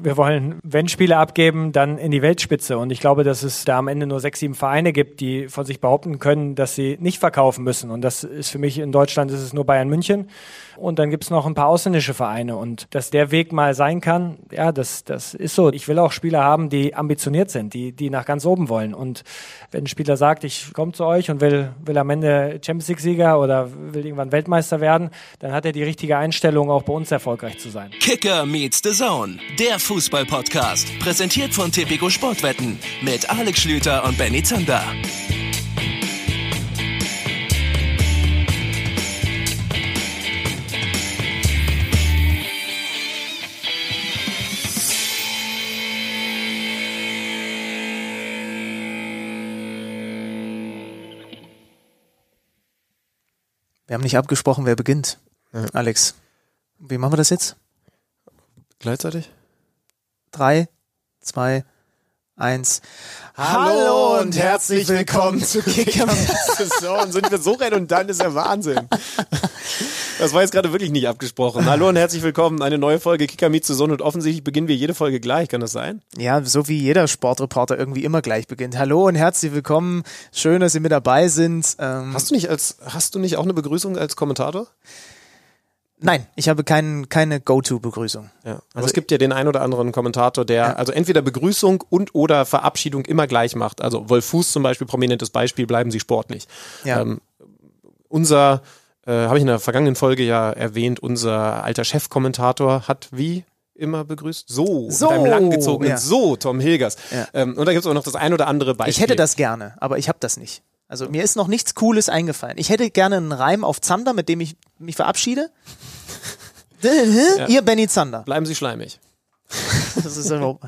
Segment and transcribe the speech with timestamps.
[0.00, 2.78] Wir wollen, wenn Spiele abgeben, dann in die Weltspitze.
[2.78, 5.64] Und ich glaube, dass es da am Ende nur sechs, sieben Vereine gibt, die von
[5.64, 7.90] sich behaupten können, dass sie nicht verkaufen müssen.
[7.90, 10.30] Und das ist für mich in Deutschland ist es nur Bayern München.
[10.76, 12.56] Und dann gibt es noch ein paar ausländische Vereine.
[12.56, 15.72] Und dass der Weg mal sein kann, ja, das, das ist so.
[15.72, 18.94] Ich will auch Spieler haben, die ambitioniert sind, die, die nach ganz oben wollen.
[18.94, 19.24] Und
[19.72, 23.40] wenn ein Spieler sagt, ich komme zu euch und will, will am Ende Champions League-Sieger
[23.40, 25.10] oder will irgendwann Weltmeister werden,
[25.40, 27.90] dann hat er die richtige Einstellung, auch bei uns erfolgreich zu sein.
[27.98, 30.98] Kicker meets the Zone, der Fußball-Podcast.
[30.98, 34.84] Präsentiert von Tipico Sportwetten mit Alex Schlüter und Benny Zander.
[53.86, 55.18] Wir haben nicht abgesprochen, wer beginnt.
[55.54, 55.64] Ja.
[55.72, 56.14] Alex,
[56.78, 57.56] wie machen wir das jetzt?
[58.80, 59.30] Gleichzeitig?
[60.30, 60.68] Drei,
[61.20, 61.64] zwei,
[62.36, 62.82] eins.
[63.34, 66.06] Hallo und herzlich willkommen zu Kicker.
[67.08, 68.88] Sind wir so redundant, ist ja Wahnsinn.
[70.18, 71.64] Das war jetzt gerade wirklich nicht abgesprochen.
[71.64, 72.60] Hallo und herzlich willkommen.
[72.60, 75.48] Eine neue Folge Kicker Meets Saison und offensichtlich beginnen wir jede Folge gleich.
[75.48, 76.02] Kann das sein?
[76.16, 78.76] Ja, so wie jeder Sportreporter irgendwie immer gleich beginnt.
[78.76, 80.02] Hallo und herzlich willkommen.
[80.32, 81.76] Schön, dass Sie mit dabei sind.
[81.78, 84.66] Ähm hast du nicht als, hast du nicht auch eine Begrüßung als Kommentator?
[86.00, 88.30] Nein, ich habe kein, keine Go-To-Begrüßung.
[88.44, 90.72] Ja, aber also es gibt ja den ein oder anderen Kommentator, der ja.
[90.74, 93.80] also entweder Begrüßung und oder Verabschiedung immer gleich macht.
[93.80, 96.46] Also Wolf Fuß zum Beispiel, prominentes Beispiel, bleiben Sie sportlich.
[96.84, 97.00] Ja.
[97.00, 97.20] Ähm,
[98.08, 98.62] unser,
[99.06, 104.04] äh, habe ich in der vergangenen Folge ja erwähnt, unser alter Chefkommentator hat wie immer
[104.04, 104.48] begrüßt.
[104.48, 105.96] So, so mit einem langgezogenen ja.
[105.96, 106.96] So, Tom Hilgers.
[107.10, 107.28] Ja.
[107.32, 108.92] Ähm, und da gibt es auch noch das ein oder andere Beispiel.
[108.92, 110.62] Ich hätte das gerne, aber ich habe das nicht.
[110.88, 112.56] Also mir ist noch nichts Cooles eingefallen.
[112.56, 115.50] Ich hätte gerne einen Reim auf Zander, mit dem ich mich verabschiede.
[116.82, 117.46] ja.
[117.46, 118.22] Ihr Benny Zander.
[118.22, 118.98] Bleiben Sie schleimig.
[120.02, 120.64] das ist überhaupt.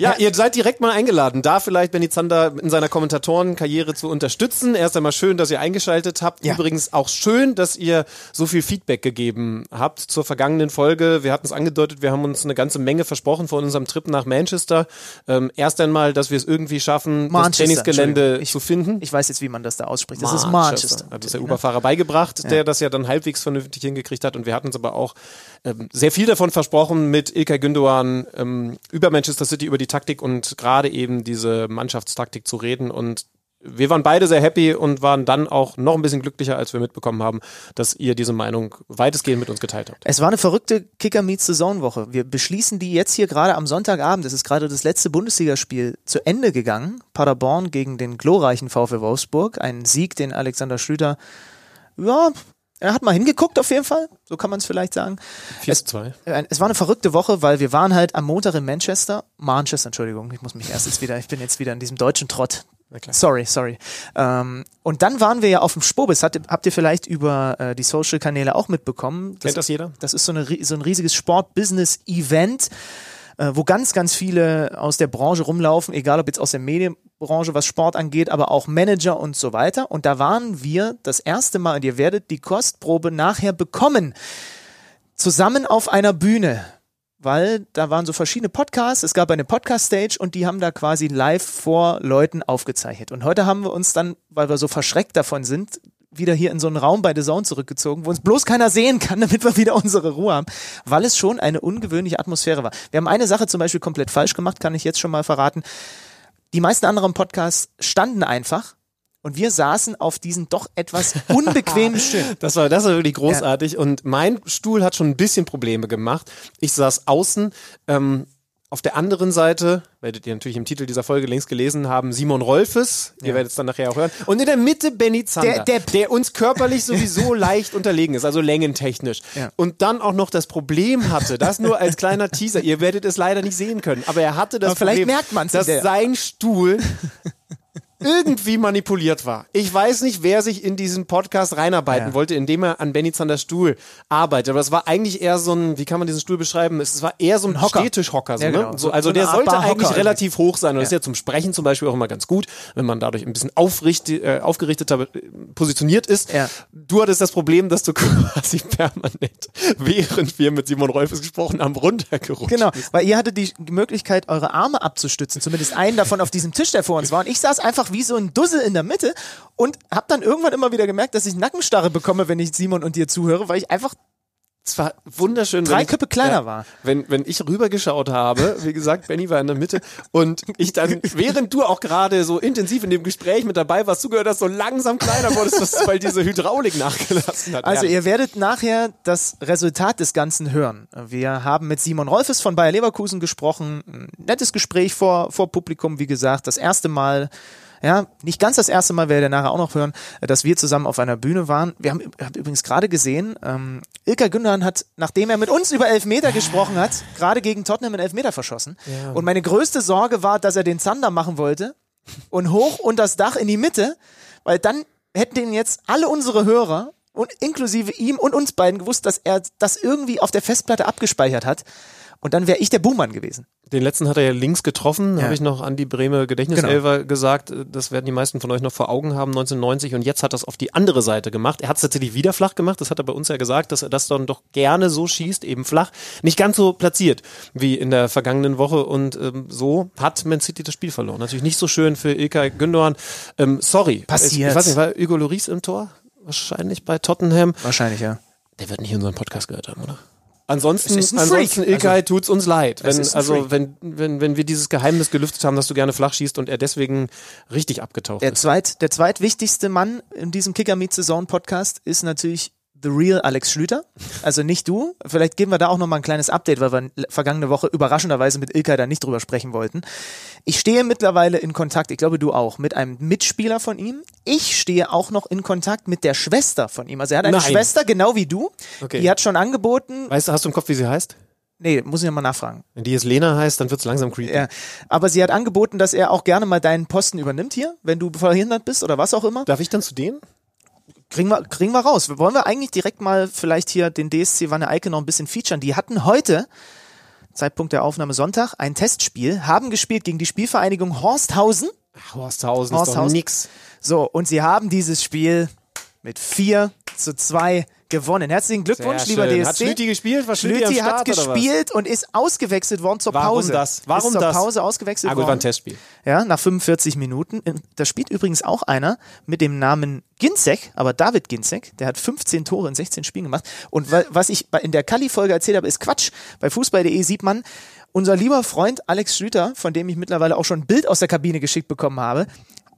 [0.00, 4.74] Ja, ihr seid direkt mal eingeladen, da vielleicht Benny Zander in seiner Kommentatorenkarriere zu unterstützen.
[4.74, 6.44] Erst einmal schön, dass ihr eingeschaltet habt.
[6.44, 6.54] Ja.
[6.54, 11.22] Übrigens auch schön, dass ihr so viel Feedback gegeben habt zur vergangenen Folge.
[11.22, 14.24] Wir hatten es angedeutet, wir haben uns eine ganze Menge versprochen von unserem Trip nach
[14.24, 14.86] Manchester.
[15.28, 18.98] Ähm, erst einmal, dass wir es irgendwie schaffen, Manchester, das Trainingsgelände ich, zu finden.
[19.02, 20.22] Ich weiß jetzt, wie man das da ausspricht.
[20.22, 20.48] Das Manchester.
[20.48, 21.06] ist Manchester.
[21.10, 22.48] Hat uns der Uberfahrer beigebracht, ja.
[22.48, 24.34] der das ja dann halbwegs vernünftig hingekriegt hat.
[24.34, 25.14] Und wir hatten uns aber auch
[25.64, 30.22] ähm, sehr viel davon versprochen, mit Ilkay Gündoğan ähm, über Manchester City, über die Taktik
[30.22, 33.26] und gerade eben diese Mannschaftstaktik zu reden und
[33.62, 36.80] wir waren beide sehr happy und waren dann auch noch ein bisschen glücklicher, als wir
[36.80, 37.40] mitbekommen haben,
[37.74, 40.02] dass ihr diese Meinung weitestgehend mit uns geteilt habt.
[40.06, 42.06] Es war eine verrückte Kicker Meets Saisonwoche.
[42.10, 44.24] Wir beschließen die jetzt hier gerade am Sonntagabend.
[44.24, 47.02] Es ist gerade das letzte Bundesligaspiel zu Ende gegangen.
[47.12, 49.60] Paderborn gegen den glorreichen VfL Wolfsburg.
[49.60, 51.18] Ein Sieg, den Alexander Schlüter
[51.98, 52.30] ja,
[52.80, 55.16] er hat mal hingeguckt auf jeden Fall, so kann man es vielleicht sagen.
[55.60, 56.14] 4 zu 2.
[56.24, 59.88] Es, es war eine verrückte Woche, weil wir waren halt am Montag in Manchester, Manchester,
[59.88, 62.64] Entschuldigung, ich muss mich erst jetzt wieder, ich bin jetzt wieder in diesem deutschen Trott.
[63.12, 63.78] Sorry, sorry.
[64.16, 66.24] Ähm, und dann waren wir ja auf dem Spobis.
[66.24, 69.34] Hat, habt ihr vielleicht über äh, die Social-Kanäle auch mitbekommen?
[69.34, 69.92] Das, Kennt das jeder?
[70.00, 72.68] Das ist so, eine, so ein riesiges Sport-Business-Event
[73.36, 77.54] äh, wo ganz, ganz viele aus der Branche rumlaufen, egal ob jetzt aus der Medienbranche,
[77.54, 79.90] was Sport angeht, aber auch Manager und so weiter.
[79.90, 84.14] Und da waren wir das erste Mal, und ihr werdet die Kostprobe nachher bekommen,
[85.14, 86.64] zusammen auf einer Bühne
[87.22, 91.06] weil da waren so verschiedene Podcasts, es gab eine Podcast-Stage und die haben da quasi
[91.06, 93.12] live vor Leuten aufgezeichnet.
[93.12, 96.60] Und heute haben wir uns dann, weil wir so verschreckt davon sind, wieder hier in
[96.60, 99.56] so einen Raum bei The Zone zurückgezogen, wo uns bloß keiner sehen kann, damit wir
[99.56, 100.46] wieder unsere Ruhe haben,
[100.84, 102.72] weil es schon eine ungewöhnliche Atmosphäre war.
[102.90, 105.62] Wir haben eine Sache zum Beispiel komplett falsch gemacht, kann ich jetzt schon mal verraten.
[106.52, 108.74] Die meisten anderen Podcasts standen einfach
[109.22, 112.36] und wir saßen auf diesen doch etwas unbequemen Stühlen.
[112.40, 113.72] Das war, das war wirklich großartig.
[113.72, 113.78] Ja.
[113.78, 116.30] Und mein Stuhl hat schon ein bisschen Probleme gemacht.
[116.58, 117.52] Ich saß außen.
[117.86, 118.26] Ähm,
[118.72, 122.40] auf der anderen Seite, werdet ihr natürlich im Titel dieser Folge längst gelesen haben, Simon
[122.40, 124.12] Rolfes, ihr werdet es dann nachher auch hören.
[124.26, 128.24] Und in der Mitte Benny Zander, der, der, der uns körperlich sowieso leicht unterlegen ist,
[128.24, 129.22] also längentechnisch.
[129.34, 129.50] Ja.
[129.56, 133.16] Und dann auch noch das Problem hatte, das nur als kleiner Teaser, ihr werdet es
[133.16, 135.10] leider nicht sehen können, aber er hatte das aber Problem,
[135.50, 136.78] dass sein Stuhl
[138.00, 139.46] irgendwie manipuliert war.
[139.52, 142.14] Ich weiß nicht, wer sich in diesen Podcast reinarbeiten ja.
[142.14, 143.76] wollte, indem er an Benny Zanders Stuhl
[144.08, 144.50] arbeitet.
[144.50, 146.80] Aber es war eigentlich eher so ein, wie kann man diesen Stuhl beschreiben?
[146.80, 147.80] Es war eher so ein, ein Hocker.
[147.80, 148.38] Stehtischhocker.
[148.38, 148.58] So, ja, ne?
[148.58, 148.72] genau.
[148.72, 148.78] ne?
[148.78, 150.70] so, also so der sollte eigentlich relativ hoch sein.
[150.70, 150.80] Und ja.
[150.80, 153.32] das ist ja zum Sprechen zum Beispiel auch immer ganz gut, wenn man dadurch ein
[153.32, 155.06] bisschen aufrichtig, äh, aufgerichteter äh,
[155.54, 156.32] positioniert ist.
[156.72, 161.76] Du hattest das Problem, dass du quasi permanent, während wir mit Simon Rolfes gesprochen haben,
[161.76, 165.40] runtergerutscht Genau, weil ihr hattet die Möglichkeit, eure Arme abzustützen.
[165.40, 167.20] Zumindest einen davon auf diesem Tisch, der vor uns war.
[167.20, 169.14] Und ich saß einfach wie so ein Dussel in der Mitte
[169.56, 172.96] und habe dann irgendwann immer wieder gemerkt, dass ich Nackenstarre bekomme, wenn ich Simon und
[172.96, 173.94] dir zuhöre, weil ich einfach
[174.62, 175.64] zwar wunderschön.
[175.64, 176.66] Drei ich- Köpfe kleiner war.
[176.82, 179.80] Wenn, wenn ich rübergeschaut habe, wie gesagt, Benny war in der Mitte
[180.12, 184.02] und ich dann, während du auch gerade so intensiv in dem Gespräch mit dabei warst,
[184.02, 187.64] zugehört hast, so langsam kleiner wurdest, dass, weil diese Hydraulik nachgelassen hat.
[187.64, 187.92] Also Herrlich.
[187.92, 190.88] ihr werdet nachher das Resultat des Ganzen hören.
[191.06, 193.82] Wir haben mit Simon Rolfes von Bayer Leverkusen gesprochen.
[193.88, 196.46] Ein nettes Gespräch vor, vor Publikum, wie gesagt.
[196.46, 197.30] Das erste Mal,
[197.82, 200.86] ja, nicht ganz das erste Mal, werdet ihr nachher auch noch hören, dass wir zusammen
[200.86, 201.74] auf einer Bühne waren.
[201.78, 205.88] Wir haben habt übrigens gerade gesehen, ähm, Ilka Gündogan hat, nachdem er mit uns über
[205.88, 208.76] Elfmeter gesprochen hat, gerade gegen Tottenham einen Elfmeter verschossen.
[209.14, 211.74] Und meine größte Sorge war, dass er den Zander machen wollte
[212.28, 213.96] und hoch unter das Dach in die Mitte,
[214.44, 214.84] weil dann
[215.14, 219.42] hätten den jetzt alle unsere Hörer und inklusive ihm und uns beiden gewusst, dass er
[219.58, 221.64] das irgendwie auf der Festplatte abgespeichert hat.
[222.20, 223.46] Und dann wäre ich der Buhmann gewesen.
[223.72, 225.24] Den letzten hat er ja links getroffen, Ja.
[225.24, 227.52] habe ich noch an die Breme Gedächtniselfer gesagt.
[227.70, 229.94] Das werden die meisten von euch noch vor Augen haben, 1990.
[229.94, 231.60] Und jetzt hat er es auf die andere Seite gemacht.
[231.60, 232.80] Er hat es tatsächlich wieder flach gemacht.
[232.80, 235.44] Das hat er bei uns ja gesagt, dass er das dann doch gerne so schießt,
[235.44, 235.92] eben flach.
[236.22, 237.22] Nicht ganz so platziert
[237.54, 238.84] wie in der vergangenen Woche.
[238.86, 241.20] Und ähm, so hat Man City das Spiel verloren.
[241.20, 242.96] Natürlich nicht so schön für Ilkay Gündogan.
[243.38, 244.04] Ähm, sorry.
[244.06, 244.32] Passiert.
[244.32, 245.90] Ich, ich weiß nicht, war Hugo Lloris im Tor?
[246.24, 247.54] Wahrscheinlich bei Tottenham.
[247.62, 248.18] Wahrscheinlich, ja.
[248.58, 249.96] Der wird nicht unseren Podcast gehört haben, oder?
[250.50, 251.62] Ansonsten, ansonsten.
[251.62, 252.82] Ilkay, tut's uns leid.
[252.82, 256.38] Wenn, also, wenn, wenn, wenn wir dieses Geheimnis gelüftet haben, dass du gerne flach schießt
[256.38, 257.08] und er deswegen
[257.52, 258.42] richtig abgetaucht Der, ist.
[258.42, 263.50] zweit, der zweitwichtigste Mann in diesem Kicker Meets Zone Podcast ist natürlich The Real Alex
[263.50, 263.84] Schlüter.
[264.22, 264.94] Also nicht du.
[265.06, 268.54] Vielleicht geben wir da auch nochmal ein kleines Update, weil wir vergangene Woche überraschenderweise mit
[268.54, 269.82] Ilkay da nicht drüber sprechen wollten.
[270.44, 274.02] Ich stehe mittlerweile in Kontakt, ich glaube du auch, mit einem Mitspieler von ihm.
[274.24, 277.00] Ich stehe auch noch in Kontakt mit der Schwester von ihm.
[277.00, 277.50] Also er hat eine Nein.
[277.50, 278.50] Schwester, genau wie du.
[278.80, 279.00] Okay.
[279.00, 280.08] Die hat schon angeboten.
[280.08, 281.16] Weißt du, hast du im Kopf, wie sie heißt?
[281.62, 282.64] Nee, muss ich nochmal nachfragen.
[282.74, 284.32] Wenn die jetzt Lena heißt, dann wird's langsam creepy.
[284.32, 284.48] Ja.
[284.88, 288.10] Aber sie hat angeboten, dass er auch gerne mal deinen Posten übernimmt hier, wenn du
[288.16, 289.44] verhindert bist oder was auch immer.
[289.44, 290.20] Darf ich dann zu denen?
[291.10, 292.08] Kriegen wir, kriegen wir raus.
[292.18, 295.60] Wollen wir eigentlich direkt mal vielleicht hier den DSC Wanne Eicke noch ein bisschen featuren?
[295.60, 296.46] Die hatten heute,
[297.34, 301.68] Zeitpunkt der Aufnahme Sonntag, ein Testspiel, haben gespielt gegen die Spielvereinigung Horsthausen.
[302.14, 303.12] Horsthausen, ist doch Horsthausen.
[303.12, 303.48] nix.
[303.80, 305.48] So, und sie haben dieses Spiel
[306.02, 308.30] mit 4 zu 2 gewonnen.
[308.30, 309.40] Herzlichen Glückwunsch, Sehr lieber schön.
[309.42, 309.48] DSC.
[309.48, 310.26] Hat Schlüti gespielt?
[310.28, 311.26] War Schlüti Schlüti hat Start, was?
[311.26, 313.52] gespielt und ist ausgewechselt worden zur Warum Pause.
[313.52, 313.82] das?
[313.86, 314.36] Warum ist zur das?
[314.36, 315.38] Pause ausgewechselt Ah, gut, war worden.
[315.38, 315.76] ein Testspiel.
[316.04, 317.42] Ja, nach 45 Minuten.
[317.76, 322.44] Da spielt übrigens auch einer mit dem Namen Ginzek, aber David Ginzek, der hat 15
[322.44, 323.44] Tore in 16 Spielen gemacht.
[323.70, 326.10] Und wa- was ich in der Kali-Folge erzählt habe, ist Quatsch.
[326.40, 327.42] Bei Fußball.de sieht man,
[327.92, 331.08] unser lieber Freund Alex Schlüter, von dem ich mittlerweile auch schon ein Bild aus der
[331.08, 332.26] Kabine geschickt bekommen habe,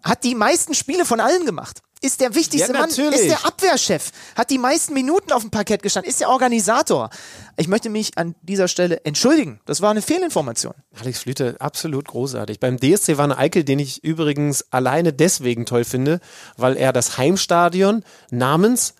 [0.02, 1.82] hat die meisten Spiele von allen gemacht.
[2.02, 5.82] Ist der wichtigste Ja, Mann, ist der Abwehrchef, hat die meisten Minuten auf dem Parkett
[5.82, 7.10] gestanden, ist der Organisator.
[7.56, 9.60] Ich möchte mich an dieser Stelle entschuldigen.
[9.66, 10.74] Das war eine Fehlinformation.
[11.00, 12.58] Alex Schlüter, absolut großartig.
[12.58, 16.18] Beim DSC Wanne Eickel, den ich übrigens alleine deswegen toll finde,
[16.56, 18.94] weil er das Heimstadion namens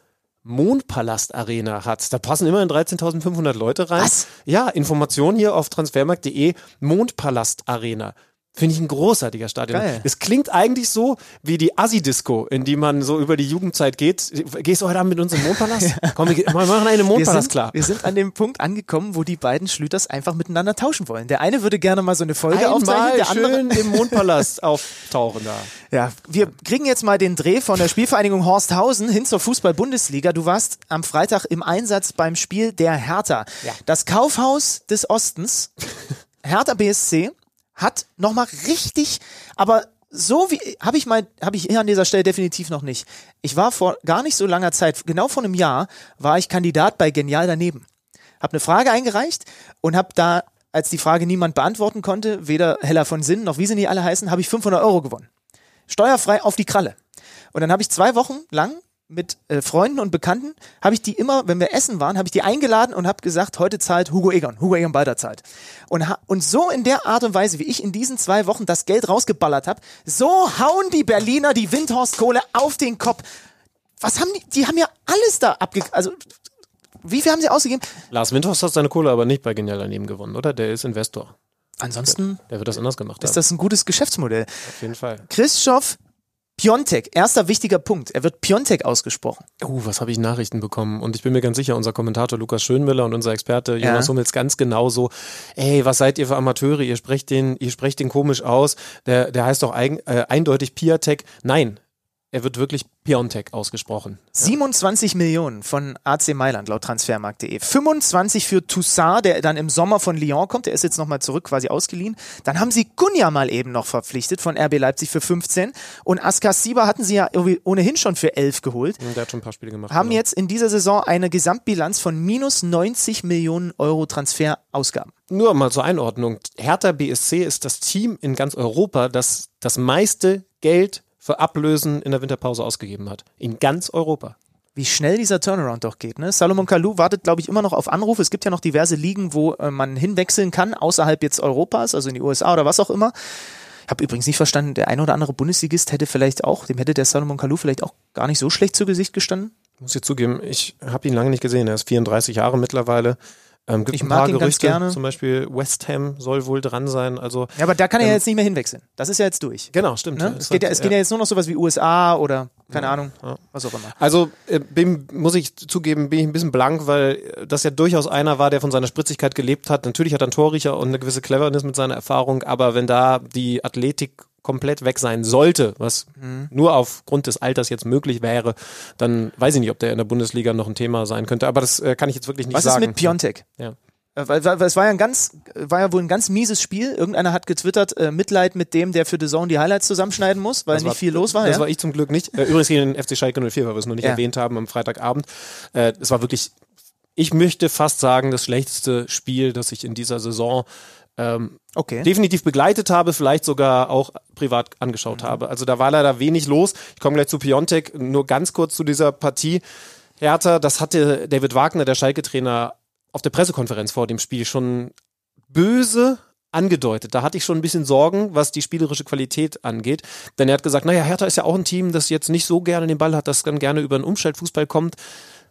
[0.44, 2.12] Mondpalast Arena hat.
[2.12, 4.04] Da passen immerhin 13.500 Leute rein.
[4.04, 4.26] Was?
[4.44, 8.14] Ja, Information hier auf transfermarkt.de, Mondpalast Arena.
[8.54, 9.81] Finde ich ein großartiger Stadion.
[9.81, 10.02] Geil.
[10.04, 14.31] Es klingt eigentlich so wie die Assi-Disco, in die man so über die Jugendzeit geht.
[14.62, 15.94] Gehst du heute Abend mit uns im Mondpalast?
[16.14, 17.70] Komm, wir, machen eine Wir Mondpalast sind, klar.
[17.72, 21.28] wir sind an dem Punkt angekommen, wo die beiden Schlüters einfach miteinander tauschen wollen.
[21.28, 23.52] Der eine würde gerne mal so eine Folge aufzeichnen, Einmal der andere.
[23.54, 25.56] schön im Mondpalast auftauchen da.
[25.90, 30.34] Ja, wir kriegen jetzt mal den Dreh von der Spielvereinigung Horsthausen hin zur Fußball-Bundesliga.
[30.34, 33.46] Du warst am Freitag im Einsatz beim Spiel der Hertha.
[33.64, 33.72] Ja.
[33.87, 35.70] Das Kaufhaus des Ostens,
[36.44, 37.31] Hertha BSC,
[37.75, 39.21] hat nochmal richtig,
[39.57, 43.07] aber so wie, habe ich mal, habe ich hier an dieser Stelle definitiv noch nicht.
[43.41, 45.88] Ich war vor gar nicht so langer Zeit, genau vor einem Jahr,
[46.19, 47.87] war ich Kandidat bei Genial daneben.
[48.41, 49.47] Hab eine Frage eingereicht
[49.81, 53.67] und hab da, als die Frage niemand beantworten konnte, weder Heller von Sinn noch wie
[53.67, 55.29] sie nie alle heißen, habe ich 500 Euro gewonnen
[55.93, 56.97] steuerfrei auf die Kralle.
[57.52, 58.75] Und dann habe ich zwei Wochen lang
[59.12, 62.33] mit äh, Freunden und Bekannten, habe ich die immer, wenn wir essen waren, habe ich
[62.33, 65.42] die eingeladen und habe gesagt, heute zahlt Hugo Egon, Hugo Egon Balder zahlt.
[65.88, 68.87] Und, und so in der Art und Weise, wie ich in diesen zwei Wochen das
[68.87, 70.28] Geld rausgeballert habe, so
[70.59, 73.23] hauen die Berliner die Windhorstkohle auf den Kopf.
[74.00, 75.83] Was haben die, die haben ja alles da abge...
[75.92, 76.12] Also,
[77.04, 77.83] wie viel haben sie ausgegeben?
[78.11, 80.52] Lars Windhorst hat seine Kohle aber nicht bei Genial daneben gewonnen, oder?
[80.52, 81.37] Der ist Investor.
[81.81, 83.35] Ansonsten Der wird das anders gemacht ist haben.
[83.35, 84.45] das ein gutes Geschäftsmodell.
[84.45, 85.19] Auf jeden Fall.
[85.28, 85.99] Christoph
[86.56, 88.11] Piontek, erster wichtiger Punkt.
[88.12, 89.44] Er wird Piontek ausgesprochen.
[89.64, 91.02] Oh, was habe ich Nachrichten bekommen?
[91.02, 94.11] Und ich bin mir ganz sicher, unser Kommentator Lukas Schönmüller und unser Experte Jonas Ja.
[94.11, 95.11] Hummels ganz genauso.
[95.56, 96.80] Ey, was seid ihr für Amateure?
[96.80, 98.76] Ihr sprecht den, ihr sprecht den komisch aus.
[99.06, 101.25] Der, der heißt doch eigen, äh, eindeutig Piatek.
[101.42, 101.80] Nein.
[102.33, 104.19] Er wird wirklich Piontek ausgesprochen.
[104.33, 107.61] 27 Millionen von AC Mailand laut transfermarkt.de.
[107.61, 110.65] 25 für Toussaint, der dann im Sommer von Lyon kommt.
[110.65, 112.17] Der ist jetzt nochmal zurück, quasi ausgeliehen.
[112.45, 115.73] Dann haben sie Gunja mal eben noch verpflichtet von RB Leipzig für 15.
[116.05, 117.29] Und Askasiba hatten sie ja
[117.65, 118.97] ohnehin schon für 11 geholt.
[119.15, 119.93] Der hat schon ein paar Spiele gemacht.
[119.93, 120.19] Haben genau.
[120.19, 125.12] jetzt in dieser Saison eine Gesamtbilanz von minus 90 Millionen Euro Transferausgaben.
[125.29, 126.39] Nur mal zur Einordnung.
[126.57, 132.11] Hertha BSC ist das Team in ganz Europa, das das meiste Geld für Ablösen in
[132.11, 133.25] der Winterpause ausgegeben hat.
[133.38, 134.35] In ganz Europa.
[134.75, 136.19] Wie schnell dieser Turnaround doch geht.
[136.19, 136.33] Ne?
[136.33, 138.23] Salomon Kalou wartet, glaube ich, immer noch auf Anrufe.
[138.23, 142.09] Es gibt ja noch diverse Ligen, wo äh, man hinwechseln kann, außerhalb jetzt Europas, also
[142.09, 143.12] in die USA oder was auch immer.
[143.85, 146.93] Ich habe übrigens nicht verstanden, der eine oder andere Bundesligist hätte vielleicht auch, dem hätte
[146.93, 149.55] der Salomon Kalou vielleicht auch gar nicht so schlecht zu Gesicht gestanden.
[149.76, 151.69] Ich muss ich zugeben, ich habe ihn lange nicht gesehen.
[151.69, 153.17] Er ist 34 Jahre mittlerweile.
[153.69, 154.90] Ähm, gibt ich ein mag ihn Gerüchte, ganz gerne.
[154.90, 157.19] Zum Beispiel West Ham soll wohl dran sein.
[157.19, 158.83] Also, ja, aber da kann er ähm, jetzt nicht mehr hinwechseln.
[158.97, 159.71] Das ist ja jetzt durch.
[159.73, 160.19] Genau, stimmt.
[160.19, 160.35] Ne?
[160.37, 162.92] Es, geht ja, es geht ja jetzt nur noch sowas wie USA oder keine ja,
[162.92, 163.37] Ahnung, ja.
[163.52, 163.92] was auch immer.
[164.00, 168.09] Also äh, bin, muss ich zugeben, bin ich ein bisschen blank, weil das ja durchaus
[168.09, 169.85] einer war, der von seiner Spritzigkeit gelebt hat.
[169.85, 173.21] Natürlich hat er einen Torriecher und eine gewisse Cleverness mit seiner Erfahrung, aber wenn da
[173.21, 176.49] die Athletik komplett weg sein sollte, was mhm.
[176.50, 178.54] nur aufgrund des Alters jetzt möglich wäre,
[178.99, 181.46] dann weiß ich nicht, ob der in der Bundesliga noch ein Thema sein könnte.
[181.46, 182.76] Aber das äh, kann ich jetzt wirklich nicht was sagen.
[182.76, 183.44] Was ist mit Piontek?
[183.58, 183.76] Ja.
[184.14, 186.61] Äh, weil, weil, weil es war ja ein ganz, war ja wohl ein ganz mieses
[186.61, 186.92] Spiel.
[186.92, 190.66] Irgendeiner hat getwittert, äh, Mitleid mit dem, der für The Zone die Highlights zusammenschneiden muss,
[190.66, 191.46] weil das nicht war, viel los war.
[191.46, 191.61] Das ja?
[191.61, 192.37] war ich zum Glück nicht.
[192.37, 194.11] Äh, übrigens gegen den FC Schalke 04, weil wir es noch nicht ja.
[194.11, 195.26] erwähnt haben am Freitagabend.
[195.72, 196.50] Äh, es war wirklich,
[197.14, 200.64] ich möchte fast sagen, das schlechteste Spiel, das ich in dieser Saison
[201.19, 202.02] ähm, okay.
[202.02, 205.26] definitiv begleitet habe, vielleicht sogar auch privat angeschaut mhm.
[205.26, 205.49] habe.
[205.49, 206.75] Also da war leider wenig los.
[206.95, 209.61] Ich komme gleich zu Piontek, nur ganz kurz zu dieser Partie.
[210.19, 212.75] Hertha, das hatte David Wagner, der Schalke-Trainer,
[213.12, 214.92] auf der Pressekonferenz vor dem Spiel schon
[215.49, 216.19] böse
[216.50, 217.14] angedeutet.
[217.14, 220.02] Da hatte ich schon ein bisschen Sorgen, was die spielerische Qualität angeht.
[220.38, 222.61] Denn er hat gesagt, naja, Hertha ist ja auch ein Team, das jetzt nicht so
[222.61, 224.97] gerne den Ball hat, das dann gerne über einen Umschaltfußball kommt.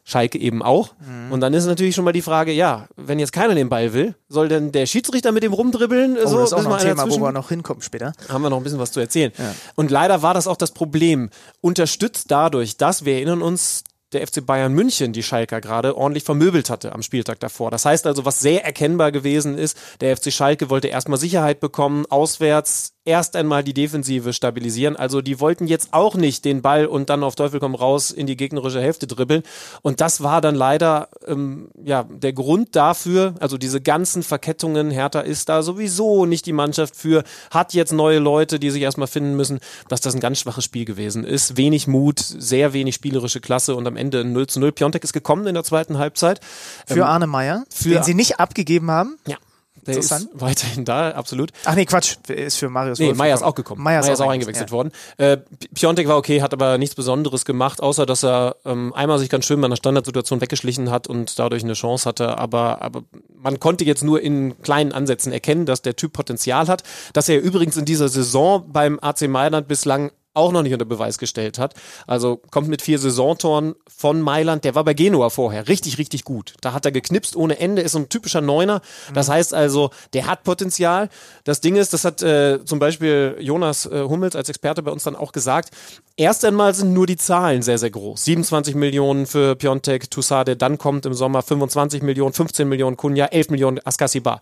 [0.03, 0.93] Schalke eben auch.
[0.99, 1.31] Mhm.
[1.31, 4.15] Und dann ist natürlich schon mal die Frage, ja, wenn jetzt keiner den Ball will,
[4.29, 6.17] soll denn der Schiedsrichter mit dem rumdribbeln?
[6.17, 8.13] Oh, so, das ist auch noch ein Thema, wo wir noch hinkommen später.
[8.29, 9.31] Haben wir noch ein bisschen was zu erzählen.
[9.37, 9.53] Ja.
[9.75, 11.29] Und leider war das auch das Problem.
[11.61, 16.69] Unterstützt dadurch, dass wir erinnern uns, der FC Bayern München die Schalker gerade ordentlich vermöbelt
[16.69, 17.71] hatte am Spieltag davor.
[17.71, 22.05] Das heißt also, was sehr erkennbar gewesen ist, der FC Schalke wollte erstmal Sicherheit bekommen,
[22.09, 24.95] auswärts erst einmal die Defensive stabilisieren.
[24.95, 28.27] Also die wollten jetzt auch nicht den Ball und dann auf Teufel komm raus in
[28.27, 29.43] die gegnerische Hälfte dribbeln.
[29.81, 33.33] Und das war dann leider ähm, ja der Grund dafür.
[33.39, 34.91] Also diese ganzen Verkettungen.
[34.91, 37.23] Hertha ist da sowieso nicht die Mannschaft für.
[37.49, 40.85] Hat jetzt neue Leute, die sich erstmal finden müssen, dass das ein ganz schwaches Spiel
[40.85, 41.57] gewesen ist.
[41.57, 44.71] Wenig Mut, sehr wenig spielerische Klasse und am Ende 0 zu 0.
[44.71, 46.41] Piontek ist gekommen in der zweiten Halbzeit.
[46.87, 49.17] Für ähm, Arne Meyer, den sie nicht abgegeben haben.
[49.27, 49.37] Ja.
[49.87, 51.51] Der ist weiterhin da, absolut.
[51.65, 53.81] Ach nee, Quatsch, ist für Marius Nee, Meier ist auch gekommen.
[53.81, 54.71] Meier ist, ist auch, auch eingewechselt ja.
[54.71, 54.91] worden.
[55.17, 55.37] Äh,
[55.73, 59.45] Piontek war okay, hat aber nichts Besonderes gemacht, außer dass er ähm, einmal sich ganz
[59.45, 62.37] schön bei einer Standardsituation weggeschlichen hat und dadurch eine Chance hatte.
[62.37, 63.03] Aber, aber
[63.35, 66.83] man konnte jetzt nur in kleinen Ansätzen erkennen, dass der Typ Potenzial hat.
[67.13, 71.17] Dass er übrigens in dieser Saison beim AC Mailand bislang auch noch nicht unter Beweis
[71.17, 71.73] gestellt hat.
[72.07, 74.63] Also kommt mit vier Saisontoren von Mailand.
[74.63, 76.53] Der war bei Genua vorher richtig, richtig gut.
[76.61, 78.81] Da hat er geknipst ohne Ende, ist so ein typischer Neuner.
[79.13, 79.33] Das mhm.
[79.33, 81.09] heißt also, der hat Potenzial.
[81.43, 85.03] Das Ding ist, das hat äh, zum Beispiel Jonas äh, Hummels als Experte bei uns
[85.03, 85.71] dann auch gesagt.
[86.15, 88.23] Erst einmal sind nur die Zahlen sehr, sehr groß.
[88.25, 93.25] 27 Millionen für Piontek, Toussaint, der dann kommt im Sommer, 25 Millionen, 15 Millionen Kunja,
[93.25, 94.41] 11 Millionen Askasiba.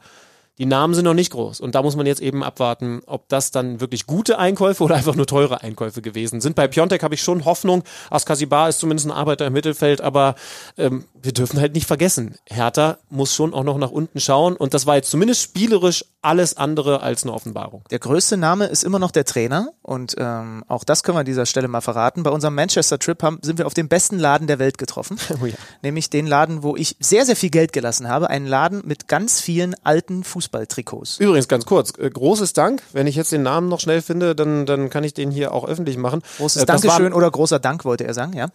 [0.59, 1.61] Die Namen sind noch nicht groß.
[1.61, 5.15] Und da muss man jetzt eben abwarten, ob das dann wirklich gute Einkäufe oder einfach
[5.15, 6.55] nur teure Einkäufe gewesen sind.
[6.57, 7.83] Bei Piontek habe ich schon Hoffnung.
[8.09, 10.35] Askasibar ist zumindest ein Arbeiter im Mittelfeld, aber
[10.77, 14.57] ähm, wir dürfen halt nicht vergessen, Hertha muss schon auch noch nach unten schauen.
[14.57, 17.83] Und das war jetzt zumindest spielerisch alles andere als eine Offenbarung.
[17.91, 19.69] Der größte Name ist immer noch der Trainer.
[19.81, 22.23] Und ähm, auch das können wir an dieser Stelle mal verraten.
[22.23, 25.17] Bei unserem Manchester-Trip sind wir auf dem besten Laden der Welt getroffen.
[25.41, 25.53] Oh ja.
[25.83, 28.29] Nämlich den Laden, wo ich sehr, sehr viel Geld gelassen habe.
[28.29, 31.19] Einen Laden mit ganz vielen alten Fußball Fußballtrikots.
[31.19, 32.81] Übrigens, ganz kurz, äh, großes Dank.
[32.91, 35.67] Wenn ich jetzt den Namen noch schnell finde, dann, dann kann ich den hier auch
[35.67, 36.21] öffentlich machen.
[36.38, 38.49] Großes äh, Dankeschön oder großer Dank, wollte er sagen, ja.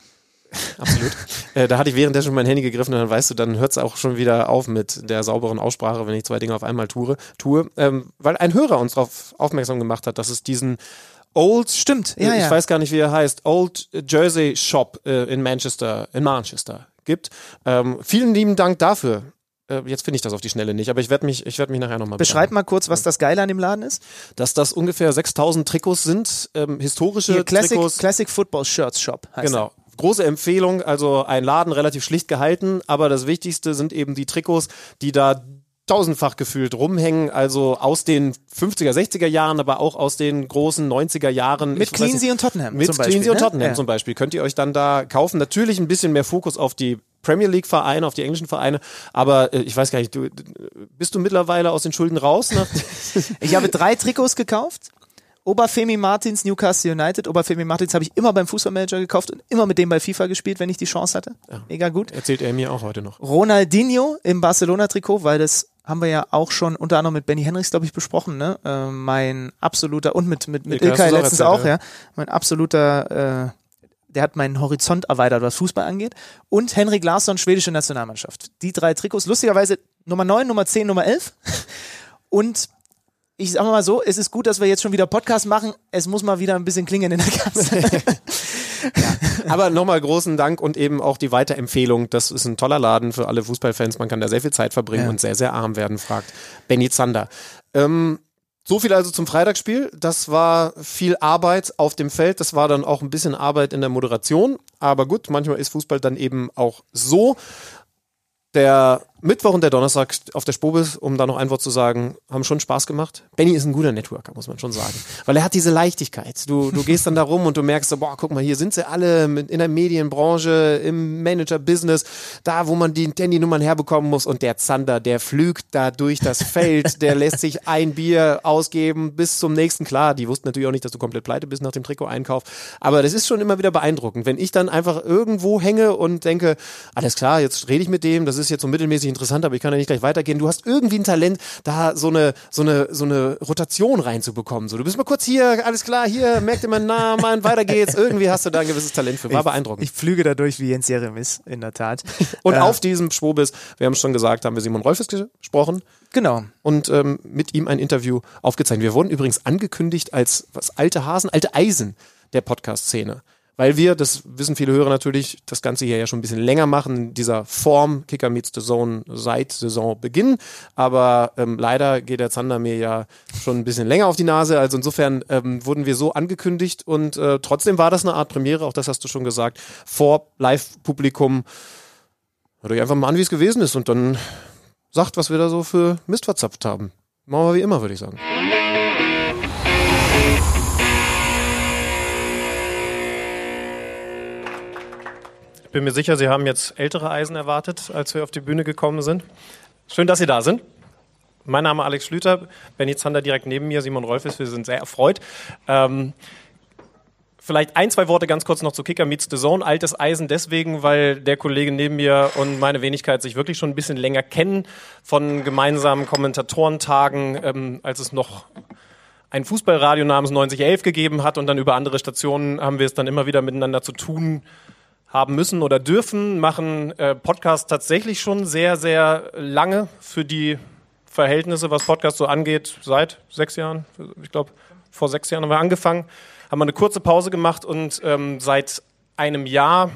[0.79, 1.13] Absolut.
[1.55, 3.73] äh, da hatte ich währenddessen schon mein Handy gegriffen und dann weißt du, dann hört
[3.73, 6.89] es auch schon wieder auf mit der sauberen Aussprache, wenn ich zwei Dinge auf einmal
[6.89, 7.17] tue.
[7.39, 10.79] tue ähm, weil ein Hörer uns darauf aufmerksam gemacht hat, dass es diesen
[11.35, 12.51] Old, stimmt, ja, äh, ich ja.
[12.51, 17.31] weiß gar nicht, wie er heißt, Old Jersey Shop äh, in Manchester, in Manchester gibt.
[17.67, 19.25] Ähm, vielen lieben Dank dafür.
[19.69, 21.73] Äh, jetzt finde ich das auf die Schnelle nicht, aber ich werde mich, ich werde
[21.73, 24.03] mich nachher nochmal Beschreib mal kurz, was das Geile an dem Laden ist.
[24.37, 27.99] Dass das ungefähr 6000 Trikots sind, ähm, historische Hier, Classic, Trikots.
[27.99, 29.73] Classic Football Shirts Shop heißt Genau.
[29.97, 34.69] Große Empfehlung, also ein Laden relativ schlicht gehalten, aber das Wichtigste sind eben die Trikots,
[35.03, 35.45] die da
[35.87, 41.29] tausendfach gefühlt rumhängen, also aus den 50er, 60er Jahren, aber auch aus den großen 90er
[41.29, 41.75] Jahren.
[41.75, 43.43] Mit Cleansea und Tottenham Mit Beispiel, Cleansea und ne?
[43.45, 43.75] Tottenham Ja.
[43.75, 45.39] zum Beispiel könnt ihr euch dann da kaufen.
[45.39, 48.81] Natürlich ein bisschen mehr Fokus auf die Premier League Vereine, auf die englischen Vereine,
[49.13, 50.29] aber äh, ich weiß gar nicht, du,
[50.99, 52.51] bist du mittlerweile aus den Schulden raus?
[52.53, 52.67] Nach
[53.41, 54.89] Ich habe drei Trikots gekauft.
[55.45, 57.29] Oberfemi Martins, Newcastle United.
[57.29, 60.59] Oberfemi Martins habe ich immer beim Fußballmanager gekauft und immer mit dem bei FIFA gespielt,
[60.59, 61.35] wenn ich die Chance hatte.
[61.69, 62.11] Mega gut.
[62.13, 63.21] Erzählt er mir auch heute noch.
[63.21, 67.71] Ronaldinho im Barcelona-Trikot, weil das haben wir ja auch schon unter anderem mit Benny Henrichs,
[67.71, 68.59] glaube ich, besprochen, ne?
[68.65, 71.65] Äh, mein absoluter, und mit, mit, mit Ilkay hast Ilkay du's auch letztens erzählt, auch,
[71.65, 71.71] ja.
[71.73, 71.79] ja.
[72.17, 73.51] Mein absoluter, äh,
[74.09, 76.15] der hat meinen Horizont erweitert, was Fußball angeht.
[76.49, 78.51] Und Henrik Larsson, schwedische Nationalmannschaft.
[78.63, 81.35] Die drei Trikots, lustigerweise Nummer 9, Nummer 10, Nummer 11.
[82.31, 82.71] Und
[83.37, 85.73] ich sag mal so, es ist gut, dass wir jetzt schon wieder Podcast machen.
[85.91, 87.81] Es muss mal wieder ein bisschen klingen in der Kasse.
[89.49, 92.11] Aber nochmal großen Dank und eben auch die Weiterempfehlung.
[92.11, 93.99] Das ist ein toller Laden für alle Fußballfans.
[93.99, 95.11] Man kann da sehr viel Zeit verbringen Ja.
[95.11, 96.33] und sehr, sehr arm werden, fragt
[96.69, 97.29] Benny Zander.
[97.73, 98.21] Ähm,
[98.67, 99.91] so viel also zum Freitagsspiel.
[99.99, 102.41] Das war viel Arbeit auf dem Feld.
[102.41, 104.59] Das war dann auch ein bisschen Arbeit in der Moderation.
[104.79, 107.37] Aber gut, manchmal ist Fußball dann eben auch so.
[108.55, 112.15] Der Mittwoch und der Donnerstag auf der Spobis, um da noch ein Wort zu sagen,
[112.31, 113.23] haben schon Spaß gemacht.
[113.37, 114.93] Benny ist ein guter Networker, muss man schon sagen.
[115.25, 116.47] Weil er hat diese Leichtigkeit.
[116.47, 118.75] Du, du gehst dann da rum und du merkst so, boah, guck mal, hier sind
[118.75, 122.05] sie alle in der Medienbranche, im Manager-Business,
[122.45, 124.27] da, wo man die Handynummern herbekommen muss.
[124.27, 129.17] Und der Zander, der flügt da durch das Feld, der lässt sich ein Bier ausgeben
[129.17, 129.87] bis zum nächsten.
[129.87, 132.43] Klar, die wussten natürlich auch nicht, dass du komplett pleite bist nach dem Trikot-Einkauf.
[132.79, 134.27] Aber das ist schon immer wieder beeindruckend.
[134.27, 136.57] Wenn ich dann einfach irgendwo hänge und denke,
[136.95, 139.63] alles klar, jetzt rede ich mit dem, das ist jetzt so mittelmäßig interessant, aber ich
[139.63, 140.39] kann ja nicht gleich weitergehen.
[140.39, 144.69] Du hast irgendwie ein Talent, da so eine, so eine, so eine Rotation reinzubekommen.
[144.69, 147.95] So, du bist mal kurz hier, alles klar, hier, merkt dir meinen Namen, weiter geht's.
[147.95, 149.33] Irgendwie hast du da ein gewisses Talent für.
[149.33, 149.83] War beeindruckend.
[149.85, 152.03] Ich flüge dadurch wie Jens Jeremis, in der Tat.
[152.43, 155.83] und Äh, auf diesem Schwobis, wir haben es schon gesagt, haben wir Simon Rolfes gesprochen
[156.13, 156.45] Genau.
[156.63, 158.83] und ähm, mit ihm ein Interview aufgezeichnet.
[158.85, 161.97] Wir wurden übrigens angekündigt als was alte Hasen, alte Eisen
[162.33, 163.23] der Podcast-Szene.
[163.57, 166.67] Weil wir, das wissen viele Hörer natürlich, das Ganze hier ja schon ein bisschen länger
[166.67, 170.39] machen, dieser Form Kicker meets the Zone seit Saisonbeginn.
[170.75, 173.07] Aber ähm, leider geht der Zander mir ja
[173.43, 174.59] schon ein bisschen länger auf die Nase.
[174.59, 178.65] Also insofern ähm, wurden wir so angekündigt und äh, trotzdem war das eine Art Premiere,
[178.65, 181.45] auch das hast du schon gesagt, vor Live-Publikum.
[182.61, 184.19] Hört euch einfach mal an, wie es gewesen ist und dann
[184.91, 186.93] sagt, was wir da so für Mist verzapft haben.
[187.27, 188.19] Machen wir wie immer, würde ich sagen.
[195.75, 199.03] Bin mir sicher, Sie haben jetzt ältere Eisen erwartet, als wir auf die Bühne gekommen
[199.03, 199.25] sind.
[199.89, 200.63] Schön, dass Sie da sind.
[201.45, 202.47] Mein Name ist Alex Schlüter,
[202.79, 205.19] Benny Zander direkt neben mir, Simon Rolfes, wir sind sehr erfreut.
[205.67, 206.13] Ähm,
[207.41, 209.67] vielleicht ein, zwei Worte ganz kurz noch zu Kicker Meets the Zone.
[209.67, 213.75] Altes Eisen deswegen, weil der Kollege neben mir und meine Wenigkeit sich wirklich schon ein
[213.75, 214.69] bisschen länger kennen
[215.03, 218.45] von gemeinsamen Kommentatorentagen, ähm, als es noch
[219.29, 223.09] ein Fußballradio namens 9011 gegeben hat und dann über andere Stationen haben wir es dann
[223.09, 224.45] immer wieder miteinander zu tun
[225.15, 230.59] haben müssen oder dürfen, machen äh, Podcast tatsächlich schon sehr, sehr lange für die
[231.07, 233.87] Verhältnisse, was Podcast so angeht, seit sechs Jahren.
[234.21, 234.51] Ich glaube,
[234.91, 236.05] vor sechs Jahren haben wir angefangen,
[236.51, 238.83] haben wir eine kurze Pause gemacht und ähm, seit
[239.17, 239.93] einem Jahr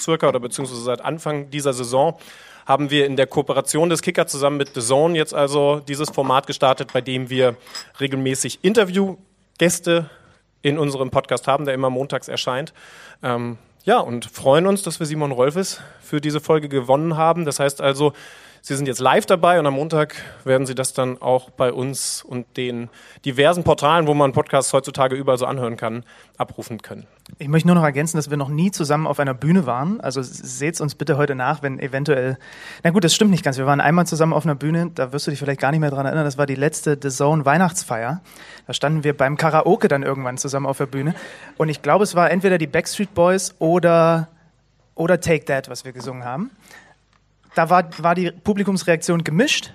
[0.00, 2.18] circa oder beziehungsweise seit Anfang dieser Saison
[2.64, 6.46] haben wir in der Kooperation des Kicker zusammen mit The Zone jetzt also dieses Format
[6.46, 7.56] gestartet, bei dem wir
[8.00, 10.08] regelmäßig Interviewgäste
[10.62, 12.72] in unserem Podcast haben, der immer montags erscheint.
[13.22, 17.44] Ähm, ja, und freuen uns, dass wir Simon Rolfes für diese Folge gewonnen haben.
[17.44, 18.14] Das heißt also,
[18.66, 22.22] Sie sind jetzt live dabei und am Montag werden Sie das dann auch bei uns
[22.22, 22.88] und den
[23.26, 26.02] diversen Portalen, wo man Podcasts heutzutage überall so anhören kann,
[26.38, 27.06] abrufen können.
[27.36, 30.00] Ich möchte nur noch ergänzen, dass wir noch nie zusammen auf einer Bühne waren.
[30.00, 32.38] Also seht uns bitte heute nach, wenn eventuell.
[32.82, 33.58] Na gut, das stimmt nicht ganz.
[33.58, 35.90] Wir waren einmal zusammen auf einer Bühne, da wirst du dich vielleicht gar nicht mehr
[35.90, 36.24] dran erinnern.
[36.24, 38.22] Das war die letzte The Zone Weihnachtsfeier.
[38.66, 41.14] Da standen wir beim Karaoke dann irgendwann zusammen auf der Bühne.
[41.58, 44.28] Und ich glaube, es war entweder die Backstreet Boys oder,
[44.94, 46.50] oder Take That, was wir gesungen haben.
[47.54, 49.72] Da war, war die Publikumsreaktion gemischt.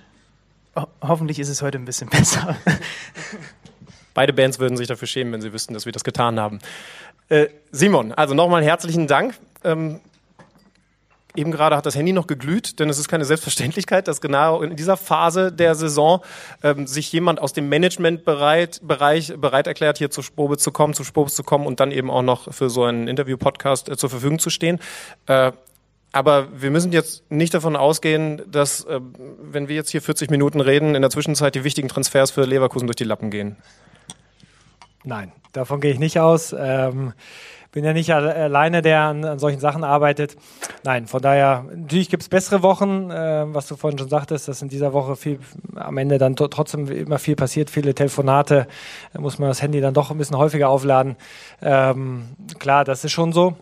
[0.75, 2.55] Ho hoffentlich ist es heute ein bisschen besser.
[4.13, 6.59] Beide Bands würden sich dafür schämen, wenn sie wüssten, dass wir das getan haben.
[7.29, 9.35] Äh, Simon, also nochmal herzlichen Dank.
[9.63, 10.01] Ähm,
[11.35, 14.75] eben gerade hat das Handy noch geglüht, denn es ist keine Selbstverständlichkeit, dass genau in
[14.75, 16.21] dieser Phase der Saison
[16.63, 18.81] ähm, sich jemand aus dem Managementbereich
[19.37, 22.23] bereit, erklärt, hier zu Spobe zu kommen, zu Spobe zu kommen und dann eben auch
[22.23, 24.79] noch für so einen Interview-Podcast äh, zur Verfügung zu stehen.
[25.27, 25.51] Äh,
[26.11, 28.99] aber wir müssen jetzt nicht davon ausgehen, dass, äh,
[29.41, 32.87] wenn wir jetzt hier 40 Minuten reden, in der Zwischenzeit die wichtigen Transfers für Leverkusen
[32.87, 33.57] durch die Lappen gehen.
[35.03, 36.53] Nein, davon gehe ich nicht aus.
[36.57, 37.13] Ähm,
[37.71, 40.35] bin ja nicht alleine, der an, an solchen Sachen arbeitet.
[40.83, 44.63] Nein, von daher, natürlich gibt es bessere Wochen, äh, was du vorhin schon sagtest, dass
[44.63, 45.39] in dieser Woche viel
[45.75, 48.67] am Ende dann trotzdem immer viel passiert, viele Telefonate,
[49.13, 51.15] da muss man das Handy dann doch ein bisschen häufiger aufladen.
[51.61, 53.55] Ähm, klar, das ist schon so,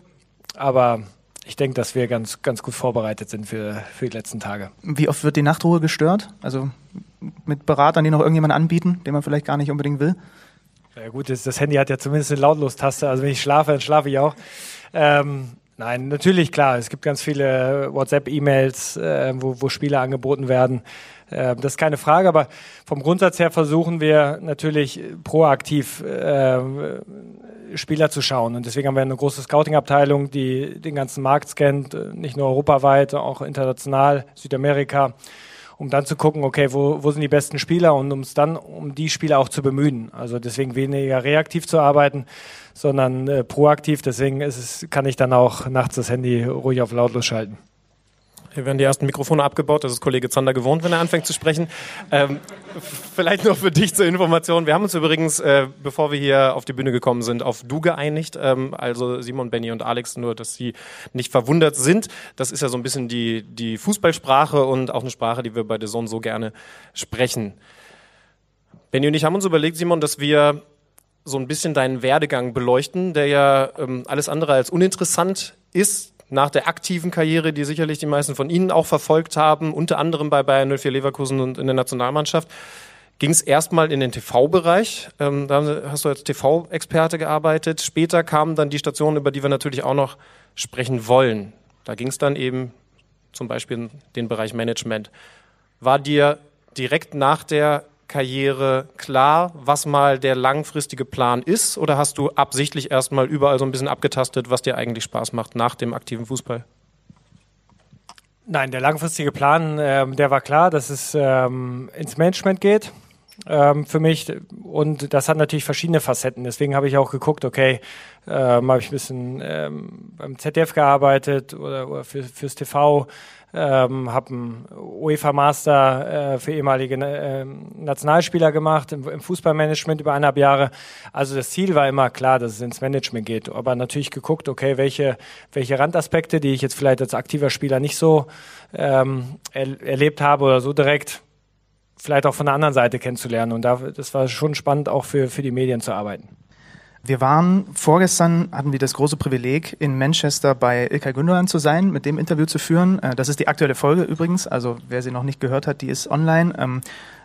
[0.56, 1.00] aber
[1.48, 4.70] ich denke, dass wir ganz, ganz gut vorbereitet sind für, für die letzten Tage.
[4.82, 6.28] Wie oft wird die Nachtruhe gestört?
[6.42, 6.70] Also
[7.46, 10.14] mit Beratern, die noch irgendjemanden anbieten, den man vielleicht gar nicht unbedingt will?
[10.94, 13.08] Ja gut, das, das Handy hat ja zumindest eine Lautlos-Taste.
[13.08, 14.36] Also wenn ich schlafe, dann schlafe ich auch.
[14.92, 16.76] Ähm, nein, natürlich, klar.
[16.76, 20.82] Es gibt ganz viele WhatsApp-E-Mails, äh, wo, wo Spiele angeboten werden.
[21.30, 22.48] Äh, das ist keine Frage, aber
[22.84, 26.60] vom Grundsatz her versuchen wir natürlich proaktiv äh,
[27.74, 28.56] Spieler zu schauen.
[28.56, 32.48] Und deswegen haben wir eine große Scouting-Abteilung, die den ganzen Markt scannt, äh, nicht nur
[32.48, 35.14] europaweit, auch international, Südamerika,
[35.78, 38.56] um dann zu gucken, okay, wo, wo sind die besten Spieler und um es dann
[38.56, 40.12] um die Spieler auch zu bemühen.
[40.12, 42.26] Also deswegen weniger reaktiv zu arbeiten,
[42.74, 44.02] sondern äh, proaktiv.
[44.02, 47.58] Deswegen ist es, kann ich dann auch nachts das Handy ruhig auf lautlos schalten.
[48.58, 49.84] Hier werden die ersten Mikrofone abgebaut.
[49.84, 51.68] Das ist Kollege Zander gewohnt, wenn er anfängt zu sprechen.
[52.10, 52.40] Ähm,
[53.14, 54.66] vielleicht noch für dich zur Information.
[54.66, 57.80] Wir haben uns übrigens, äh, bevor wir hier auf die Bühne gekommen sind, auf Du
[57.80, 58.36] geeinigt.
[58.36, 60.72] Ähm, also Simon, Benny und Alex, nur, dass sie
[61.12, 62.08] nicht verwundert sind.
[62.34, 65.62] Das ist ja so ein bisschen die, die Fußballsprache und auch eine Sprache, die wir
[65.62, 66.52] bei The Zone so gerne
[66.94, 67.54] sprechen.
[68.90, 70.62] Benny und ich haben uns überlegt, Simon, dass wir
[71.24, 76.50] so ein bisschen deinen Werdegang beleuchten, der ja ähm, alles andere als uninteressant ist nach
[76.50, 80.42] der aktiven Karriere, die sicherlich die meisten von Ihnen auch verfolgt haben, unter anderem bei
[80.42, 82.48] Bayern 04 Leverkusen und in der Nationalmannschaft,
[83.18, 85.08] ging es erstmal in den TV-Bereich.
[85.18, 87.80] Ähm, da hast du als TV-Experte gearbeitet.
[87.80, 90.16] Später kamen dann die Stationen, über die wir natürlich auch noch
[90.54, 91.52] sprechen wollen.
[91.84, 92.72] Da ging es dann eben
[93.32, 95.10] zum Beispiel in den Bereich Management.
[95.80, 96.38] War dir
[96.76, 101.78] direkt nach der Karriere klar, was mal der langfristige Plan ist?
[101.78, 105.54] Oder hast du absichtlich erstmal überall so ein bisschen abgetastet, was dir eigentlich Spaß macht
[105.54, 106.64] nach dem aktiven Fußball?
[108.46, 112.92] Nein, der langfristige Plan, ähm, der war klar, dass es ähm, ins Management geht
[113.46, 114.32] ähm, für mich.
[114.62, 116.44] Und das hat natürlich verschiedene Facetten.
[116.44, 117.80] Deswegen habe ich auch geguckt, okay,
[118.26, 123.06] ähm, habe ich ein bisschen ähm, beim ZDF gearbeitet oder, oder für, fürs TV
[123.54, 130.12] ähm, habe einen UEFA Master äh, für ehemalige äh, Nationalspieler gemacht im, im, Fußballmanagement über
[130.12, 130.70] eineinhalb Jahre.
[131.12, 133.48] Also das Ziel war immer klar, dass es ins Management geht.
[133.48, 135.16] Aber natürlich geguckt, okay, welche,
[135.52, 138.26] welche Randaspekte, die ich jetzt vielleicht als aktiver Spieler nicht so
[138.74, 141.22] ähm, er, erlebt habe oder so direkt,
[141.96, 143.52] vielleicht auch von der anderen Seite kennenzulernen.
[143.52, 146.36] Und da, das war schon spannend, auch für, für die Medien zu arbeiten.
[147.08, 151.90] Wir waren vorgestern, hatten wir das große Privileg, in Manchester bei Ilkay Gündogan zu sein,
[151.90, 152.98] mit dem Interview zu führen.
[152.98, 155.88] Äh, das ist die aktuelle Folge übrigens, also wer sie noch nicht gehört hat, die
[155.88, 156.52] ist online.
[156.58, 156.82] Ähm,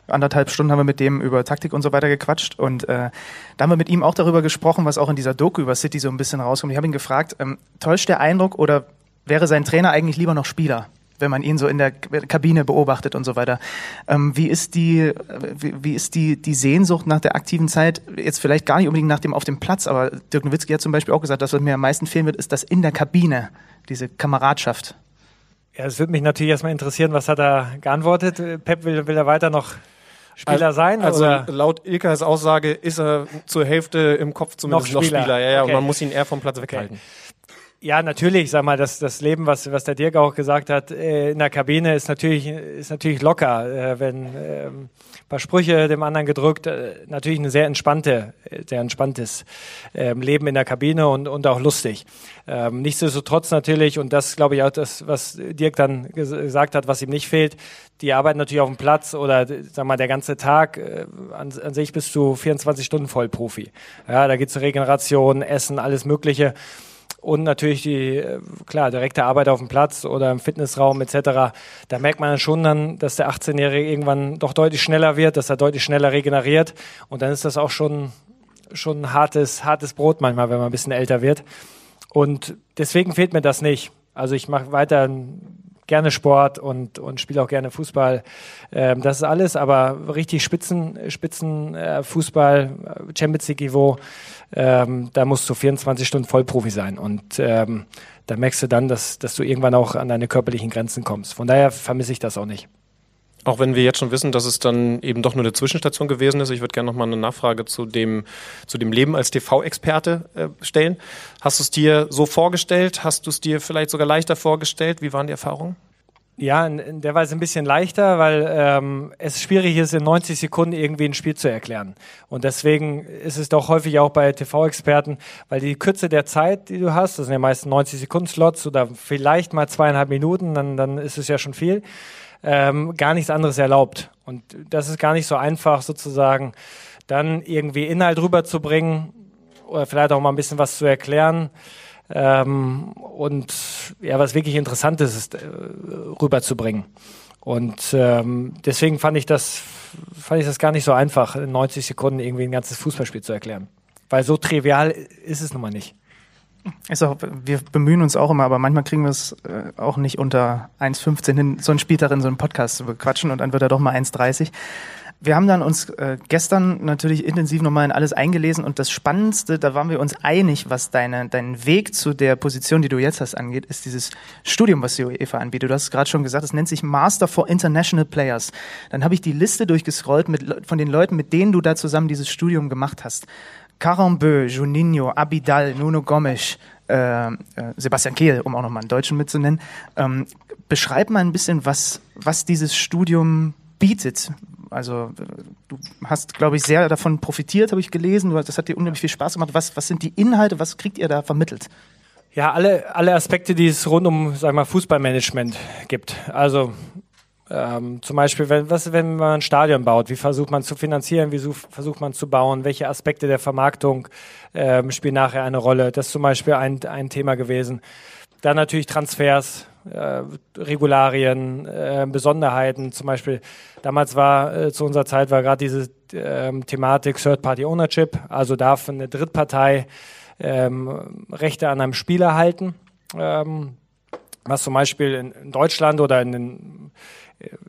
[0.08, 3.10] anderthalb Stunden haben wir mit dem über Taktik und so weiter gequatscht und äh,
[3.58, 6.00] da haben wir mit ihm auch darüber gesprochen, was auch in dieser Doku über City
[6.00, 6.72] so ein bisschen rauskommt.
[6.72, 8.86] Ich habe ihn gefragt, ähm, täuscht der Eindruck oder
[9.26, 10.88] wäre sein Trainer eigentlich lieber noch Spieler?
[11.24, 13.60] Wenn man ihn so in der Kabine beobachtet und so weiter.
[14.08, 15.14] Ähm, wie ist die,
[15.56, 18.02] wie, wie, ist die, die Sehnsucht nach der aktiven Zeit?
[18.16, 20.92] Jetzt vielleicht gar nicht unbedingt nach dem auf dem Platz, aber Dirk Nowitzki hat zum
[20.92, 23.50] Beispiel auch gesagt, dass was mir am meisten fehlen wird, ist das in der Kabine,
[23.90, 24.96] diese Kameradschaft.
[25.76, 28.64] Ja, es würde mich natürlich erstmal interessieren, was hat er geantwortet?
[28.64, 29.74] Pep will, will er weiter noch
[30.36, 31.02] Spieler sein?
[31.02, 31.46] Also oder?
[31.48, 35.20] laut Ilkas Aussage ist er zur Hälfte im Kopf zumindest noch Spieler.
[35.20, 35.40] Noch Spieler.
[35.40, 35.72] Ja, ja, okay.
[35.72, 36.98] und man muss ihn eher vom Platz weghalten.
[36.98, 37.33] Okay.
[37.84, 41.32] Ja, natürlich, sag mal, das, das Leben, was, was der Dirk auch gesagt hat, äh,
[41.32, 44.89] in der Kabine ist natürlich, ist natürlich locker, äh, wenn äh, ein
[45.28, 48.36] paar Sprüche dem anderen gedrückt, äh, natürlich ein sehr entspannte,
[48.69, 49.43] sehr entspanntes
[49.93, 52.06] äh, Leben in der Kabine und, und auch lustig.
[52.48, 57.02] Ähm, nichtsdestotrotz natürlich, und das glaube ich auch das, was Dirk dann gesagt hat, was
[57.02, 57.58] ihm nicht fehlt,
[58.00, 61.74] die Arbeit natürlich auf dem Platz oder sag mal, der ganze Tag, äh, an, an
[61.74, 63.74] sich bist du 24 Stunden Vollprofi.
[64.08, 66.54] Ja, da geht's Regeneration, Essen, alles Mögliche
[67.24, 71.54] und natürlich die, äh, klar, direkte Arbeit auf dem Platz oder im Fitnessraum etc.
[71.88, 75.58] Da merkt man schon dann, dass der 18-Jährige irgendwann doch deutlich schneller wird, dass er
[75.58, 76.74] deutlich schneller regeneriert
[77.10, 78.12] und dann ist das auch schon,
[78.74, 81.44] schon ein hartes, hartes Brot manchmal, wenn man ein bisschen älter wird.
[82.14, 83.92] Und deswegen fehlt mir das nicht.
[84.14, 85.10] Also ich mache weiter
[85.88, 88.24] gerne Sport und, und spiele auch gerne Fußball.
[88.72, 93.98] Ähm, das ist alles, aber richtig Spitzen, Spitzen äh, Fußball, äh, Champions League Niveau,
[94.56, 96.98] ähm, da musst du 24 Stunden Vollprofi sein.
[96.98, 97.86] Und ähm,
[98.28, 101.34] da merkst du dann, dass, dass du irgendwann auch an deine körperlichen Grenzen kommst.
[101.34, 102.67] Von daher vermisse ich das auch nicht.
[103.46, 106.40] Auch wenn wir jetzt schon wissen, dass es dann eben doch nur eine Zwischenstation gewesen
[106.40, 106.50] ist.
[106.50, 108.24] Ich würde gerne noch mal eine Nachfrage zu dem,
[108.68, 110.98] zu dem Leben als TV-Experte äh, stellen.
[111.42, 113.04] Hast du es dir so vorgestellt?
[113.04, 115.02] Hast du es dir vielleicht sogar leichter vorgestellt?
[115.02, 115.76] Wie waren die Erfahrungen?
[116.36, 120.74] Ja, in, der Weise ein bisschen leichter, weil ähm, es schwierig ist, in 90 Sekunden
[120.74, 121.94] irgendwie ein Spiel zu erklären.
[122.28, 126.80] Und deswegen ist es doch häufig auch bei TV-Experten, weil die Kürze der Zeit, die
[126.80, 130.76] du hast, das sind ja meist 90 Sekunden Slots oder vielleicht mal zweieinhalb Minuten, dann,
[130.76, 131.84] dann ist es ja schon viel,
[132.44, 134.12] ähm, gar nichts anderes erlaubt.
[134.26, 136.54] Und das ist gar nicht so einfach sozusagen,
[137.08, 139.14] dann irgendwie Inhalt rüberzubringen
[139.68, 141.50] oder vielleicht auch mal ein bisschen was zu erklären.
[142.10, 143.54] Ähm, und
[144.02, 145.40] ja, was wirklich Interessantes ist, äh,
[146.22, 146.86] rüberzubringen.
[147.40, 149.64] Und ähm, deswegen fand ich das
[150.18, 153.34] fand ich das gar nicht so einfach, in 90 Sekunden irgendwie ein ganzes Fußballspiel zu
[153.34, 153.68] erklären.
[154.10, 155.96] Weil so trivial ist es nun mal nicht.
[156.88, 160.17] Ist auch, wir bemühen uns auch immer, aber manchmal kriegen wir es äh, auch nicht
[160.17, 163.62] unter 1,15 hin, so einen Spieltag in so einem Podcast zu bequatschen und dann wird
[163.63, 164.52] er doch mal 1,30
[165.26, 169.58] wir haben dann uns äh, gestern natürlich intensiv nochmal in alles eingelesen und das Spannendste,
[169.58, 173.21] da waren wir uns einig, was deine, deinen Weg zu der Position, die du jetzt
[173.21, 174.12] hast, angeht, ist dieses
[174.43, 175.69] Studium, was die UEFA anbietet.
[175.69, 178.52] Du hast es gerade schon gesagt, es nennt sich Master for International Players.
[178.89, 182.10] Dann habe ich die Liste durchgescrollt mit, von den Leuten, mit denen du da zusammen
[182.10, 183.26] dieses Studium gemacht hast.
[183.80, 186.58] Carambeu, Juninho, Abidal, Nuno Gomes,
[186.88, 187.34] äh, äh,
[187.78, 189.60] Sebastian Kehl, um auch nochmal einen Deutschen mitzunennen.
[189.96, 190.26] Ähm,
[190.70, 194.32] beschreib mal ein bisschen, was, was dieses Studium bietet,
[194.74, 195.12] also
[195.68, 198.34] du hast, glaube ich, sehr davon profitiert, habe ich gelesen.
[198.34, 199.52] Das hat dir unheimlich viel Spaß gemacht.
[199.54, 200.60] Was, was sind die Inhalte?
[200.60, 201.68] Was kriegt ihr da vermittelt?
[202.34, 205.56] Ja, alle, alle Aspekte, die es rund um, sag mal, Fußballmanagement
[205.88, 206.16] gibt.
[206.30, 206.74] Also
[207.54, 211.32] ähm, zum Beispiel, wenn, was, wenn man ein Stadion baut, wie versucht man zu finanzieren,
[211.32, 214.08] wie versucht man zu bauen, welche Aspekte der Vermarktung
[214.56, 215.92] ähm, spielen nachher eine Rolle.
[215.92, 217.82] Das ist zum Beispiel ein, ein Thema gewesen.
[218.42, 220.24] Dann natürlich Transfers, äh,
[220.58, 222.92] Regularien, äh, Besonderheiten.
[222.92, 223.39] Zum Beispiel
[223.84, 228.89] damals war äh, zu unserer Zeit war gerade diese ähm, Thematik Third-Party Ownership, also darf
[228.89, 229.86] eine Drittpartei
[230.39, 232.74] ähm, Rechte an einem Spieler halten,
[233.16, 233.78] ähm,
[234.44, 236.92] was zum Beispiel in, Deutschland oder in den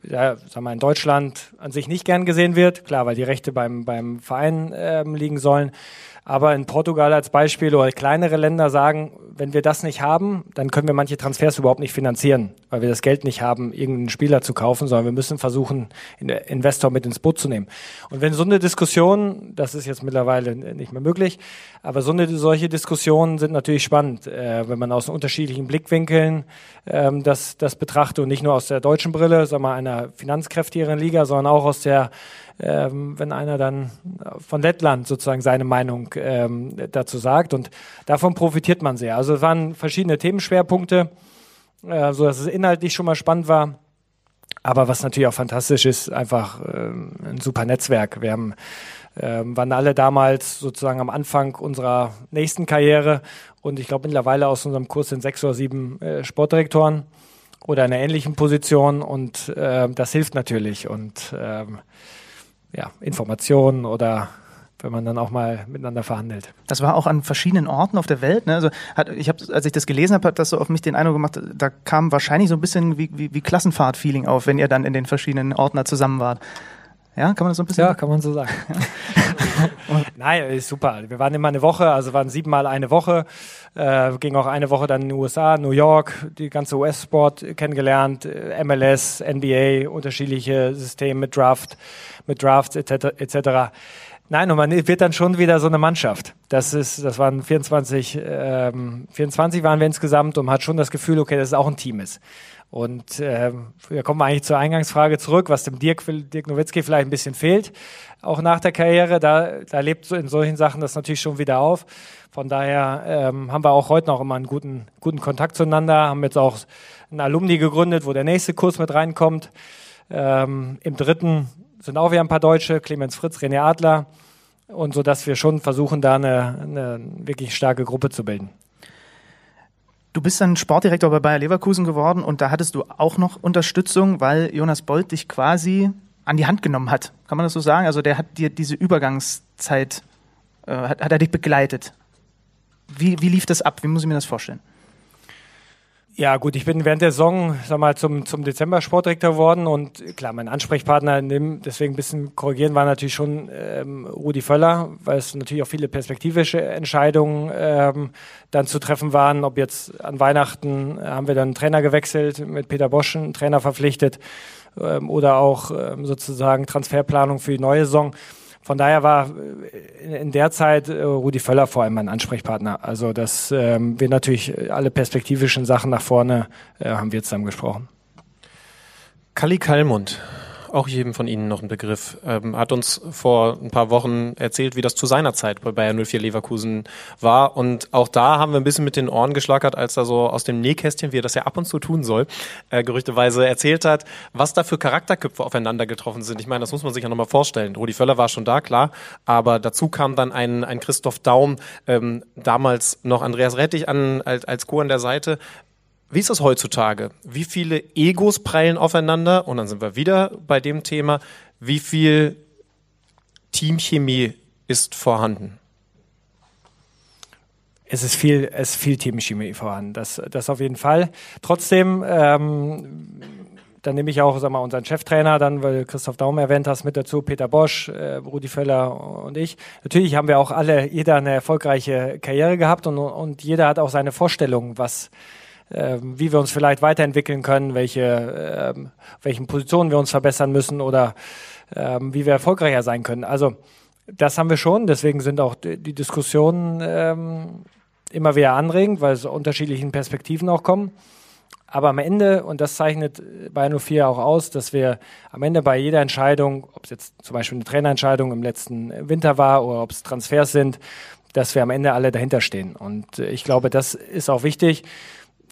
[0.03, 3.51] ja, sagen wir in Deutschland an sich nicht gern gesehen wird, klar, weil die Rechte
[3.51, 5.71] beim, beim Verein ähm, liegen sollen.
[6.23, 10.71] Aber in Portugal als Beispiel oder kleinere Länder sagen, wenn wir das nicht haben, dann
[10.71, 14.41] können wir manche Transfers überhaupt nicht finanzieren, weil wir das Geld nicht haben, irgendeinen Spieler
[14.41, 15.87] zu kaufen, sondern wir müssen versuchen,
[16.19, 17.67] einen Investor mit ins Boot zu nehmen.
[18.09, 21.39] Und wenn so eine Diskussion, das ist jetzt mittlerweile nicht mehr möglich,
[21.83, 26.43] aber so eine, solche Diskussionen sind natürlich spannend, äh, wenn man aus unterschiedlichen Blickwinkeln
[26.85, 30.09] ähm, das, das betrachtet und nicht nur aus der deutschen Brille, sagen wir mal, einer
[30.17, 32.11] finanzkräftigeren Liga, sondern auch aus der
[32.59, 33.91] ähm, wenn einer dann
[34.39, 37.53] von Lettland sozusagen seine Meinung ähm, dazu sagt.
[37.53, 37.69] Und
[38.05, 39.17] davon profitiert man sehr.
[39.17, 41.09] Also es waren verschiedene Themenschwerpunkte,
[42.13, 43.79] so dass es inhaltlich schon mal spannend war.
[44.63, 48.21] Aber was natürlich auch fantastisch ist, einfach ähm, ein super Netzwerk.
[48.21, 48.55] Wir haben
[49.17, 53.21] ähm, waren alle damals sozusagen am Anfang unserer nächsten Karriere
[53.61, 57.03] und ich glaube mittlerweile aus unserem Kurs sind sechs oder sieben äh, Sportdirektoren
[57.65, 61.79] oder in einer ähnlichen Position und äh, das hilft natürlich und ähm,
[62.73, 64.29] ja, Informationen oder
[64.85, 66.53] wenn man dann auch mal miteinander verhandelt.
[66.67, 68.45] Das war auch an verschiedenen Orten auf der Welt.
[68.45, 68.53] Ne?
[68.53, 70.95] Also hat, ich habe, als ich das gelesen habe, hat das so auf mich den
[70.95, 74.67] Eindruck gemacht, da kam wahrscheinlich so ein bisschen wie, wie, wie Klassenfahrt-Feeling auf, wenn ihr
[74.67, 76.39] dann in den verschiedenen Orten da zusammen wart.
[77.15, 77.83] Ja, kann man das so ein bisschen?
[77.83, 78.51] Ja, kann man so sagen.
[80.17, 81.01] Nein, ist super.
[81.07, 83.25] Wir waren immer eine Woche, also waren siebenmal eine Woche.
[83.73, 88.25] Äh, ging auch eine Woche dann in den USA, New York, die ganze US-Sport kennengelernt,
[88.25, 91.77] äh, MLS, NBA, unterschiedliche Systeme mit Draft,
[92.27, 93.05] mit Drafts etc.
[93.17, 93.71] etc.
[94.27, 96.33] Nein, und man wird dann schon wieder so eine Mannschaft.
[96.49, 100.89] Das ist, das waren 24, ähm, 24 waren wir insgesamt und man hat schon das
[100.89, 102.19] Gefühl, okay, dass es auch ein Team ist.
[102.71, 103.53] Und äh,
[103.87, 107.71] wir kommen eigentlich zur Eingangsfrage zurück, was dem Dirk, Dirk Nowitzki vielleicht ein bisschen fehlt,
[108.23, 109.19] auch nach der Karriere.
[109.19, 111.85] Da, da lebt in solchen Sachen das natürlich schon wieder auf.
[112.31, 116.23] Von daher ähm, haben wir auch heute noch immer einen guten, guten Kontakt zueinander, haben
[116.23, 116.57] jetzt auch
[117.11, 119.51] einen Alumni gegründet, wo der nächste Kurs mit reinkommt.
[120.09, 121.47] Ähm, Im dritten
[121.85, 124.07] sind auch wieder ein paar Deutsche, Clemens Fritz, René Adler.
[124.67, 128.49] Und so, dass wir schon versuchen, da eine, eine wirklich starke Gruppe zu bilden.
[130.11, 134.21] Du bist dann Sportdirektor bei Bayer Leverkusen geworden und da hattest du auch noch Unterstützung,
[134.21, 135.91] weil Jonas Bolt dich quasi
[136.23, 137.11] an die Hand genommen hat.
[137.27, 137.85] Kann man das so sagen?
[137.85, 140.01] Also der hat dir diese Übergangszeit,
[140.65, 141.93] äh, hat, hat er dich begleitet.
[142.87, 143.83] Wie, wie lief das ab?
[143.83, 144.61] Wie muss ich mir das vorstellen?
[146.17, 150.15] Ja, gut, ich bin während der Saison, sag mal, zum, zum Dezember Sportdirektor geworden und
[150.15, 154.91] klar, mein Ansprechpartner in dem, deswegen ein bisschen korrigieren, war natürlich schon ähm, Rudi Völler,
[155.03, 158.11] weil es natürlich auch viele perspektivische Entscheidungen ähm,
[158.49, 159.43] dann zu treffen waren.
[159.43, 163.33] Ob jetzt an Weihnachten äh, haben wir dann einen Trainer gewechselt, mit Peter Bosch einen
[163.33, 164.17] Trainer verpflichtet
[164.79, 168.15] ähm, oder auch ähm, sozusagen Transferplanung für die neue Saison.
[168.65, 172.83] Von daher war äh, in der Zeit äh, Rudi Völler vor allem mein Ansprechpartner.
[172.83, 176.47] Also dass ähm, wir natürlich alle perspektivischen Sachen nach vorne
[176.79, 177.87] äh, haben wir zusammen gesprochen.
[179.35, 180.19] Kalli Kallmund
[180.75, 182.17] auch jedem von Ihnen noch ein Begriff.
[182.25, 186.03] Ähm, hat uns vor ein paar Wochen erzählt, wie das zu seiner Zeit bei Bayern
[186.03, 186.83] 04 Leverkusen
[187.21, 187.55] war.
[187.55, 190.43] Und auch da haben wir ein bisschen mit den Ohren geschlackert, als er so aus
[190.43, 192.27] dem Nähkästchen, wie er das ja ab und zu tun soll,
[192.69, 196.41] äh, gerüchteweise erzählt hat, was da für Charakterköpfe aufeinander getroffen sind.
[196.41, 197.75] Ich meine, das muss man sich ja nochmal vorstellen.
[197.75, 198.91] Rudi Völler war schon da, klar.
[199.25, 201.55] Aber dazu kam dann ein, ein Christoph Daum,
[201.87, 204.81] ähm, damals noch Andreas Rettich an, als, als Co.
[204.81, 205.39] an der Seite.
[206.09, 207.09] Wie ist das heutzutage?
[207.23, 209.47] Wie viele Egos prallen aufeinander?
[209.47, 211.19] Und dann sind wir wieder bei dem Thema,
[211.59, 212.35] wie viel
[213.51, 214.33] Teamchemie
[214.67, 215.59] ist vorhanden?
[217.85, 219.93] Es ist viel, es ist viel Teamchemie vorhanden.
[219.93, 221.09] Das, das auf jeden Fall.
[221.41, 223.21] Trotzdem, ähm,
[223.81, 226.97] dann nehme ich auch sag mal, unseren Cheftrainer, dann, weil Christoph Daum erwähnt hast, mit
[226.97, 229.57] dazu, Peter Bosch, äh, Rudi Völler und ich.
[229.83, 233.89] Natürlich haben wir auch alle, jeder eine erfolgreiche Karriere gehabt und, und jeder hat auch
[233.89, 235.11] seine Vorstellung, was,
[235.69, 241.15] wie wir uns vielleicht weiterentwickeln können, welche, ähm, welchen Positionen wir uns verbessern müssen oder
[241.75, 243.23] ähm, wie wir erfolgreicher sein können.
[243.23, 243.55] Also
[244.07, 247.63] das haben wir schon, deswegen sind auch die, die Diskussionen ähm,
[248.11, 250.91] immer wieder anregend, weil es unterschiedlichen Perspektiven auch kommen.
[251.67, 253.21] Aber am Ende, und das zeichnet
[253.53, 254.99] Bayern 04 auch aus, dass wir
[255.31, 259.37] am Ende bei jeder Entscheidung, ob es jetzt zum Beispiel eine Trainerentscheidung im letzten Winter
[259.37, 260.79] war oder ob es Transfers sind,
[261.33, 262.75] dass wir am Ende alle dahinter stehen.
[262.75, 264.83] Und äh, ich glaube, das ist auch wichtig.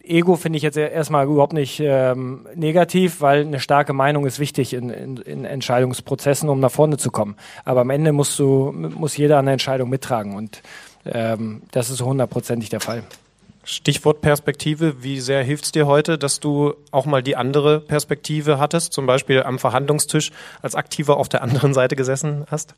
[0.04, 4.74] Ego finde ich jetzt erstmal überhaupt nicht ähm, negativ, weil eine starke Meinung ist wichtig
[4.74, 7.36] in, in, in, Entscheidungsprozessen, um nach vorne zu kommen.
[7.64, 10.62] Aber am Ende musst du, muss jeder eine Entscheidung mittragen und
[11.06, 13.04] ähm, das ist hundertprozentig der Fall.
[13.64, 15.04] Stichwort Perspektive.
[15.04, 19.06] Wie sehr hilft es dir heute, dass du auch mal die andere Perspektive hattest, zum
[19.06, 22.76] Beispiel am Verhandlungstisch als Aktiver auf der anderen Seite gesessen hast?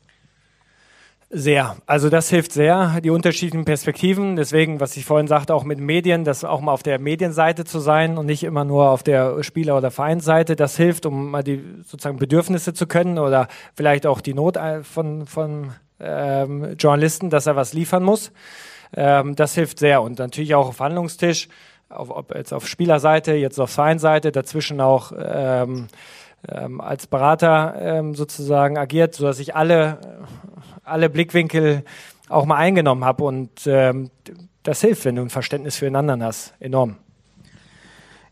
[1.28, 1.76] Sehr.
[1.86, 4.36] Also das hilft sehr, die unterschiedlichen Perspektiven.
[4.36, 7.80] Deswegen, was ich vorhin sagte, auch mit Medien, das auch mal auf der Medienseite zu
[7.80, 10.54] sein und nicht immer nur auf der Spieler- oder Vereinsseite.
[10.54, 15.26] Das hilft, um mal die sozusagen Bedürfnisse zu können oder vielleicht auch die Not von,
[15.26, 18.30] von ähm, Journalisten, dass er was liefern muss.
[18.94, 20.02] Ähm, das hilft sehr.
[20.02, 21.48] Und natürlich auch auf Handlungstisch,
[21.88, 25.88] auf, ob jetzt auf Spielerseite, jetzt auf Vereinsseite, dazwischen auch ähm,
[26.48, 29.98] ähm, als Berater ähm, sozusagen agiert, sodass ich alle
[30.86, 31.84] alle Blickwinkel
[32.28, 33.24] auch mal eingenommen habe.
[33.24, 34.10] Und ähm,
[34.62, 36.54] das hilft, wenn du ein Verständnis füreinander hast.
[36.60, 36.96] Enorm.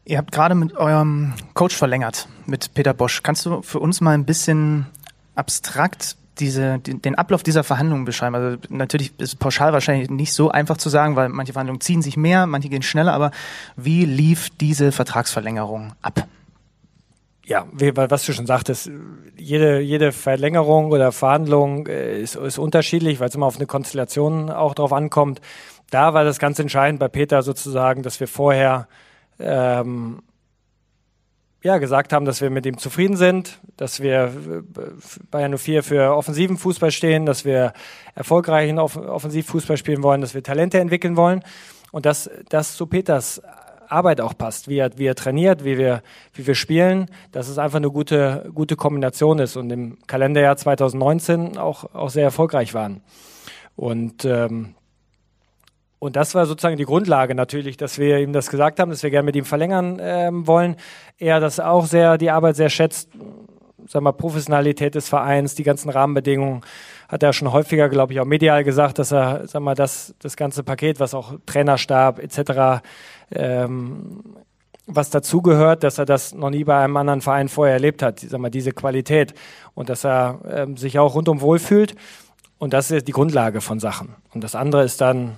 [0.04, 3.22] Ihr habt gerade mit eurem Coach verlängert, mit Peter Bosch.
[3.22, 4.86] Kannst du für uns mal ein bisschen
[5.34, 8.34] abstrakt diese, den Ablauf dieser Verhandlungen beschreiben?
[8.34, 12.18] Also natürlich ist pauschal wahrscheinlich nicht so einfach zu sagen, weil manche Verhandlungen ziehen sich
[12.18, 13.30] mehr, manche gehen schneller, aber
[13.76, 16.26] wie lief diese Vertragsverlängerung ab?
[17.46, 18.90] Ja, wie, was du schon sagtest,
[19.36, 24.50] jede, jede Verlängerung oder Verhandlung äh, ist, ist unterschiedlich, weil es immer auf eine Konstellation
[24.50, 25.40] auch drauf ankommt.
[25.90, 28.88] Da war das ganz entscheidend bei Peter sozusagen, dass wir vorher
[29.38, 30.22] ähm,
[31.62, 34.62] ja, gesagt haben, dass wir mit ihm zufrieden sind, dass wir
[35.30, 37.72] bei 04 für offensiven Fußball stehen, dass wir
[38.14, 41.42] erfolgreichen Off Offensivfußball spielen wollen, dass wir Talente entwickeln wollen
[41.90, 43.40] und dass das zu Peters
[43.94, 46.02] Arbeit auch passt, wie er, wie er trainiert, wie wir,
[46.34, 51.56] wie wir spielen, dass es einfach eine gute, gute Kombination ist und im Kalenderjahr 2019
[51.56, 53.02] auch, auch sehr erfolgreich waren.
[53.76, 54.74] Und, ähm,
[55.98, 59.10] und das war sozusagen die Grundlage natürlich, dass wir ihm das gesagt haben, dass wir
[59.10, 60.76] gerne mit ihm verlängern ähm, wollen.
[61.18, 63.10] Er das auch sehr, die Arbeit sehr schätzt,
[63.86, 66.62] sag mal, Professionalität des Vereins, die ganzen Rahmenbedingungen
[67.14, 70.36] hat er schon häufiger, glaube ich, auch medial gesagt, dass er, sag mal, das, das
[70.36, 72.82] ganze Paket, was auch Trainerstab etc.,
[73.30, 74.34] ähm,
[74.88, 78.40] was dazugehört, dass er das noch nie bei einem anderen Verein vorher erlebt hat, sag
[78.40, 79.32] mal, diese Qualität
[79.74, 81.94] und dass er ähm, sich auch rundum wohlfühlt.
[82.58, 84.16] Und das ist die Grundlage von Sachen.
[84.34, 85.36] Und das andere ist dann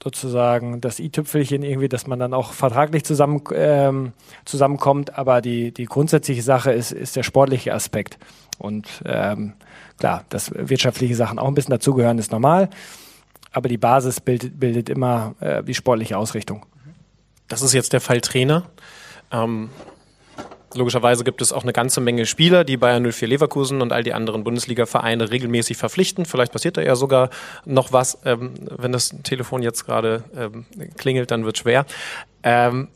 [0.00, 4.12] sozusagen das i-Tüpfelchen irgendwie, dass man dann auch vertraglich zusammen, ähm,
[4.44, 5.18] zusammenkommt.
[5.18, 8.16] Aber die, die grundsätzliche Sache ist, ist der sportliche Aspekt.
[8.58, 9.54] Und ähm,
[9.98, 12.68] klar, dass wirtschaftliche Sachen auch ein bisschen dazugehören, ist normal.
[13.52, 16.66] Aber die Basis bildet, bildet immer äh, die sportliche Ausrichtung.
[17.48, 18.64] Das ist jetzt der Fall Trainer.
[19.32, 19.70] Ähm,
[20.74, 24.12] logischerweise gibt es auch eine ganze Menge Spieler, die Bayern 04 Leverkusen und all die
[24.12, 26.26] anderen Bundesliga-Vereine regelmäßig verpflichten.
[26.26, 27.30] Vielleicht passiert da ja sogar
[27.64, 28.18] noch was.
[28.24, 31.86] Ähm, wenn das Telefon jetzt gerade ähm, klingelt, dann wird schwer.
[32.42, 32.88] Ähm,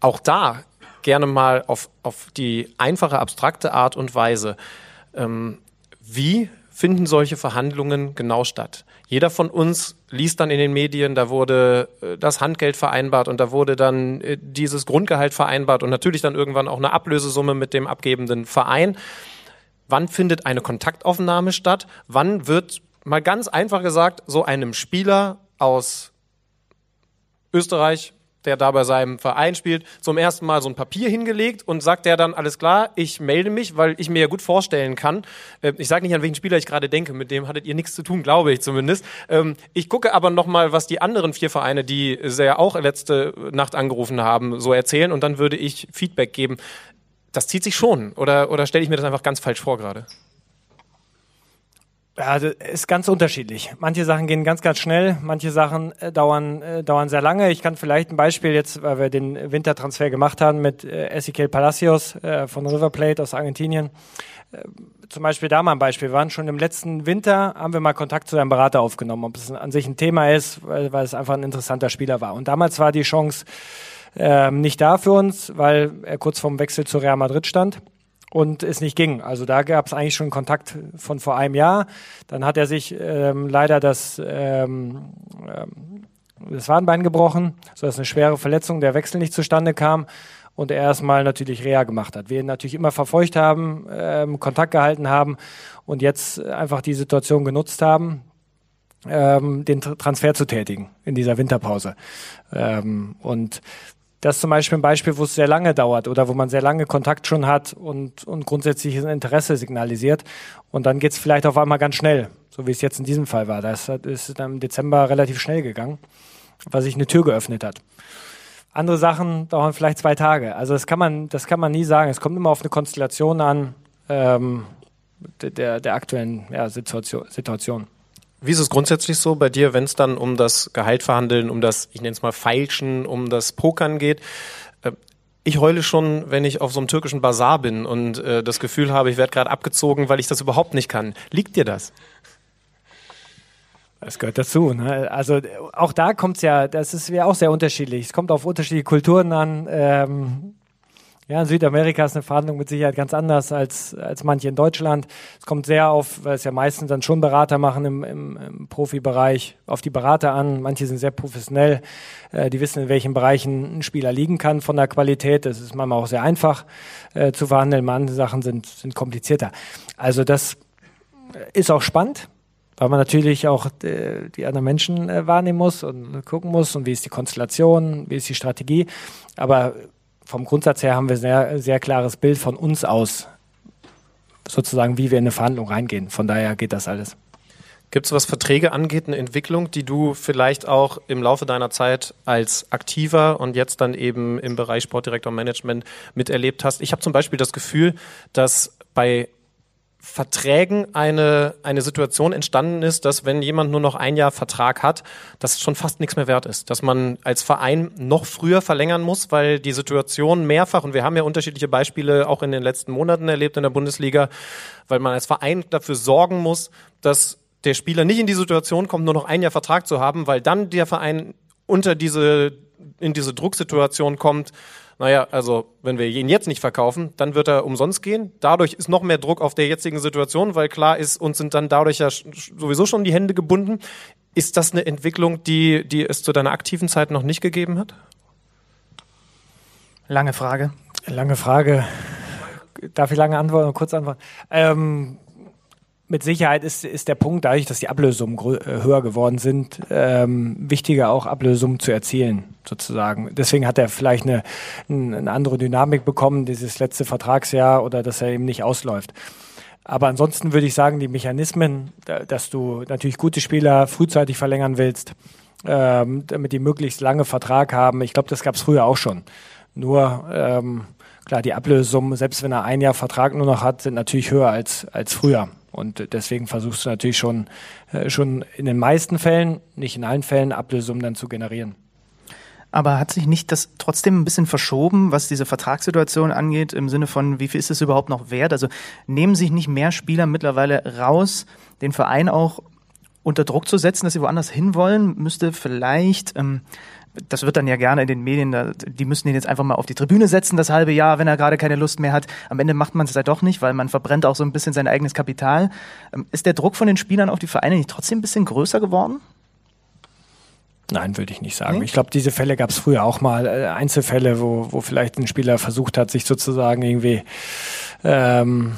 [0.00, 0.62] auch da
[1.02, 4.56] gerne mal auf, auf die einfache, abstrakte Art und Weise.
[5.14, 5.58] Ähm,
[6.06, 8.84] wie finden solche Verhandlungen genau statt?
[9.08, 13.38] Jeder von uns liest dann in den Medien, da wurde äh, das Handgeld vereinbart und
[13.38, 17.72] da wurde dann äh, dieses Grundgehalt vereinbart und natürlich dann irgendwann auch eine Ablösesumme mit
[17.72, 18.96] dem abgebenden Verein.
[19.88, 21.86] Wann findet eine Kontaktaufnahme statt?
[22.08, 26.12] Wann wird, mal ganz einfach gesagt, so einem Spieler aus
[27.52, 28.12] Österreich,
[28.46, 32.06] der da bei seinem Verein spielt, zum ersten Mal so ein Papier hingelegt und sagt
[32.06, 35.24] der dann, alles klar, ich melde mich, weil ich mir ja gut vorstellen kann,
[35.62, 37.94] äh, ich sage nicht, an welchen Spieler ich gerade denke, mit dem hattet ihr nichts
[37.94, 39.04] zu tun, glaube ich zumindest.
[39.28, 43.74] Ähm, ich gucke aber nochmal, was die anderen vier Vereine, die sehr auch letzte Nacht
[43.74, 46.56] angerufen haben, so erzählen und dann würde ich Feedback geben.
[47.32, 50.06] Das zieht sich schon oder, oder stelle ich mir das einfach ganz falsch vor gerade?
[52.16, 53.74] Also ist ganz unterschiedlich.
[53.78, 57.50] Manche Sachen gehen ganz, ganz schnell, manche Sachen äh, dauern, äh, dauern sehr lange.
[57.50, 61.48] Ich kann vielleicht ein Beispiel jetzt, weil wir den Wintertransfer gemacht haben mit äh, Ezequiel
[61.48, 63.90] Palacios äh, von River Plate aus Argentinien.
[64.52, 64.62] Äh,
[65.10, 66.08] zum Beispiel da mal ein Beispiel.
[66.08, 69.36] Wir waren schon im letzten Winter, haben wir mal Kontakt zu einem Berater aufgenommen, ob
[69.36, 72.32] es an sich ein Thema ist, weil, weil es einfach ein interessanter Spieler war.
[72.32, 73.44] Und damals war die Chance
[74.16, 77.82] ähm, nicht da für uns, weil er kurz vorm Wechsel zu Real Madrid stand
[78.32, 79.20] und es nicht ging.
[79.22, 81.86] Also da gab es eigentlich schon Kontakt von vor einem Jahr.
[82.26, 85.12] Dann hat er sich ähm, leider das, ähm,
[85.46, 86.04] ähm,
[86.50, 90.06] das Wadenbein gebrochen, sodass eine schwere Verletzung, der Wechsel nicht zustande kam
[90.54, 92.30] und er erstmal natürlich Reha gemacht hat.
[92.30, 95.36] Wir ihn natürlich immer verfolgt haben, ähm, Kontakt gehalten haben
[95.84, 98.22] und jetzt einfach die Situation genutzt haben,
[99.08, 101.94] ähm, den Transfer zu tätigen in dieser Winterpause.
[102.52, 103.60] Ähm, und
[104.20, 106.62] das ist zum Beispiel ein Beispiel, wo es sehr lange dauert oder wo man sehr
[106.62, 110.24] lange Kontakt schon hat und, und grundsätzliches Interesse signalisiert.
[110.70, 113.26] Und dann geht es vielleicht auf einmal ganz schnell, so wie es jetzt in diesem
[113.26, 113.60] Fall war.
[113.60, 115.98] Das ist dann im Dezember relativ schnell gegangen,
[116.70, 117.82] weil sich eine Tür geöffnet hat.
[118.72, 120.56] Andere Sachen dauern vielleicht zwei Tage.
[120.56, 122.10] Also das kann man, das kann man nie sagen.
[122.10, 123.74] Es kommt immer auf eine Konstellation an
[124.08, 124.64] ähm,
[125.40, 127.86] der, der aktuellen ja, Situation.
[128.46, 131.60] Wie ist es grundsätzlich so bei dir, wenn es dann um das Gehalt verhandeln, um
[131.60, 134.20] das, ich nenne es mal Feilschen, um das Pokern geht?
[134.82, 134.92] Äh,
[135.44, 138.92] ich heule schon, wenn ich auf so einem türkischen Bazar bin und äh, das Gefühl
[138.92, 141.14] habe, ich werde gerade abgezogen, weil ich das überhaupt nicht kann.
[141.30, 141.92] Liegt dir das?
[144.00, 144.72] Das gehört dazu.
[144.72, 145.10] Ne?
[145.10, 145.40] Also
[145.72, 148.06] auch da kommt es ja, das ist ja auch sehr unterschiedlich.
[148.06, 149.66] Es kommt auf unterschiedliche Kulturen an.
[149.70, 150.54] Ähm,
[151.28, 155.08] ja, in Südamerika ist eine Verhandlung mit Sicherheit ganz anders als, als manche in Deutschland.
[155.40, 158.68] Es kommt sehr auf, weil es ja meistens dann schon Berater machen im, im, im
[158.68, 160.62] Profibereich, auf die Berater an.
[160.62, 161.82] Manche sind sehr professionell,
[162.30, 165.46] äh, die wissen, in welchen Bereichen ein Spieler liegen kann von der Qualität.
[165.46, 166.64] Das ist manchmal auch sehr einfach
[167.14, 167.84] äh, zu verhandeln.
[167.84, 169.50] Manche Sachen sind, sind komplizierter.
[169.96, 170.56] Also das
[171.52, 172.28] ist auch spannend
[172.78, 176.84] weil man natürlich auch äh, die anderen Menschen äh, wahrnehmen muss und gucken muss und
[176.84, 178.86] wie ist die Konstellation, wie ist die Strategie.
[179.36, 179.74] Aber
[180.26, 183.28] vom Grundsatz her haben wir sehr, sehr klares Bild von uns aus,
[184.46, 186.10] sozusagen, wie wir in eine Verhandlung reingehen.
[186.10, 187.16] Von daher geht das alles.
[187.92, 192.14] Gibt es, was Verträge angeht, eine Entwicklung, die du vielleicht auch im Laufe deiner Zeit
[192.24, 196.82] als Aktiver und jetzt dann eben im Bereich Sportdirektor Management miterlebt hast?
[196.82, 197.94] Ich habe zum Beispiel das Gefühl,
[198.32, 199.28] dass bei
[200.08, 205.02] Verträgen eine, eine Situation entstanden ist, dass wenn jemand nur noch ein Jahr Vertrag hat,
[205.40, 206.70] das schon fast nichts mehr wert ist.
[206.70, 211.16] Dass man als Verein noch früher verlängern muss, weil die Situation mehrfach, und wir haben
[211.16, 214.30] ja unterschiedliche Beispiele auch in den letzten Monaten erlebt in der Bundesliga,
[214.86, 219.04] weil man als Verein dafür sorgen muss, dass der Spieler nicht in die Situation kommt,
[219.04, 221.34] nur noch ein Jahr Vertrag zu haben, weil dann der Verein
[221.66, 222.52] unter diese,
[223.00, 224.52] in diese Drucksituation kommt,
[224.98, 228.32] naja, also wenn wir ihn jetzt nicht verkaufen, dann wird er umsonst gehen.
[228.40, 231.68] Dadurch ist noch mehr Druck auf der jetzigen Situation, weil klar ist, uns sind dann
[231.68, 233.80] dadurch ja sowieso schon die Hände gebunden.
[234.34, 237.94] Ist das eine Entwicklung, die, die es zu deiner aktiven Zeit noch nicht gegeben hat?
[240.08, 240.72] Lange Frage.
[241.06, 241.84] Lange Frage.
[242.94, 244.20] Darf ich lange antworten, kurz antworten?
[244.50, 245.18] Ähm,
[246.08, 250.56] mit Sicherheit ist, ist der Punkt, dadurch, dass die Ablösungen äh, höher geworden sind, ähm,
[250.58, 253.34] wichtiger auch Ablösungen zu erzielen, sozusagen.
[253.34, 254.42] Deswegen hat er vielleicht eine,
[254.88, 259.14] eine andere Dynamik bekommen, dieses letzte Vertragsjahr oder dass er eben nicht ausläuft.
[259.84, 261.92] Aber ansonsten würde ich sagen, die Mechanismen,
[262.28, 265.12] dass du natürlich gute Spieler frühzeitig verlängern willst,
[265.64, 269.22] ähm, damit die möglichst lange Vertrag haben, ich glaube, das gab es früher auch schon.
[269.74, 270.86] Nur ähm,
[271.24, 274.48] klar, die Ablösesummen, selbst wenn er ein Jahr Vertrag nur noch hat, sind natürlich höher
[274.48, 275.48] als, als früher.
[275.76, 277.46] Und deswegen versuchst du natürlich schon,
[277.92, 281.74] äh, schon in den meisten Fällen, nicht in allen Fällen, Ablösungen dann zu generieren.
[282.70, 287.06] Aber hat sich nicht das trotzdem ein bisschen verschoben, was diese Vertragssituation angeht, im Sinne
[287.06, 288.52] von, wie viel ist es überhaupt noch wert?
[288.52, 288.68] Also
[289.06, 291.46] nehmen sich nicht mehr Spieler mittlerweile raus,
[291.82, 292.60] den Verein auch
[293.22, 295.14] unter Druck zu setzen, dass sie woanders hinwollen?
[295.16, 296.62] Müsste vielleicht ähm,
[297.28, 299.74] das wird dann ja gerne in den Medien, da, die müssen ihn jetzt einfach mal
[299.74, 302.26] auf die Tribüne setzen, das halbe Jahr, wenn er gerade keine Lust mehr hat.
[302.50, 304.72] Am Ende macht man es ja doch nicht, weil man verbrennt auch so ein bisschen
[304.72, 305.70] sein eigenes Kapital.
[306.12, 308.80] Ähm, ist der Druck von den Spielern auf die Vereine nicht trotzdem ein bisschen größer
[308.80, 309.20] geworden?
[310.90, 311.82] Nein, würde ich nicht sagen.
[311.82, 315.26] Ich glaube, diese Fälle gab es früher auch mal, äh, Einzelfälle, wo, wo vielleicht ein
[315.26, 317.22] Spieler versucht hat, sich sozusagen irgendwie
[318.04, 318.76] ähm,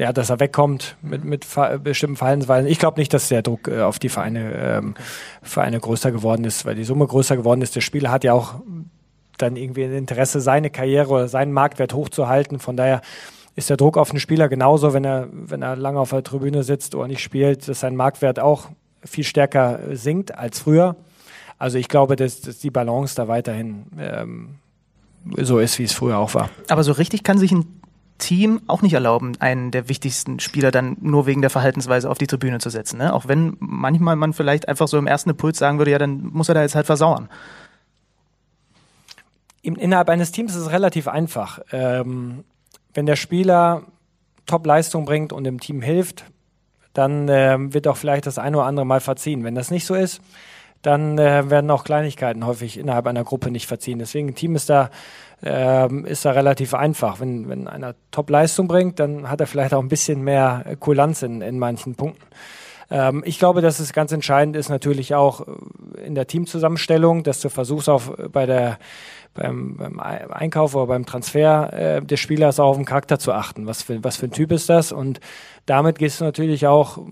[0.00, 1.46] ja, dass er wegkommt mit, mit
[1.84, 2.70] bestimmten Verhaltensweisen.
[2.70, 4.94] Ich glaube nicht, dass der Druck äh, auf die Vereine, ähm,
[5.42, 7.76] Vereine größer geworden ist, weil die Summe größer geworden ist.
[7.76, 8.54] Der Spieler hat ja auch
[9.36, 12.60] dann irgendwie ein Interesse, seine Karriere oder seinen Marktwert hochzuhalten.
[12.60, 13.02] Von daher
[13.56, 16.62] ist der Druck auf den Spieler genauso, wenn er, wenn er lange auf der Tribüne
[16.62, 18.70] sitzt oder nicht spielt, dass sein Marktwert auch
[19.04, 20.96] viel stärker sinkt als früher.
[21.58, 24.48] Also ich glaube, dass, dass die Balance da weiterhin ähm,
[25.36, 26.48] so ist, wie es früher auch war.
[26.70, 27.79] Aber so richtig kann sich ein
[28.20, 32.28] Team auch nicht erlauben, einen der wichtigsten Spieler dann nur wegen der Verhaltensweise auf die
[32.28, 32.98] Tribüne zu setzen.
[32.98, 33.12] Ne?
[33.12, 36.48] Auch wenn manchmal man vielleicht einfach so im ersten Impuls sagen würde, ja, dann muss
[36.48, 37.28] er da jetzt halt versauern.
[39.62, 41.58] Innerhalb eines Teams ist es relativ einfach.
[41.72, 42.44] Ähm,
[42.94, 43.82] wenn der Spieler
[44.46, 46.24] Top-Leistung bringt und dem Team hilft,
[46.92, 49.44] dann äh, wird auch vielleicht das eine oder andere Mal verziehen.
[49.44, 50.20] Wenn das nicht so ist,
[50.82, 53.98] dann äh, werden auch Kleinigkeiten häufig innerhalb einer Gruppe nicht verziehen.
[53.98, 54.90] Deswegen ein Team ist da,
[55.42, 57.20] äh, ist da relativ einfach.
[57.20, 61.42] Wenn, wenn einer Top-Leistung bringt, dann hat er vielleicht auch ein bisschen mehr Kulanz in,
[61.42, 62.26] in manchen Punkten.
[62.90, 65.46] Ähm, ich glaube, dass es ganz entscheidend ist natürlich auch
[66.04, 68.02] in der Teamzusammenstellung, dass du versuchst auch
[68.32, 68.78] bei der
[69.34, 73.66] beim, beim Einkauf oder beim Transfer äh, des Spielers auch auf den Charakter zu achten.
[73.66, 74.92] Was für, was für ein Typ ist das?
[74.92, 75.20] Und
[75.66, 77.02] damit gehst du natürlich auch äh,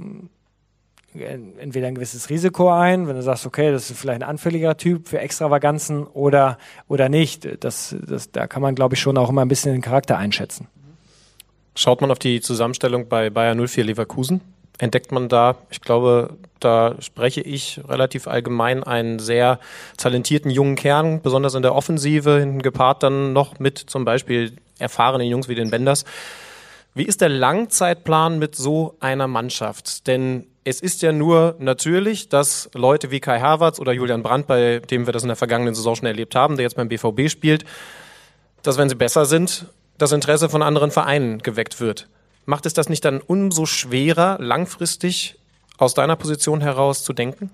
[1.20, 5.08] entweder ein gewisses Risiko ein, wenn du sagst, okay, das ist vielleicht ein anfälliger Typ
[5.08, 6.58] für Extravaganzen oder,
[6.88, 7.48] oder nicht.
[7.64, 10.68] Das, das, da kann man, glaube ich, schon auch immer ein bisschen den Charakter einschätzen.
[11.74, 14.40] Schaut man auf die Zusammenstellung bei Bayer 04 Leverkusen,
[14.78, 19.60] entdeckt man da, ich glaube, da spreche ich relativ allgemein einen sehr
[19.96, 25.28] talentierten jungen Kern, besonders in der Offensive, hinten gepaart dann noch mit zum Beispiel erfahrenen
[25.28, 26.04] Jungs wie den Benders.
[26.94, 30.06] Wie ist der Langzeitplan mit so einer Mannschaft?
[30.06, 34.80] Denn es ist ja nur natürlich, dass Leute wie Kai Havertz oder Julian Brandt, bei
[34.80, 37.64] dem wir das in der vergangenen Saison schon erlebt haben, der jetzt beim BVB spielt,
[38.62, 39.66] dass wenn sie besser sind,
[39.96, 42.06] das Interesse von anderen Vereinen geweckt wird.
[42.44, 45.38] Macht es das nicht dann umso schwerer, langfristig
[45.78, 47.50] aus deiner Position heraus zu denken?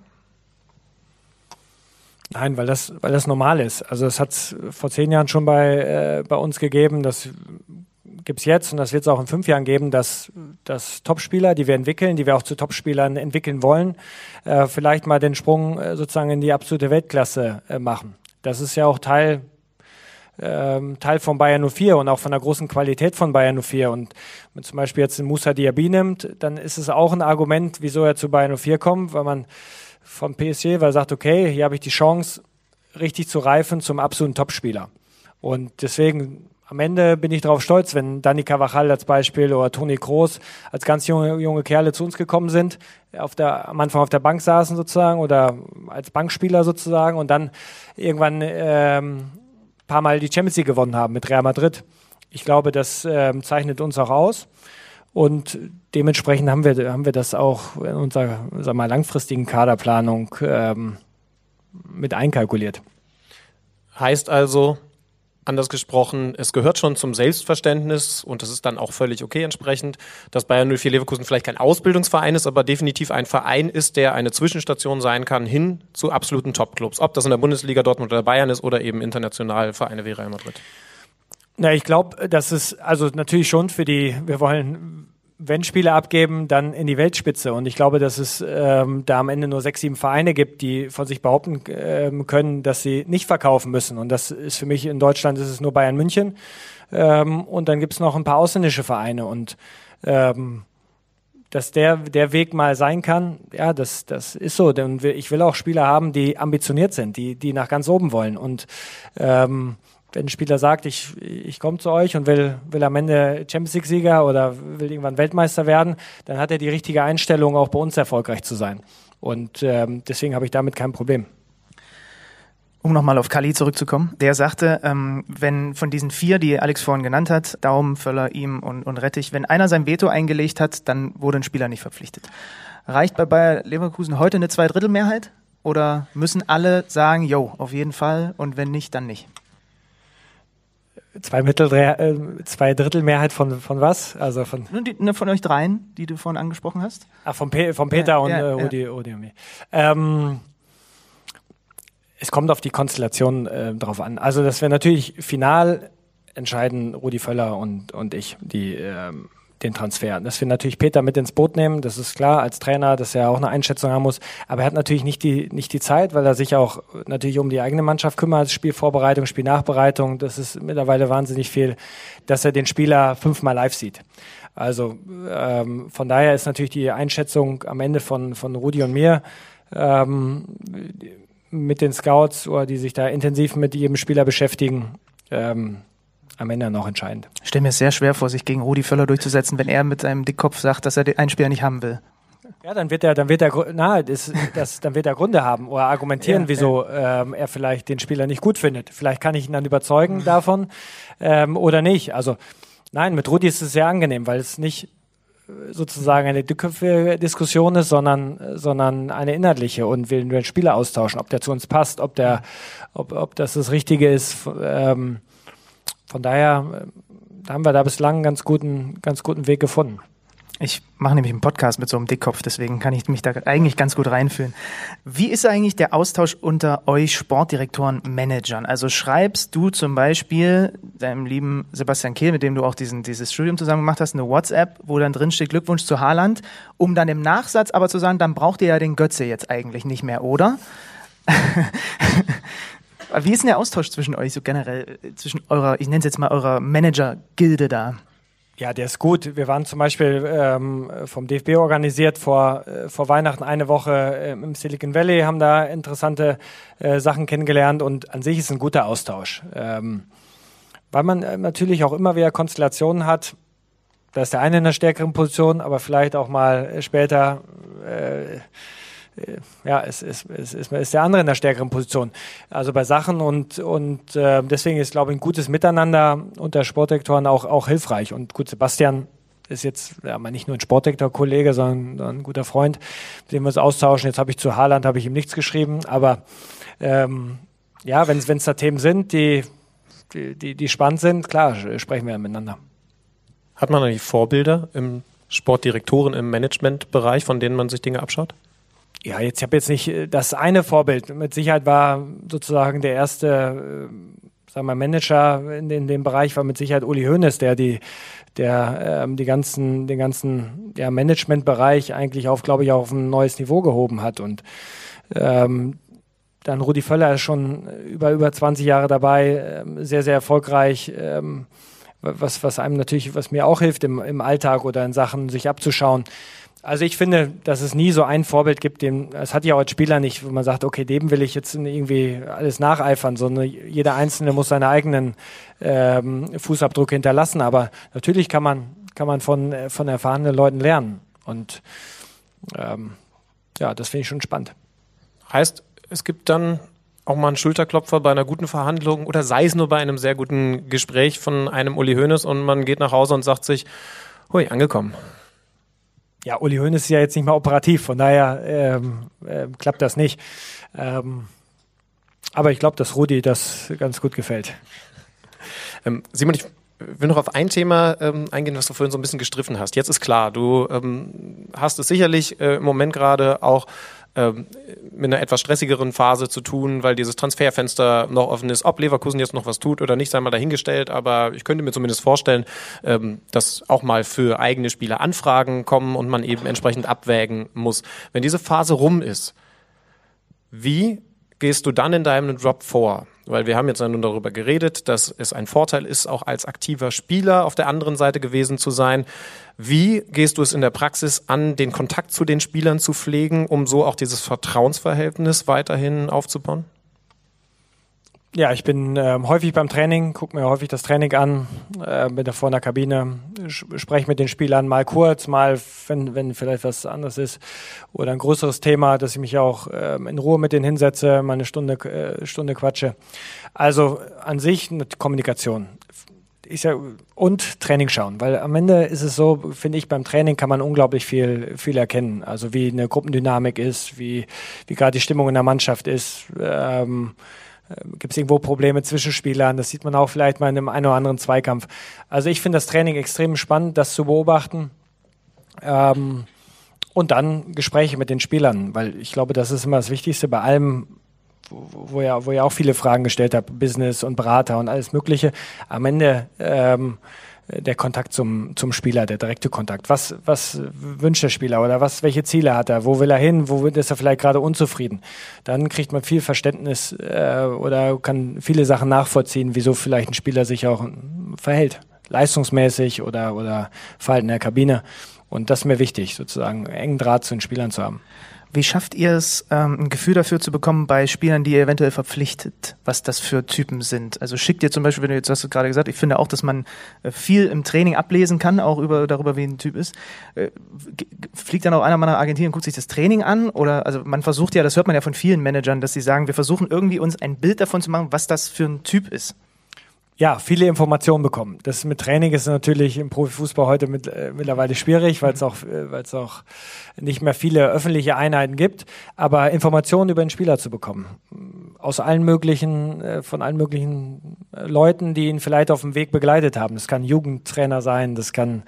[2.30, 3.82] Nein, weil das, weil das normal ist.
[3.82, 7.28] Also es hat es vor zehn Jahren schon bei, äh, bei uns gegeben, das
[8.24, 10.32] gibt es jetzt und das wird es auch in fünf Jahren geben, dass,
[10.64, 13.96] dass Topspieler, die wir entwickeln, die wir auch zu Topspielern entwickeln wollen,
[14.44, 18.14] äh, vielleicht mal den Sprung äh, sozusagen in die absolute Weltklasse äh, machen.
[18.42, 19.42] Das ist ja auch Teil
[20.40, 23.90] ähm, Teil von Bayern 04 und auch von der großen Qualität von Bayern 04.
[23.90, 24.14] Und
[24.52, 28.04] wenn zum Beispiel jetzt den Musa Diaby nimmt, dann ist es auch ein Argument, wieso
[28.04, 29.46] er zu Bayern 04 kommt, weil man
[30.02, 32.42] von PSG, weil er sagt, okay, hier habe ich die Chance,
[32.98, 34.90] richtig zu reifen zum absoluten Topspieler.
[35.40, 39.96] Und deswegen am Ende bin ich darauf stolz, wenn Dani Cavachal als Beispiel oder Toni
[39.96, 40.40] Kroos
[40.72, 42.78] als ganz junge, junge Kerle zu uns gekommen sind,
[43.16, 45.56] auf der, am Anfang auf der Bank saßen sozusagen oder
[45.88, 47.50] als Bankspieler sozusagen und dann
[47.96, 49.30] irgendwann ähm,
[49.86, 51.84] paar Mal die Champions League gewonnen haben mit Real Madrid.
[52.30, 54.48] Ich glaube, das ähm, zeichnet uns auch aus.
[55.12, 55.58] Und
[55.94, 60.96] dementsprechend haben wir, haben wir das auch in unserer sag mal, langfristigen Kaderplanung ähm,
[61.72, 62.82] mit einkalkuliert.
[63.98, 64.78] Heißt also,
[65.44, 69.98] anders gesprochen, es gehört schon zum Selbstverständnis und das ist dann auch völlig okay entsprechend,
[70.30, 74.30] dass Bayern 04 Leverkusen vielleicht kein Ausbildungsverein ist, aber definitiv ein Verein ist, der eine
[74.30, 77.00] Zwischenstation sein kann hin zu absoluten Topclubs.
[77.00, 80.30] Ob das in der Bundesliga Dortmund oder Bayern ist oder eben international Vereine wie Real
[80.30, 80.60] Madrid.
[81.56, 85.08] Na, ich glaube, das ist also natürlich schon für die, wir wollen
[85.38, 87.52] wenn Spieler abgeben, dann in die Weltspitze.
[87.52, 90.90] Und ich glaube, dass es ähm, da am Ende nur sechs, sieben Vereine gibt, die
[90.90, 93.98] von sich behaupten ähm, können, dass sie nicht verkaufen müssen.
[93.98, 96.36] Und das ist für mich in Deutschland ist es nur Bayern München.
[96.92, 99.26] Ähm, und dann gibt es noch ein paar ausländische Vereine.
[99.26, 99.56] Und
[100.04, 100.62] ähm,
[101.50, 104.72] dass der, der Weg mal sein kann, ja, das, das ist so.
[104.72, 108.36] Denn ich will auch Spieler haben, die ambitioniert sind, die, die nach ganz oben wollen.
[108.36, 108.66] Und
[109.16, 109.76] ähm,
[110.14, 113.74] wenn ein Spieler sagt, ich, ich komme zu euch und will, will am Ende Champions
[113.74, 117.96] League-Sieger oder will irgendwann Weltmeister werden, dann hat er die richtige Einstellung, auch bei uns
[117.96, 118.80] erfolgreich zu sein.
[119.20, 121.26] Und ähm, deswegen habe ich damit kein Problem.
[122.82, 127.02] Um nochmal auf Kali zurückzukommen, der sagte, ähm, wenn von diesen vier, die Alex vorhin
[127.02, 131.12] genannt hat, Daum, Völler, ihm und, und Rettich, wenn einer sein Veto eingelegt hat, dann
[131.16, 132.28] wurde ein Spieler nicht verpflichtet.
[132.86, 135.30] Reicht bei Bayer Leverkusen heute eine Zweidrittelmehrheit?
[135.62, 139.26] Oder müssen alle sagen, jo, auf jeden Fall und wenn nicht, dann nicht?
[141.22, 144.16] Zwei, Mittel, äh, zwei Drittel Mehrheit von, von was?
[144.16, 147.06] Also von, die, ne, von euch dreien, die du vorhin angesprochen hast?
[147.24, 148.90] Ah, von, Pe von Peter ja, und ja, äh, Rudi, ja.
[148.90, 149.32] Rudi und mir.
[149.70, 150.40] Ähm,
[152.18, 154.18] es kommt auf die Konstellation äh, drauf an.
[154.18, 155.90] Also, dass wir natürlich final
[156.34, 159.28] entscheiden Rudi Völler und, und ich, die, ähm,
[159.62, 160.20] den Transfer.
[160.20, 163.30] Das wir natürlich Peter mit ins Boot nehmen, das ist klar, als Trainer, dass er
[163.30, 164.20] auch eine Einschätzung haben muss.
[164.46, 167.50] Aber er hat natürlich nicht die, nicht die Zeit, weil er sich auch natürlich um
[167.50, 171.76] die eigene Mannschaft kümmert, Spielvorbereitung, Spielnachbereitung, das ist mittlerweile wahnsinnig viel,
[172.26, 174.00] dass er den Spieler fünfmal live sieht.
[174.54, 174.96] Also
[175.28, 179.22] ähm, von daher ist natürlich die Einschätzung am Ende von, von Rudi und mir
[179.74, 180.44] ähm,
[181.50, 184.94] mit den Scouts oder die sich da intensiv mit jedem Spieler beschäftigen,
[185.30, 185.78] ähm,
[186.38, 187.28] am Ende noch entscheidend.
[187.42, 190.24] Ich stelle mir sehr schwer vor, sich gegen Rudi Völler durchzusetzen, wenn er mit seinem
[190.24, 192.00] Dickkopf sagt, dass er den einen Spieler nicht haben will.
[192.62, 195.68] Ja, dann wird er, dann wird er, na, das, das, dann wird er Gründe haben
[195.68, 197.22] oder argumentieren, ja, wieso ja.
[197.22, 198.90] Ähm, er vielleicht den Spieler nicht gut findet.
[198.90, 200.68] Vielleicht kann ich ihn dann überzeugen davon
[201.20, 202.14] ähm, oder nicht.
[202.14, 202.36] Also
[202.92, 204.88] nein, mit Rudi ist es sehr angenehm, weil es nicht
[205.70, 211.28] sozusagen eine dickköpfige Diskussion ist, sondern, sondern eine inhaltliche und wir den Spieler austauschen, ob
[211.28, 212.42] der zu uns passt, ob der,
[212.94, 214.48] ob, ob das das Richtige ist.
[214.62, 215.18] Ähm,
[216.06, 216.86] von daher
[217.46, 219.98] äh, haben wir da bislang einen ganz guten, ganz guten Weg gefunden.
[220.60, 223.76] Ich mache nämlich einen Podcast mit so einem Dickkopf, deswegen kann ich mich da eigentlich
[223.76, 224.54] ganz gut reinfühlen.
[225.04, 228.64] Wie ist eigentlich der Austausch unter euch Sportdirektoren, Managern?
[228.64, 233.32] Also schreibst du zum Beispiel deinem lieben Sebastian Kehl, mit dem du auch diesen, dieses
[233.32, 236.40] Studium zusammen gemacht hast, eine WhatsApp, wo dann drin steht Glückwunsch zu Haaland,
[236.76, 239.84] um dann im Nachsatz aber zu sagen, dann braucht ihr ja den Götze jetzt eigentlich
[239.84, 240.58] nicht mehr, oder?
[243.20, 246.04] Wie ist denn der Austausch zwischen euch so generell, äh, zwischen eurer, ich nenne es
[246.04, 247.94] jetzt mal eurer Manager-Gilde da?
[248.56, 249.36] Ja, der ist gut.
[249.36, 254.32] Wir waren zum Beispiel ähm, vom DFB organisiert vor, äh, vor Weihnachten eine Woche äh,
[254.32, 256.38] im Silicon Valley, haben da interessante
[256.78, 259.42] äh, Sachen kennengelernt und an sich ist ein guter Austausch.
[259.54, 260.04] Ähm,
[260.92, 263.34] weil man äh, natürlich auch immer wieder Konstellationen hat,
[264.12, 267.42] da ist der eine in einer stärkeren Position, aber vielleicht auch mal später
[267.84, 268.40] äh, äh,
[269.64, 272.10] ja, es, es, es, es ist der andere in der stärkeren Position.
[272.50, 277.26] Also bei Sachen und, und äh, deswegen ist, glaube ich, ein gutes Miteinander unter Sportdirektoren
[277.26, 278.12] auch, auch hilfreich.
[278.12, 279.06] Und gut, Sebastian
[279.48, 282.78] ist jetzt ja, nicht nur ein Sportdirektor-Kollege, sondern, ein guter Freund,
[283.24, 284.08] mit dem wir uns austauschen.
[284.08, 286.22] Jetzt habe ich zu Haaland habe ich ihm nichts geschrieben, aber
[286.80, 287.38] ähm,
[287.84, 289.44] ja, wenn es da Themen sind, die,
[290.12, 292.58] die, die spannend sind, klar, sprechen wir miteinander.
[293.54, 298.34] Hat man eigentlich Vorbilder im Sportdirektoren im Managementbereich, von denen man sich Dinge abschaut?
[299.04, 301.14] Ja, jetzt habe jetzt nicht äh, das eine Vorbild.
[301.14, 306.44] Mit Sicherheit war sozusagen der erste, äh, sagen wir Manager in, in, dem Bereich war
[306.44, 307.80] mit Sicherheit Uli Hoeneß, der die
[308.36, 313.38] der ähm, die ganzen den ganzen ja, Managementbereich eigentlich auf glaube ich auf ein neues
[313.38, 314.42] Niveau gehoben hat und
[315.14, 315.78] ähm,
[316.42, 320.92] dann Rudi Völler ist schon über über 20 Jahre dabei, ähm, sehr sehr erfolgreich.
[320.96, 321.46] Ähm,
[322.00, 325.48] was was einem natürlich was mir auch hilft im, im Alltag oder in Sachen sich
[325.48, 326.04] abzuschauen.
[326.64, 329.58] Also ich finde, dass es nie so ein Vorbild gibt, dem, es hat ja auch
[329.58, 333.44] als Spieler nicht, wo man sagt, okay, dem will ich jetzt irgendwie alles nacheifern, sondern
[333.44, 335.14] jeder Einzelne muss seine eigenen
[335.60, 337.42] ähm, Fußabdrücke hinterlassen.
[337.42, 341.00] Aber natürlich kann man, kann man von, von erfahrenen Leuten lernen.
[341.26, 341.62] Und
[342.56, 342.92] ähm,
[343.58, 344.54] ja, das finde ich schon spannend.
[345.30, 346.60] Heißt, es gibt dann
[347.04, 350.14] auch mal einen Schulterklopfer bei einer guten Verhandlung oder sei es nur bei einem sehr
[350.14, 353.66] guten Gespräch von einem Uli Hoeneß und man geht nach Hause und sagt sich,
[354.32, 354.94] hui, angekommen.
[356.24, 359.98] Ja, Uli Hoeneß ist ja jetzt nicht mehr operativ, von daher ähm, äh, klappt das
[359.98, 360.18] nicht.
[360.74, 361.28] Ähm,
[362.32, 364.54] aber ich glaube, dass Rudi das ganz gut gefällt.
[365.84, 366.46] Ähm, Simon, ich
[366.78, 369.76] will noch auf ein Thema ähm, eingehen, was du vorhin so ein bisschen gestriffen hast.
[369.76, 373.66] Jetzt ist klar, du ähm, hast es sicherlich äh, im Moment gerade auch
[374.16, 374.46] ähm,
[374.92, 378.64] mit einer etwas stressigeren Phase zu tun, weil dieses Transferfenster noch offen ist.
[378.64, 380.88] Ob Leverkusen jetzt noch was tut oder nicht, sei mal dahingestellt.
[380.88, 382.44] Aber ich könnte mir zumindest vorstellen,
[382.84, 387.82] ähm, dass auch mal für eigene Spieler Anfragen kommen und man eben entsprechend abwägen muss.
[388.12, 389.34] Wenn diese Phase rum ist,
[390.50, 391.02] wie
[391.40, 393.06] gehst du dann in deinem Drop vor?
[393.26, 396.90] Weil wir haben jetzt nun darüber geredet, dass es ein Vorteil ist, auch als aktiver
[396.90, 399.06] Spieler auf der anderen Seite gewesen zu sein.
[399.56, 403.46] Wie gehst du es in der Praxis an, den Kontakt zu den Spielern zu pflegen,
[403.46, 406.64] um so auch dieses Vertrauensverhältnis weiterhin aufzubauen?
[408.36, 411.46] Ja, ich bin äh, häufig beim Training, gucke mir häufig das Training an,
[411.86, 416.34] äh, bin da vor der Kabine, spreche mit den Spielern mal kurz, mal, wenn, wenn
[416.34, 417.38] vielleicht was anderes ist
[417.92, 421.34] oder ein größeres Thema, dass ich mich auch äh, in Ruhe mit denen hinsetze, mal
[421.34, 422.96] eine Stunde, äh, Stunde quatsche.
[423.54, 425.68] Also an sich eine Kommunikation.
[426.46, 426.76] Ich sag,
[427.14, 430.60] und Training schauen, weil am Ende ist es so, finde ich, beim Training kann man
[430.60, 432.22] unglaublich viel, viel erkennen.
[432.22, 434.26] Also wie eine Gruppendynamik ist, wie,
[434.66, 436.26] wie gerade die Stimmung in der Mannschaft ist.
[436.40, 437.14] Ähm,
[437.70, 439.56] ähm, Gibt es irgendwo Probleme zwischen Spielern?
[439.56, 441.66] Das sieht man auch vielleicht mal in einem einen oder anderen Zweikampf.
[442.08, 444.70] Also ich finde das Training extrem spannend, das zu beobachten.
[445.62, 446.24] Ähm,
[446.92, 450.40] und dann Gespräche mit den Spielern, weil ich glaube, das ist immer das Wichtigste bei
[450.40, 450.86] allem,
[451.50, 455.32] wo, ja, wo ja auch viele Fragen gestellt habe, Business und Berater und alles Mögliche.
[455.68, 456.98] Am Ende ähm,
[457.48, 459.88] äh, der Kontakt zum, zum Spieler, der direkte Kontakt.
[459.90, 462.84] Was, was wünscht der Spieler oder was, welche Ziele hat er?
[462.84, 463.48] Wo will er hin?
[463.48, 465.02] Wo ist er vielleicht gerade unzufrieden?
[465.44, 470.44] Dann kriegt man viel Verständnis äh, oder kann viele Sachen nachvollziehen, wieso vielleicht ein Spieler
[470.44, 470.88] sich auch
[471.40, 471.80] verhält.
[472.08, 474.82] Leistungsmäßig oder, oder Verhalten in der Kabine.
[475.30, 478.00] Und das ist mir wichtig, sozusagen engen Draht zu den Spielern zu haben.
[478.54, 481.90] Wie schafft ihr es, ähm, ein Gefühl dafür zu bekommen bei Spielern, die ihr eventuell
[481.90, 484.22] verpflichtet, was das für Typen sind?
[484.22, 486.28] Also schickt ihr zum Beispiel, wenn du jetzt hast du gerade gesagt, ich finde auch,
[486.28, 486.64] dass man
[487.02, 489.96] äh, viel im Training ablesen kann, auch über, darüber, wie ein Typ ist.
[490.36, 490.52] Äh,
[491.34, 493.50] fliegt dann auch einer mal nach Argentinien und guckt sich das Training an?
[493.50, 496.28] Oder, also man versucht ja, das hört man ja von vielen Managern, dass sie sagen,
[496.28, 499.34] wir versuchen irgendwie uns ein Bild davon zu machen, was das für ein Typ ist
[500.16, 501.58] ja, viele Informationen bekommen.
[501.64, 505.56] Das mit Training ist natürlich im Profifußball heute mit, äh, mittlerweile schwierig, weil es auch,
[505.64, 506.44] äh, weil es auch
[507.00, 508.86] nicht mehr viele öffentliche Einheiten gibt.
[509.16, 511.06] Aber Informationen über den Spieler zu bekommen,
[511.84, 516.12] aus allen möglichen, äh, von allen möglichen äh, Leuten, die ihn vielleicht auf dem Weg
[516.12, 516.74] begleitet haben.
[516.76, 518.62] Das kann Jugendtrainer sein, das kann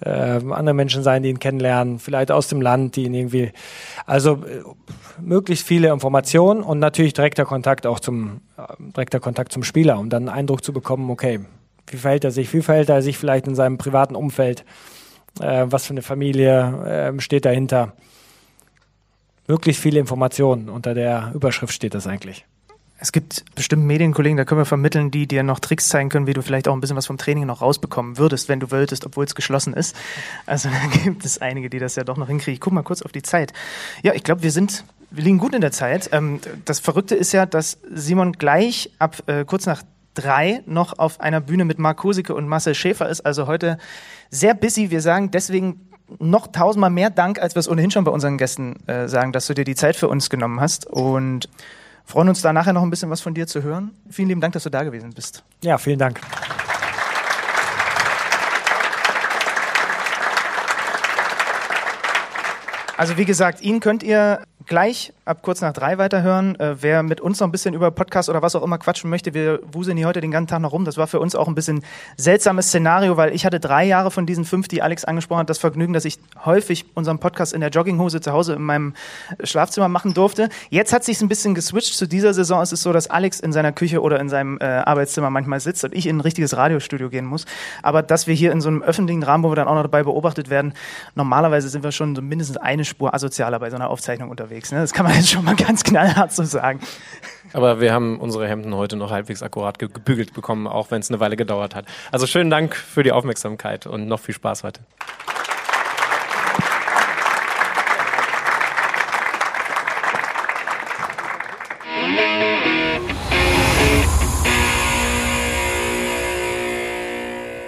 [0.00, 3.52] äh, andere Menschen sein, die ihn kennenlernen, vielleicht aus dem Land, die ihn irgendwie,
[4.04, 4.62] also äh,
[5.22, 10.10] möglichst viele Informationen und natürlich direkter Kontakt auch zum äh, direkter Kontakt zum Spieler, um
[10.10, 11.40] dann einen Eindruck zu bekommen, okay,
[11.86, 14.66] wie verhält er sich, wie verhält er sich vielleicht in seinem privaten Umfeld,
[15.40, 17.94] äh, was für eine Familie steht dahinter.
[19.50, 22.46] Möglichst viele Informationen unter der Überschrift steht das eigentlich.
[22.98, 26.34] Es gibt bestimmt Medienkollegen, da können wir vermitteln, die dir noch Tricks zeigen können, wie
[26.34, 29.24] du vielleicht auch ein bisschen was vom Training noch rausbekommen würdest, wenn du wolltest, obwohl
[29.24, 29.96] es geschlossen ist.
[30.46, 32.54] Also da gibt es einige, die das ja doch noch hinkriegen.
[32.54, 33.52] Ich guck mal kurz auf die Zeit.
[34.04, 36.10] Ja, ich glaube, wir sind wir liegen gut in der Zeit.
[36.12, 39.82] Ähm, das Verrückte ist ja, dass Simon gleich ab äh, kurz nach
[40.14, 43.22] drei noch auf einer Bühne mit Marc Kusike und Marcel Schäfer ist.
[43.22, 43.78] Also heute
[44.30, 44.90] sehr busy.
[44.92, 48.76] Wir sagen deswegen noch tausendmal mehr Dank, als wir es ohnehin schon bei unseren Gästen
[48.86, 50.86] äh, sagen, dass du dir die Zeit für uns genommen hast.
[50.86, 51.48] Und
[52.04, 53.92] freuen uns da nachher noch ein bisschen was von dir zu hören.
[54.10, 55.44] Vielen lieben Dank, dass du da gewesen bist.
[55.62, 56.20] Ja, vielen Dank.
[62.96, 66.58] Also wie gesagt, ihn könnt ihr gleich ab kurz nach drei weiterhören.
[66.58, 69.34] Äh, wer mit uns noch ein bisschen über Podcast oder was auch immer quatschen möchte,
[69.34, 70.84] wir wuseln hier heute den ganzen Tag noch rum.
[70.84, 71.82] Das war für uns auch ein bisschen
[72.16, 75.58] seltsames Szenario, weil ich hatte drei Jahre von diesen fünf, die Alex angesprochen hat, das
[75.58, 78.94] Vergnügen, dass ich häufig unseren Podcast in der Jogginghose zu Hause in meinem
[79.42, 80.48] Schlafzimmer machen durfte.
[80.70, 81.94] Jetzt hat sich ein bisschen geswitcht.
[81.94, 84.64] Zu dieser Saison ist es so, dass Alex in seiner Küche oder in seinem äh,
[84.64, 87.44] Arbeitszimmer manchmal sitzt und ich in ein richtiges Radiostudio gehen muss.
[87.82, 90.04] Aber dass wir hier in so einem öffentlichen Rahmen, wo wir dann auch noch dabei
[90.04, 90.74] beobachtet werden,
[91.16, 94.59] normalerweise sind wir schon so mindestens eine Spur asozialer bei so einer Aufzeichnung unterwegs.
[94.70, 94.80] Ne?
[94.80, 96.80] Das kann man jetzt schon mal ganz knallhart so sagen.
[97.52, 101.18] Aber wir haben unsere Hemden heute noch halbwegs akkurat gebügelt bekommen, auch wenn es eine
[101.20, 101.86] Weile gedauert hat.
[102.12, 104.80] Also schönen Dank für die Aufmerksamkeit und noch viel Spaß heute.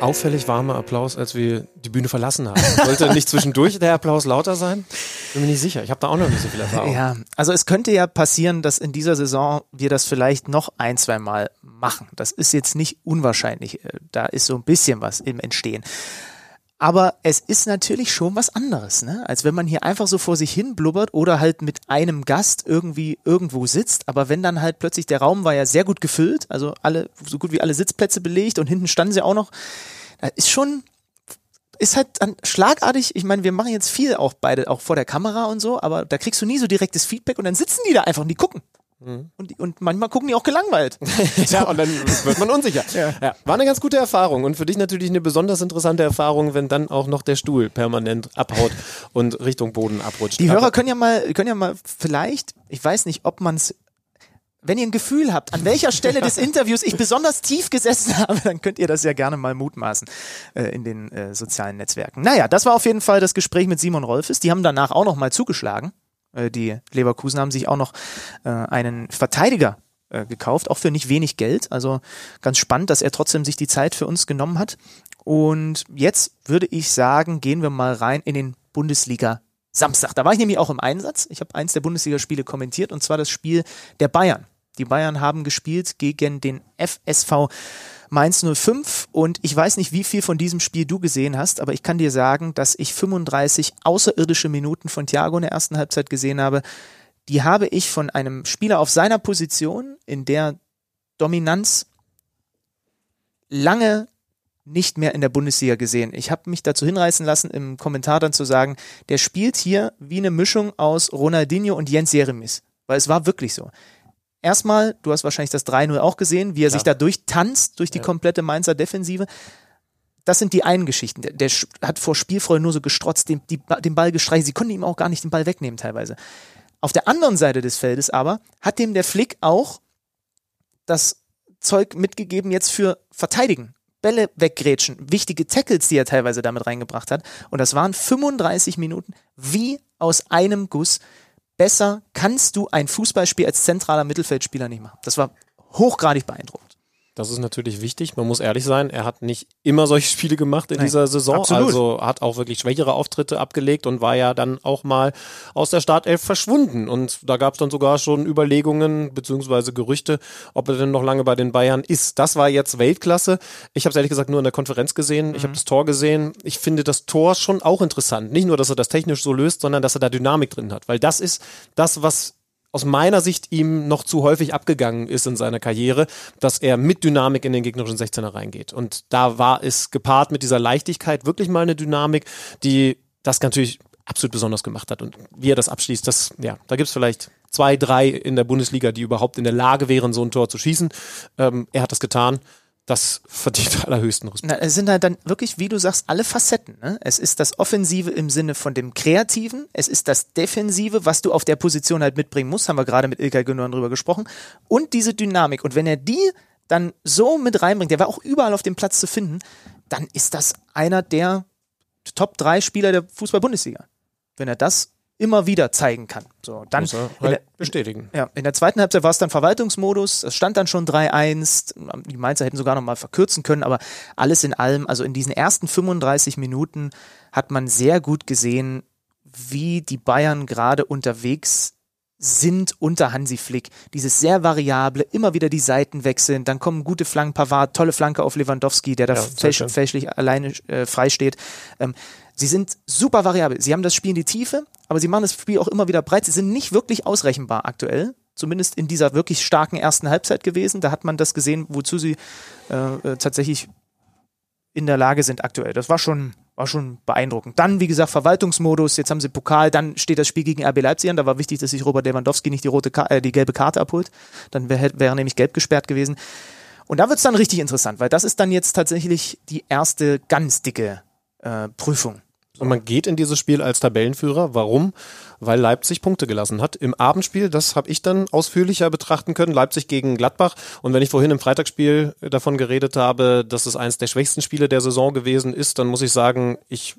[0.02, 2.60] Auffällig warmer Applaus, als wir die Bühne verlassen haben.
[2.84, 4.84] Sollte nicht zwischendurch der Applaus lauter sein?
[5.32, 5.82] Bin mir nicht sicher.
[5.82, 6.92] Ich habe da auch noch nicht so viel Erfahrung.
[6.92, 10.96] Ja, also es könnte ja passieren, dass in dieser Saison wir das vielleicht noch ein,
[10.96, 12.08] zwei Mal machen.
[12.16, 13.84] Das ist jetzt nicht unwahrscheinlich.
[13.84, 15.82] Äh, da ist so ein bisschen was im Entstehen.
[16.82, 19.22] Aber es ist natürlich schon was anderes, ne?
[19.28, 22.64] als wenn man hier einfach so vor sich hin blubbert oder halt mit einem Gast
[22.66, 24.08] irgendwie irgendwo sitzt.
[24.08, 27.38] Aber wenn dann halt plötzlich der Raum war ja sehr gut gefüllt, also alle, so
[27.38, 29.52] gut wie alle Sitzplätze belegt und hinten standen sie auch noch,
[30.34, 30.82] ist schon,
[31.78, 35.04] ist halt dann schlagartig, ich meine, wir machen jetzt viel auch beide, auch vor der
[35.04, 37.94] Kamera und so, aber da kriegst du nie so direktes Feedback und dann sitzen die
[37.94, 38.60] da einfach und die gucken.
[39.04, 39.30] Mhm.
[39.36, 40.98] Und, und manchmal gucken die auch gelangweilt.
[41.48, 42.84] ja, und dann wird man unsicher.
[42.92, 43.14] Ja.
[43.20, 43.36] ja.
[43.44, 46.88] War eine ganz gute Erfahrung und für dich natürlich eine besonders interessante Erfahrung, wenn dann
[46.88, 48.72] auch noch der Stuhl permanent abhaut
[49.12, 50.40] und Richtung Boden abrutscht.
[50.40, 53.74] Die Hörer können ja mal, können ja mal vielleicht, ich weiß nicht, ob man es
[54.64, 58.40] wenn ihr ein Gefühl habt, an welcher Stelle des Interviews ich besonders tief gesessen habe,
[58.44, 60.08] dann könnt ihr das ja gerne mal mutmaßen
[60.54, 62.22] äh, in den äh, sozialen Netzwerken.
[62.22, 64.38] Naja, das war auf jeden Fall das Gespräch mit Simon Rolfes.
[64.38, 65.92] Die haben danach auch noch mal zugeschlagen.
[66.32, 67.92] Äh, die Leverkusen haben sich auch noch
[68.44, 69.78] äh, einen Verteidiger
[70.10, 71.72] äh, gekauft, auch für nicht wenig Geld.
[71.72, 72.00] Also
[72.40, 74.76] ganz spannend, dass er trotzdem sich die Zeit für uns genommen hat.
[75.24, 80.14] Und jetzt würde ich sagen, gehen wir mal rein in den Bundesliga Samstag.
[80.14, 81.26] Da war ich nämlich auch im Einsatz.
[81.30, 83.64] Ich habe eins der Bundesligaspiele kommentiert und zwar das Spiel
[84.00, 84.46] der Bayern.
[84.78, 87.48] Die Bayern haben gespielt gegen den FSV
[88.12, 91.72] Mainz 05 und ich weiß nicht, wie viel von diesem Spiel du gesehen hast, aber
[91.72, 96.10] ich kann dir sagen, dass ich 35 außerirdische Minuten von Thiago in der ersten Halbzeit
[96.10, 96.60] gesehen habe.
[97.30, 100.56] Die habe ich von einem Spieler auf seiner Position, in der
[101.16, 101.86] Dominanz
[103.48, 104.08] lange
[104.66, 106.12] nicht mehr in der Bundesliga gesehen.
[106.12, 108.76] Ich habe mich dazu hinreißen lassen, im Kommentar dann zu sagen,
[109.08, 112.62] der spielt hier wie eine Mischung aus Ronaldinho und Jens Jeremis.
[112.86, 113.70] Weil es war wirklich so
[114.42, 116.70] erstmal, du hast wahrscheinlich das 3-0 auch gesehen, wie er ja.
[116.70, 118.04] sich da durchtanzt durch die ja.
[118.04, 119.26] komplette Mainzer Defensive.
[120.24, 121.22] das sind die einen Geschichten.
[121.22, 124.46] Der, der hat vor Spielfreude nur so gestrotzt, den, die, den Ball gestreicht.
[124.46, 126.16] Sie konnten ihm auch gar nicht den Ball wegnehmen teilweise.
[126.80, 129.80] Auf der anderen Seite des Feldes aber hat dem der Flick auch
[130.84, 131.22] das
[131.60, 133.74] Zeug mitgegeben jetzt für Verteidigen.
[134.02, 137.22] Bälle weggrätschen, wichtige Tackles, die er teilweise damit reingebracht hat.
[137.50, 140.98] Und das waren 35 Minuten wie aus einem Guss.
[141.56, 144.96] Besser kannst du ein Fußballspiel als zentraler Mittelfeldspieler nicht machen.
[145.02, 145.32] Das war
[145.72, 146.61] hochgradig beeindruckend.
[147.14, 148.16] Das ist natürlich wichtig.
[148.16, 151.36] Man muss ehrlich sein, er hat nicht immer solche Spiele gemacht in Nein, dieser Saison.
[151.36, 151.66] absolut.
[151.66, 155.12] Also hat auch wirklich schwächere Auftritte abgelegt und war ja dann auch mal
[155.52, 156.88] aus der Startelf verschwunden.
[156.88, 160.20] Und da gab es dann sogar schon Überlegungen beziehungsweise Gerüchte,
[160.54, 162.18] ob er denn noch lange bei den Bayern ist.
[162.18, 163.38] Das war jetzt Weltklasse.
[163.74, 165.34] Ich habe es ehrlich gesagt nur in der Konferenz gesehen.
[165.34, 166.32] Ich habe das Tor gesehen.
[166.44, 168.32] Ich finde das Tor schon auch interessant.
[168.32, 170.88] Nicht nur, dass er das technisch so löst, sondern dass er da Dynamik drin hat.
[170.88, 171.42] Weil das ist
[171.74, 172.36] das, was
[172.72, 176.06] aus meiner Sicht ihm noch zu häufig abgegangen ist in seiner Karriere,
[176.40, 178.72] dass er mit Dynamik in den gegnerischen 16er reingeht.
[178.72, 182.24] Und da war es gepaart mit dieser Leichtigkeit wirklich mal eine Dynamik,
[182.64, 185.02] die das natürlich absolut besonders gemacht hat.
[185.02, 188.90] Und wie er das abschließt, das, ja, da gibt's vielleicht zwei, drei in der Bundesliga,
[188.90, 190.88] die überhaupt in der Lage wären, so ein Tor zu schießen.
[191.38, 192.40] Ähm, er hat das getan.
[192.86, 194.52] Das verdient allerhöchsten Respekt.
[194.52, 196.78] Na, es sind halt dann wirklich, wie du sagst, alle Facetten.
[196.82, 196.98] Ne?
[197.00, 201.32] Es ist das Offensive im Sinne von dem Kreativen, es ist das Defensive, was du
[201.32, 204.28] auf der Position halt mitbringen musst, haben wir gerade mit Ilkay Gündogan drüber gesprochen,
[204.68, 205.64] und diese Dynamik.
[205.64, 206.30] Und wenn er die
[206.68, 209.38] dann so mit reinbringt, der war auch überall auf dem Platz zu finden,
[209.88, 211.44] dann ist das einer der
[212.14, 213.86] Top 3 Spieler der Fußball-Bundesliga.
[214.36, 214.92] Wenn er das
[215.22, 216.24] immer wieder zeigen kann.
[216.44, 218.10] So, dann Muss er in der- halt bestätigen.
[218.12, 220.24] ja, in der zweiten Halbzeit war es dann Verwaltungsmodus.
[220.24, 221.74] Es stand dann schon 3-1.
[222.10, 223.78] Die Mainzer hätten sogar noch mal verkürzen können, aber
[224.16, 226.90] alles in allem, also in diesen ersten 35 Minuten
[227.30, 228.82] hat man sehr gut gesehen,
[229.24, 231.74] wie die Bayern gerade unterwegs
[232.18, 233.70] sind unter Hansi Flick.
[233.94, 238.22] Dieses sehr variable, immer wieder die Seiten wechseln, dann kommen gute Flanken, Pavard, tolle Flanke
[238.22, 241.36] auf Lewandowski, der da Ja, fälsch, fälschlich alleine äh, frei steht.
[241.80, 241.94] Ähm,
[242.36, 243.60] sie sind super variabel.
[243.60, 246.02] Sie haben das Spiel in die Tiefe, aber sie machen das Spiel auch immer wieder
[246.02, 246.26] breit.
[246.26, 248.14] Sie sind nicht wirklich ausrechenbar aktuell.
[248.34, 250.82] Zumindest in dieser wirklich starken ersten Halbzeit gewesen.
[250.82, 252.16] Da hat man das gesehen, wozu sie
[252.68, 253.70] äh, äh, tatsächlich
[254.74, 255.72] in der Lage sind aktuell.
[255.72, 257.58] Das war schon, war schon beeindruckend.
[257.58, 261.08] Dann, wie gesagt, Verwaltungsmodus, jetzt haben sie Pokal, dann steht das Spiel gegen RB Leipzig
[261.08, 261.16] an.
[261.16, 263.80] Da war wichtig, dass sich Robert Lewandowski nicht die rote Ka äh, die gelbe Karte
[263.80, 264.10] abholt.
[264.50, 266.16] Dann wäre wäre nämlich gelb gesperrt gewesen.
[266.86, 270.20] Und da wird es dann richtig interessant, weil das ist dann jetzt tatsächlich die erste
[270.28, 271.02] ganz dicke
[271.38, 272.20] äh, Prüfung.
[272.62, 274.54] Und man geht in dieses Spiel als Tabellenführer.
[274.54, 274.92] Warum?
[275.40, 276.76] Weil Leipzig Punkte gelassen hat.
[276.76, 280.54] Im Abendspiel, das habe ich dann ausführlicher betrachten können, Leipzig gegen Gladbach.
[280.80, 284.68] Und wenn ich vorhin im Freitagsspiel davon geredet habe, dass es eines der schwächsten Spiele
[284.68, 286.94] der Saison gewesen ist, dann muss ich sagen, ich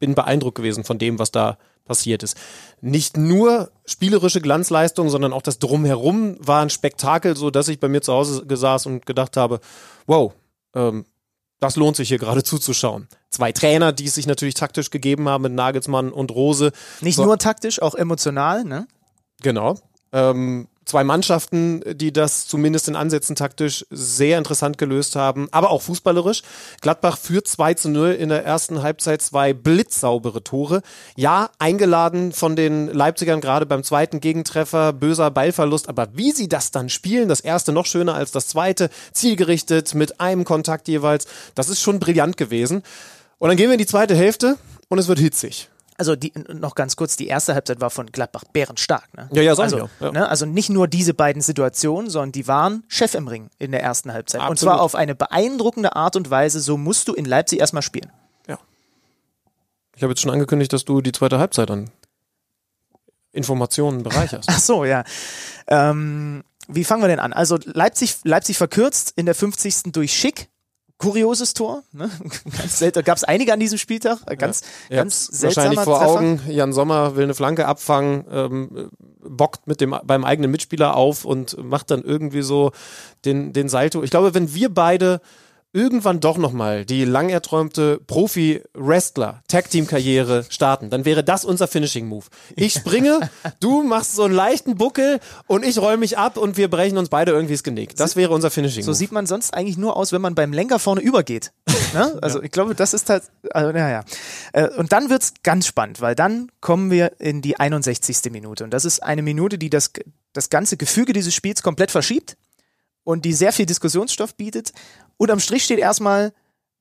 [0.00, 2.36] bin beeindruckt gewesen von dem, was da passiert ist.
[2.80, 7.86] Nicht nur spielerische Glanzleistung, sondern auch das Drumherum war ein Spektakel, so dass ich bei
[7.86, 9.60] mir zu Hause gesaß und gedacht habe,
[10.08, 10.32] wow,
[10.74, 11.04] ähm,
[11.60, 13.08] das lohnt sich hier gerade zuzuschauen.
[13.30, 16.72] Zwei Trainer, die es sich natürlich taktisch gegeben haben mit Nagelsmann und Rose.
[17.00, 17.24] Nicht So.
[17.24, 18.86] nur taktisch, auch emotional, ne?
[19.42, 19.78] Genau.
[20.12, 25.82] Ähm, zwei Mannschaften, die das zumindest in Ansätzen taktisch sehr interessant gelöst haben, aber auch
[25.82, 26.42] fußballerisch.
[26.80, 30.82] Gladbach führt 2 zu 0 in der ersten Halbzeit, zwei blitzsaubere Tore.
[31.16, 36.70] Ja, eingeladen von den Leipzigern gerade beim zweiten Gegentreffer, böser Ballverlust, aber wie sie das
[36.70, 41.26] dann spielen, das erste noch schöner als das zweite, zielgerichtet mit einem Kontakt jeweils,
[41.56, 42.82] das ist schon brillant gewesen.
[43.38, 44.56] Und dann gehen wir in die zweite Hälfte
[44.88, 45.68] und es wird hitzig.
[45.98, 49.14] Also die, noch ganz kurz, die erste Halbzeit war von Gladbach bärenstark.
[49.16, 49.28] Ne?
[49.32, 50.12] Ja, ja, sag also, ja.
[50.12, 53.82] Ne, also nicht nur diese beiden Situationen, sondern die waren Chef im Ring in der
[53.82, 54.40] ersten Halbzeit.
[54.42, 54.74] Und Absolut.
[54.74, 58.10] zwar auf eine beeindruckende Art und Weise, so musst du in Leipzig erstmal spielen.
[58.46, 58.58] Ja.
[59.96, 61.90] Ich habe jetzt schon angekündigt, dass du die zweite Halbzeit an
[63.32, 64.48] Informationen bereicherst.
[64.52, 65.04] Ach so, ja.
[65.68, 67.32] Ähm, wie fangen wir denn an?
[67.32, 69.92] Also Leipzig, Leipzig verkürzt in der 50.
[69.92, 70.48] durch Schick.
[70.98, 71.82] Kurioses Tor.
[71.92, 72.10] Ne?
[72.56, 73.04] Ganz selten.
[73.04, 74.20] Gab es einige an diesem Spieltag.
[74.38, 76.10] Ganz, Ihr ganz seltsamer wahrscheinlich vor Treffer.
[76.10, 76.40] Augen.
[76.48, 78.90] Jan Sommer will eine Flanke abfangen, ähm,
[79.20, 82.72] bockt mit dem beim eigenen Mitspieler auf und macht dann irgendwie so
[83.24, 84.02] den den Salto.
[84.02, 85.20] Ich glaube, wenn wir beide
[85.76, 92.24] irgendwann doch nochmal die lang erträumte Profi-Wrestler-Tag-Team-Karriere starten, dann wäre das unser Finishing-Move.
[92.56, 93.28] Ich springe,
[93.60, 97.10] du machst so einen leichten Buckel und ich roll mich ab und wir brechen uns
[97.10, 97.94] beide irgendwie das Genick.
[97.94, 98.86] Das wäre unser Finishing-Move.
[98.86, 101.52] So sieht man sonst eigentlich nur aus, wenn man beim Lenker vorne übergeht.
[101.92, 102.18] Ne?
[102.22, 104.02] Also ich glaube, das ist halt, also naja.
[104.52, 108.32] Äh, Und dann wird's ganz spannend, weil dann kommen wir in die 61.
[108.32, 108.64] Minute.
[108.64, 109.90] Und das ist eine Minute, die das,
[110.32, 112.38] das ganze Gefüge dieses Spiels komplett verschiebt
[113.06, 114.72] und die sehr viel Diskussionsstoff bietet.
[115.16, 116.32] Und am Strich steht erstmal,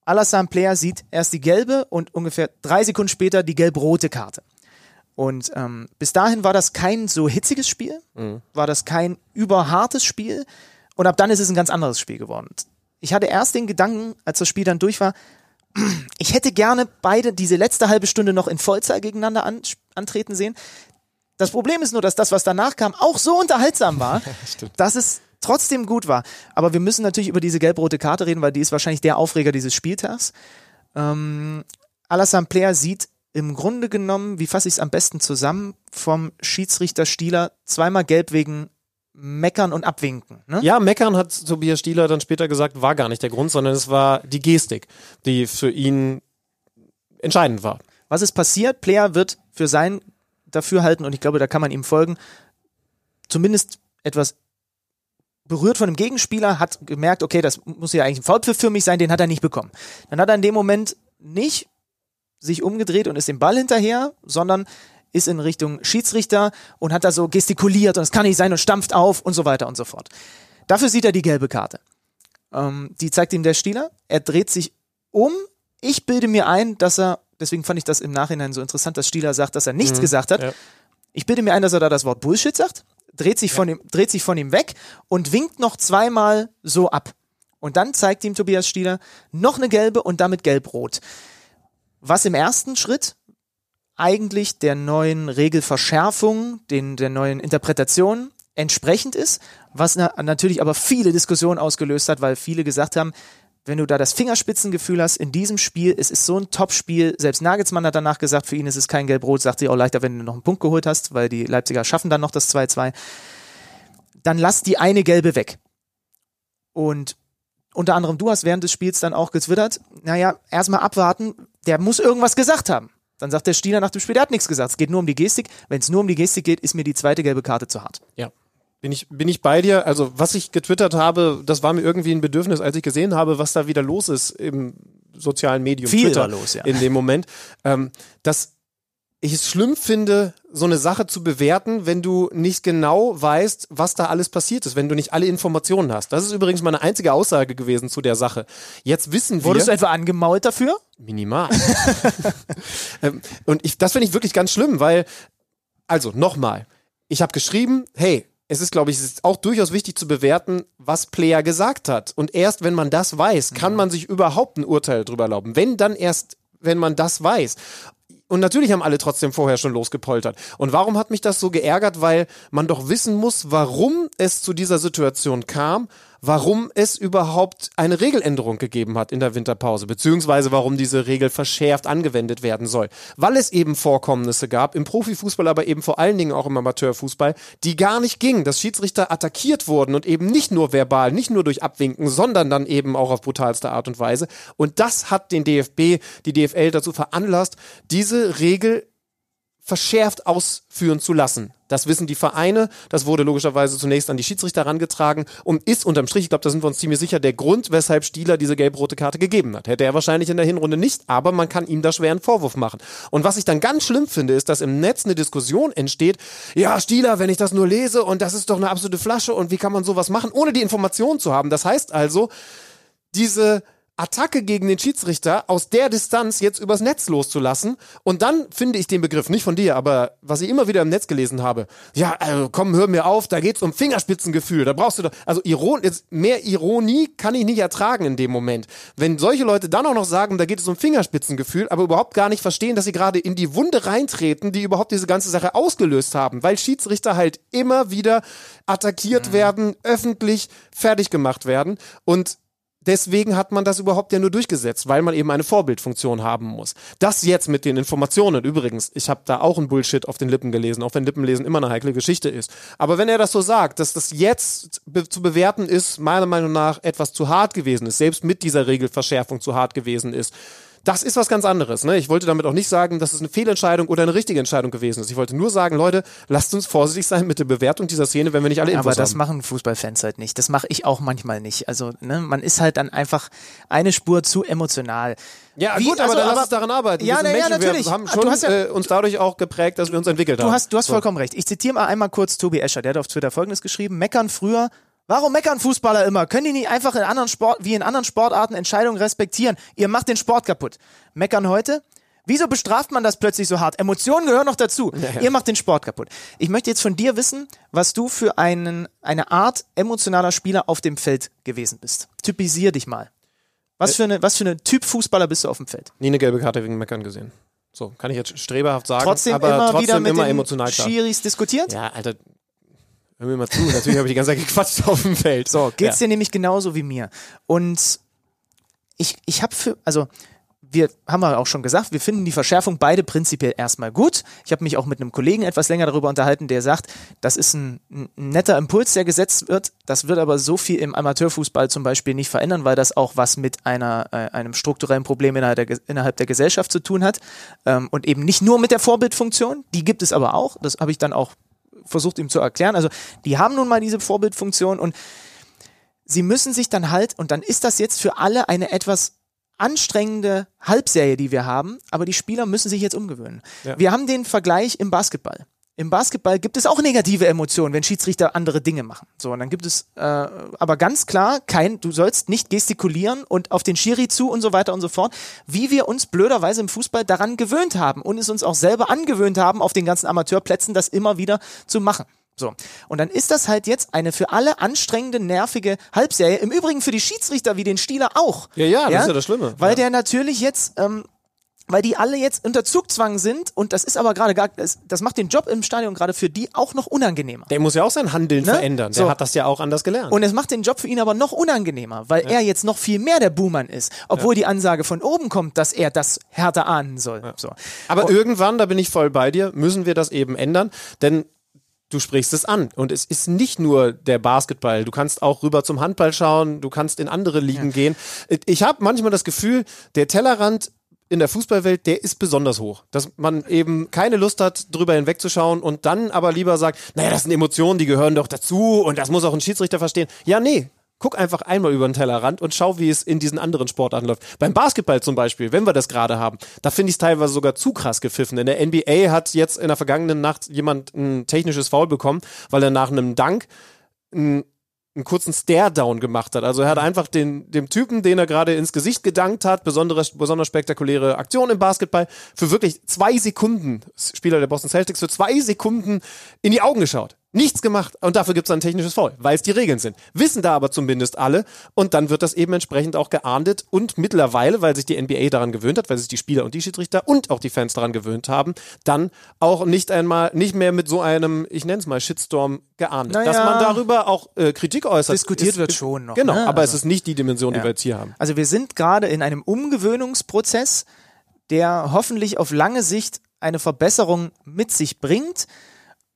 [0.06, 4.44] Alassane Player sieht erst die gelbe und ungefähr drei Sekunden später die gelb-rote Karte.
[5.16, 8.02] Und ähm, bis dahin war das kein so hitziges Spiel,
[8.54, 10.46] war das kein überhartes Spiel.
[10.96, 12.50] Und ab dann ist es ein ganz anderes Spiel geworden.
[13.00, 15.14] Ich hatte erst den Gedanken, als das Spiel dann durch war,
[16.18, 19.62] ich hätte gerne beide diese letzte halbe Stunde noch in Vollzahl gegeneinander an,
[19.96, 20.56] antreten sehen.
[21.38, 24.22] Das Problem ist nur, dass das, was danach kam, auch so unterhaltsam war,
[24.78, 26.24] dass es trotzdem gut war.
[26.56, 29.52] Aber wir müssen natürlich über diese gelb-rote Karte reden, weil die ist wahrscheinlich der Aufreger
[29.52, 30.34] dieses Spieltags.
[30.96, 31.64] Ähm,
[32.10, 37.06] Alassane Player sieht im Grunde genommen, wie fasse ich es am besten zusammen, vom Schiedsrichter
[37.06, 38.70] Stieler zweimal gelb wegen
[39.14, 40.44] Meckern und Abwinken.
[40.48, 40.60] Ne?
[40.62, 43.88] Ja, Meckern hat Tobias Stieler dann später gesagt, war gar nicht der Grund, sondern es
[43.88, 44.88] war die Gestik,
[45.26, 46.22] die für ihn
[47.20, 47.80] entscheidend war.
[48.10, 48.82] Was ist passiert?
[48.82, 50.02] Player wird für sein
[50.46, 52.18] Dafürhalten, und ich glaube, da kann man ihm folgen,
[53.30, 54.36] zumindest etwas
[55.48, 58.84] berührt von dem Gegenspieler, hat gemerkt, okay, das muss ja eigentlich ein Foulpfiff für mich
[58.84, 59.72] sein, den hat er nicht bekommen.
[60.10, 61.68] Dann hat er in dem Moment nicht
[62.40, 64.66] sich umgedreht und ist dem Ball hinterher, sondern
[65.12, 68.58] ist in Richtung Schiedsrichter und hat da so gestikuliert und es kann nicht sein und
[68.58, 70.10] stampft auf und so weiter und so fort.
[70.68, 71.80] Dafür sieht er die gelbe Karte.
[72.52, 73.92] Ähm, die zeigt ihm der Spieler.
[74.08, 74.74] Er dreht sich
[75.12, 75.32] um.
[75.80, 79.08] Ich bilde mir ein, dass er, deswegen fand ich das im Nachhinein so interessant, dass
[79.08, 80.42] Stieler sagt, dass er nichts mhm, gesagt hat.
[80.42, 80.54] Ja.
[81.14, 82.84] Ich bilde mir ein, dass er da das Wort Bullshit sagt,
[83.16, 83.56] dreht sich, ja.
[83.58, 84.74] von ihm, dreht sich von ihm weg
[85.08, 87.12] und winkt noch zweimal so ab.
[87.60, 89.00] Und dann zeigt ihm Tobias Stieler
[89.32, 91.00] noch eine gelbe und damit gelb-rot.
[92.02, 93.16] Was im ersten Schritt
[93.96, 99.42] eigentlich der neuen Regelverschärfung, den, der neuen Interpretation entsprechend ist,
[99.74, 103.14] was na natürlich aber viele Diskussionen ausgelöst hat, weil viele gesagt haben,
[103.66, 107.42] wenn du da das Fingerspitzengefühl hast in diesem Spiel, es ist so ein Top-Spiel, selbst
[107.42, 110.20] Nagelsmann hat danach gesagt, für ihn ist es kein Gelb-Rot, sagt sie auch leichter, wenn
[110.20, 112.94] du noch einen Punkt geholt hast, weil die Leipziger schaffen dann noch das 2-2,
[114.24, 115.58] dann lass die eine Gelbe weg.
[116.74, 117.18] Und
[117.74, 121.34] unter anderem du hast während des Spiels dann auch getwittert, naja, erstmal abwarten,
[121.66, 122.92] der muss irgendwas gesagt haben.
[123.18, 124.72] Dann sagt der Stieler nach dem Spiel, der hat nichts gesagt.
[124.72, 125.48] Es geht nur um die Gestik.
[125.70, 128.02] Wenn es nur um die Gestik geht, ist mir die zweite gelbe Karte zu hart.
[128.16, 128.32] Ja.
[128.82, 129.88] Bin ich, bin ich bei dir?
[129.88, 133.40] Also, was ich getwittert habe, das war mir irgendwie ein Bedürfnis, als ich gesehen habe,
[133.40, 134.74] was da wieder los ist im
[135.18, 136.66] sozialen Medium Viel Twitter los, ja.
[136.66, 137.26] in dem Moment.
[137.64, 138.56] Ähm, dass
[139.22, 143.96] ich es schlimm finde, so eine Sache zu bewerten, wenn du nicht genau weißt, was
[143.96, 146.14] da alles passiert ist, wenn du nicht alle Informationen hast.
[146.14, 148.46] Das ist übrigens meine einzige Aussage gewesen zu der Sache.
[148.84, 149.46] Jetzt wissen wir.
[149.46, 150.78] Wurdest du etwa angemault dafür?
[150.98, 151.50] Minimal.
[153.02, 155.06] Ähm, und ich, das finde ich wirklich ganz schlimm, weil,
[155.86, 156.66] also nochmal,
[157.10, 161.08] ich habe geschrieben, hey, es ist, glaube ich, ist auch durchaus wichtig zu bewerten, was
[161.08, 162.14] Player gesagt hat.
[162.16, 163.78] Und erst wenn man das weiß, kann mhm.
[163.78, 165.56] man sich überhaupt ein Urteil drüber erlauben.
[165.56, 167.56] Wenn dann erst wenn man das weiß.
[168.28, 170.36] Und natürlich haben alle trotzdem vorher schon losgepoltert.
[170.58, 172.02] Und warum hat mich das so geärgert?
[172.02, 175.88] Weil man doch wissen muss, warum es zu dieser Situation kam,
[176.28, 181.88] warum es überhaupt eine Regeländerung gegeben hat in der Winterpause, beziehungsweise warum diese Regel verschärft
[181.88, 182.90] angewendet werden soll.
[183.18, 187.36] Weil es eben Vorkommnisse gab, im Profifußball, aber eben vor allen Dingen auch im Amateurfußball,
[187.64, 191.44] die gar nicht gingen, dass Schiedsrichter attackiert wurden und eben nicht nur verbal, nicht nur
[191.44, 194.28] durch Abwinken, sondern dann eben auch auf brutalste Art und Weise.
[194.58, 197.58] Und das hat den DFB, die DFL dazu veranlasst,
[197.92, 198.88] diese Regel
[199.66, 201.52] verschärft ausführen zu lassen.
[201.68, 206.06] Das wissen die Vereine, das wurde logischerweise zunächst an die Schiedsrichter herangetragen und ist unterm
[206.06, 208.96] Strich, ich glaube, da sind wir uns ziemlich sicher, der Grund, weshalb Stieler diese gelb-rote
[208.96, 209.68] Karte gegeben hat.
[209.68, 212.56] Hätte er wahrscheinlich in der Hinrunde nicht, aber man kann ihm da schwer einen Vorwurf
[212.56, 212.78] machen.
[213.10, 216.18] Und was ich dann ganz schlimm finde, ist, dass im Netz eine Diskussion entsteht,
[216.54, 219.50] ja, Stieler, wenn ich das nur lese und das ist doch eine absolute Flasche und
[219.50, 221.50] wie kann man sowas machen, ohne die Information zu haben.
[221.50, 222.30] Das heißt also,
[223.16, 223.64] diese
[223.98, 227.78] Attacke gegen den Schiedsrichter aus der Distanz jetzt übers Netz loszulassen.
[228.04, 230.90] Und dann finde ich den Begriff, nicht von dir, aber was ich immer wieder im
[230.90, 235.00] Netz gelesen habe, ja, also komm, hör mir auf, da geht's um Fingerspitzengefühl, da brauchst
[235.00, 238.68] du doch, also Iron, jetzt mehr Ironie kann ich nicht ertragen in dem Moment.
[238.98, 242.28] Wenn solche Leute dann auch noch sagen, da geht es um Fingerspitzengefühl, aber überhaupt gar
[242.28, 246.16] nicht verstehen, dass sie gerade in die Wunde reintreten, die überhaupt diese ganze Sache ausgelöst
[246.16, 248.24] haben, weil Schiedsrichter halt immer wieder
[248.66, 249.34] attackiert mhm.
[249.34, 252.38] werden, öffentlich fertig gemacht werden und
[252.86, 256.74] deswegen hat man das überhaupt ja nur durchgesetzt, weil man eben eine Vorbildfunktion haben muss.
[257.00, 260.52] Das jetzt mit den Informationen, übrigens, ich habe da auch ein Bullshit auf den Lippen
[260.52, 262.52] gelesen, auch wenn Lippenlesen immer eine heikle Geschichte ist.
[262.78, 266.52] Aber wenn er das so sagt, dass das jetzt be zu bewerten ist, meiner Meinung
[266.52, 270.34] nach etwas zu hart gewesen ist, selbst mit dieser Regelverschärfung zu hart gewesen ist,
[270.86, 271.84] das ist was ganz anderes.
[271.84, 271.98] Ne?
[271.98, 275.02] Ich wollte damit auch nicht sagen, dass es eine Fehlentscheidung oder eine richtige Entscheidung gewesen
[275.02, 275.10] ist.
[275.10, 278.44] Ich wollte nur sagen, Leute, lasst uns vorsichtig sein mit der Bewertung dieser Szene, wenn
[278.44, 279.18] wir nicht alle Infos Aber das haben.
[279.18, 280.38] machen Fußballfans halt nicht.
[280.38, 281.68] Das mache ich auch manchmal nicht.
[281.68, 283.30] Also ne, man ist halt dann einfach
[283.68, 285.16] eine Spur zu emotional.
[285.56, 287.04] Ja, Wie, gut, aber also, dann lass uns daran arbeiten.
[287.04, 287.86] Ja, na, ja, natürlich.
[287.86, 290.52] Wir haben schon ja, äh, uns dadurch auch geprägt, dass wir uns entwickelt du haben.
[290.52, 290.94] Hast, du hast so.
[290.94, 291.34] vollkommen recht.
[291.34, 292.84] Ich zitiere mal einmal kurz Tobi Escher.
[292.84, 293.98] Der hat auf Twitter Folgendes geschrieben.
[293.98, 294.70] Meckern früher
[295.08, 296.26] Warum meckern Fußballer immer?
[296.26, 299.56] Können die nicht einfach in anderen Sport, wie in anderen Sportarten Entscheidungen respektieren?
[299.76, 300.78] Ihr macht den Sport kaputt.
[301.14, 301.84] Meckern heute?
[302.26, 303.80] Wieso bestraft man das plötzlich so hart?
[303.80, 304.92] Emotionen gehören noch dazu.
[304.96, 305.22] Ja, ja.
[305.22, 306.10] Ihr macht den Sport kaputt.
[306.40, 310.82] Ich möchte jetzt von dir wissen, was du für einen, eine Art emotionaler Spieler auf
[310.82, 312.08] dem Feld gewesen bist.
[312.24, 313.12] Typisier dich mal.
[313.78, 315.92] Was für eine, was für eine Typ Fußballer bist du auf dem Feld?
[316.00, 317.32] Nie eine gelbe Karte wegen Meckern gesehen.
[317.74, 320.72] So, kann ich jetzt streberhaft sagen, Trotzdem aber immer trotzdem wieder mit immer den emotional
[320.72, 320.88] klar.
[320.88, 321.74] Schiris diskutiert?
[321.74, 322.16] Ja, Alter,
[323.20, 323.62] hör mir mal zu.
[323.62, 325.48] Natürlich habe ich die ganze Zeit gequatscht auf dem Feld.
[325.48, 326.06] So, geht's ja.
[326.06, 327.10] dir nämlich genauso wie mir.
[327.46, 328.00] Und
[328.98, 330.08] ich, ich habe für, also
[330.76, 334.24] wir haben ja auch schon gesagt, wir finden die Verschärfung beide prinzipiell erstmal gut.
[334.46, 336.92] Ich habe mich auch mit einem Kollegen etwas länger darüber unterhalten, der sagt,
[337.22, 339.72] das ist ein, ein netter Impuls, der gesetzt wird.
[339.86, 343.38] Das wird aber so viel im Amateurfußball zum Beispiel nicht verändern, weil das auch was
[343.38, 347.20] mit einer, äh, einem strukturellen Problem innerhalb der, innerhalb der Gesellschaft zu tun hat.
[347.66, 350.58] Ähm, und eben nicht nur mit der Vorbildfunktion, die gibt es aber auch.
[350.62, 351.32] Das habe ich dann auch
[351.86, 352.76] versucht ihm zu erklären.
[352.76, 352.90] Also
[353.26, 354.96] die haben nun mal diese Vorbildfunktion und
[356.06, 359.14] sie müssen sich dann halt, und dann ist das jetzt für alle eine etwas
[359.58, 363.42] anstrengende Halbserie, die wir haben, aber die Spieler müssen sich jetzt umgewöhnen.
[363.64, 363.80] Ja.
[363.80, 365.46] Wir haben den Vergleich im Basketball.
[365.78, 369.08] Im Basketball gibt es auch negative Emotionen, wenn Schiedsrichter andere Dinge machen.
[369.22, 373.52] So, und dann gibt es äh, aber ganz klar kein, du sollst nicht gestikulieren und
[373.52, 375.14] auf den Schiri zu und so weiter und so fort,
[375.48, 379.38] wie wir uns blöderweise im Fußball daran gewöhnt haben und es uns auch selber angewöhnt
[379.38, 382.06] haben, auf den ganzen Amateurplätzen das immer wieder zu machen.
[382.38, 382.54] So.
[382.90, 386.38] Und dann ist das halt jetzt eine für alle anstrengende, nervige Halbserie.
[386.38, 388.50] Im Übrigen für die Schiedsrichter wie den Stieler auch.
[388.56, 389.56] Ja, ja, das ist ja das Schlimme.
[389.58, 389.76] Weil Ja.
[389.76, 391.06] der natürlich jetzt, ähm,
[391.68, 395.02] weil die alle jetzt unter Zugzwang sind und das ist aber gerade gar, das, das
[395.02, 397.46] macht den Job im Stadion gerade für die auch noch unangenehmer.
[397.50, 398.52] Der muss ja auch sein Handeln Ne?
[398.52, 398.92] verändern.
[398.92, 399.10] Der So.
[399.10, 400.12] hat das ja auch anders gelernt.
[400.12, 403.00] Und es macht den Job für ihn aber noch unangenehmer, weil er jetzt noch viel
[403.00, 406.98] mehr der Buhmann ist, obwohl die Ansage von oben kommt, dass er das härter ahnen
[406.98, 407.34] soll.
[407.38, 407.50] So.
[407.88, 410.70] Aber Und- irgendwann, da bin ich voll bei dir, müssen wir das eben ändern,
[411.02, 411.26] denn
[411.90, 412.70] du sprichst es an.
[412.76, 414.84] Und es ist nicht nur der Basketball.
[414.86, 417.96] Du kannst auch rüber zum Handball schauen, du kannst in andere Ligen gehen.
[418.46, 420.72] Ich habe manchmal das Gefühl, der Tellerrand
[421.10, 422.84] in der Fußballwelt, der ist besonders hoch.
[422.92, 427.24] Dass man eben keine Lust hat, drüber hinwegzuschauen und dann aber lieber sagt, naja, das
[427.24, 430.08] sind Emotionen, die gehören doch dazu und das muss auch ein Schiedsrichter verstehen.
[430.26, 430.70] Ja, nee.
[430.98, 434.40] Guck einfach einmal über den Tellerrand und schau, wie es in diesen anderen Sportarten läuft.
[434.40, 437.54] Beim Basketball zum Beispiel, wenn wir das gerade haben, da finde ich es teilweise sogar
[437.54, 438.38] zu krass gepfiffen.
[438.38, 442.64] In der NBA hat jetzt in der vergangenen Nacht jemand ein technisches Foul bekommen, weil
[442.64, 443.48] er nach einem Dank
[444.14, 444.46] einen,
[444.96, 446.44] einen kurzen Stare-Down gemacht hat.
[446.44, 450.12] Also er hat einfach den, dem Typen, den er gerade ins Gesicht gedankt hat, besonders,
[450.12, 455.40] besonders spektakuläre Aktion im Basketball, für wirklich zwei Sekunden, Spieler der Boston Celtics, für zwei
[455.42, 456.00] Sekunden
[456.42, 457.18] in die Augen geschaut.
[457.36, 457.96] Nichts gemacht.
[458.00, 459.98] Und dafür gibt es ein technisches Foul, weil es die Regeln sind.
[460.14, 461.44] Wissen da aber zumindest alle.
[461.74, 463.66] Und dann wird das eben entsprechend auch geahndet.
[463.70, 466.62] Und mittlerweile, weil sich die NBA daran gewöhnt hat, weil sich die Spieler und die
[466.62, 468.56] Schiedsrichter und auch die Fans daran gewöhnt haben,
[468.86, 469.12] dann
[469.42, 473.16] auch nicht einmal, nicht mehr mit so einem, ich nenne es mal Shitstorm geahndet.
[473.16, 473.34] Naja.
[473.34, 475.14] Dass man darüber auch äh, Kritik äußert.
[475.14, 476.48] Diskutiert ist, wird ist, schon noch, Genau, ne?
[476.48, 477.64] aber Also- es ist nicht die Dimension, die Ja.
[477.64, 478.16] wir jetzt hier haben.
[478.18, 480.86] Also wir sind gerade in einem Umgewöhnungsprozess,
[481.50, 485.48] der hoffentlich auf lange Sicht eine Verbesserung mit sich bringt.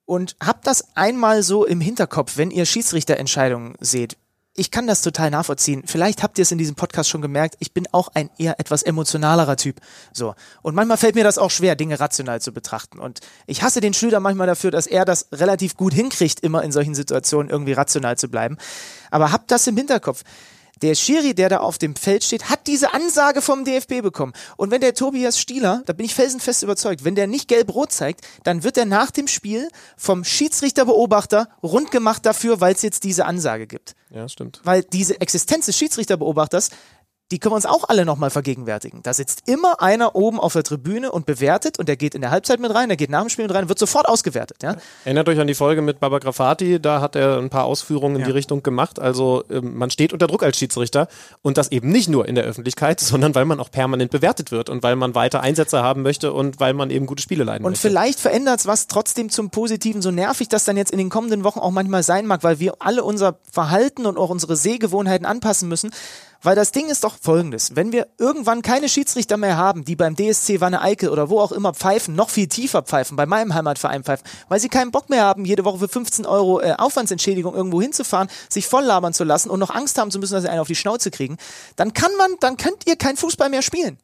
[0.09, 4.17] Und habt das einmal so im Hinterkopf, wenn ihr Schiedsrichterentscheidungen seht.
[4.55, 5.83] Ich kann das total nachvollziehen.
[5.85, 7.57] Vielleicht habt ihr es in diesem Podcast schon gemerkt.
[7.59, 9.75] Ich bin auch ein eher etwas emotionalerer Typ.
[10.11, 10.33] So.
[10.63, 12.97] Und manchmal fällt mir das auch schwer, Dinge rational zu betrachten.
[12.97, 16.71] Und ich hasse den Schlüter manchmal dafür, dass er das relativ gut hinkriegt, immer in
[16.71, 18.57] solchen Situationen irgendwie rational zu bleiben.
[19.11, 20.23] Aber habt das im Hinterkopf.
[20.81, 24.33] Der Schiri, der da auf dem Feld steht, hat diese Ansage vom DFB bekommen.
[24.57, 28.21] Und wenn der Tobias Stieler, da bin ich felsenfest überzeugt, wenn der nicht gelb-rot zeigt,
[28.43, 29.67] dann wird er nach dem Spiel
[29.97, 33.95] vom Schiedsrichterbeobachter rund gemacht dafür, weil es jetzt diese Ansage gibt.
[34.09, 34.61] Ja, stimmt.
[34.63, 36.69] Weil diese Existenz des Schiedsrichterbeobachters,
[37.31, 39.03] die können wir uns auch alle nochmal vergegenwärtigen.
[39.03, 42.31] Da sitzt immer einer oben auf der Tribüne und bewertet und der geht in der
[42.31, 44.63] Halbzeit mit rein, der geht nach dem Spiel mit rein, wird sofort ausgewertet.
[44.63, 44.75] Ja?
[45.05, 48.21] Erinnert euch an die Folge mit Baba Grafati, da hat er ein paar Ausführungen in
[48.21, 48.27] Ja.
[48.27, 48.99] die Richtung gemacht.
[48.99, 51.07] Also ähm, man steht unter Druck als Schiedsrichter
[51.43, 54.69] und das eben nicht nur in der Öffentlichkeit, sondern weil man auch permanent bewertet wird
[54.69, 57.73] und weil man weiter Einsätze haben möchte und weil man eben gute Spiele leiden Und
[57.73, 57.87] möchte.
[57.89, 61.43] vielleicht verändert es was trotzdem zum Positiven, so nervig das dann jetzt in den kommenden
[61.43, 65.69] Wochen auch manchmal sein mag, weil wir alle unser Verhalten und auch unsere Sehgewohnheiten anpassen
[65.69, 65.91] müssen.
[66.41, 67.75] Weil das Ding ist doch folgendes.
[67.75, 71.51] Wenn wir irgendwann keine Schiedsrichter mehr haben, die beim DSC Wanne Eickel oder wo auch
[71.51, 75.23] immer pfeifen, noch viel tiefer pfeifen, bei meinem Heimatverein pfeifen, weil sie keinen Bock mehr
[75.23, 79.49] haben, jede Woche für 15 Euro äh, Aufwandsentschädigung irgendwo hinzufahren, sich voll labern zu lassen
[79.49, 81.37] und noch Angst haben zu müssen, dass sie einen auf die Schnauze kriegen,
[81.75, 83.97] dann kann man, dann könnt ihr kein Fußball mehr spielen.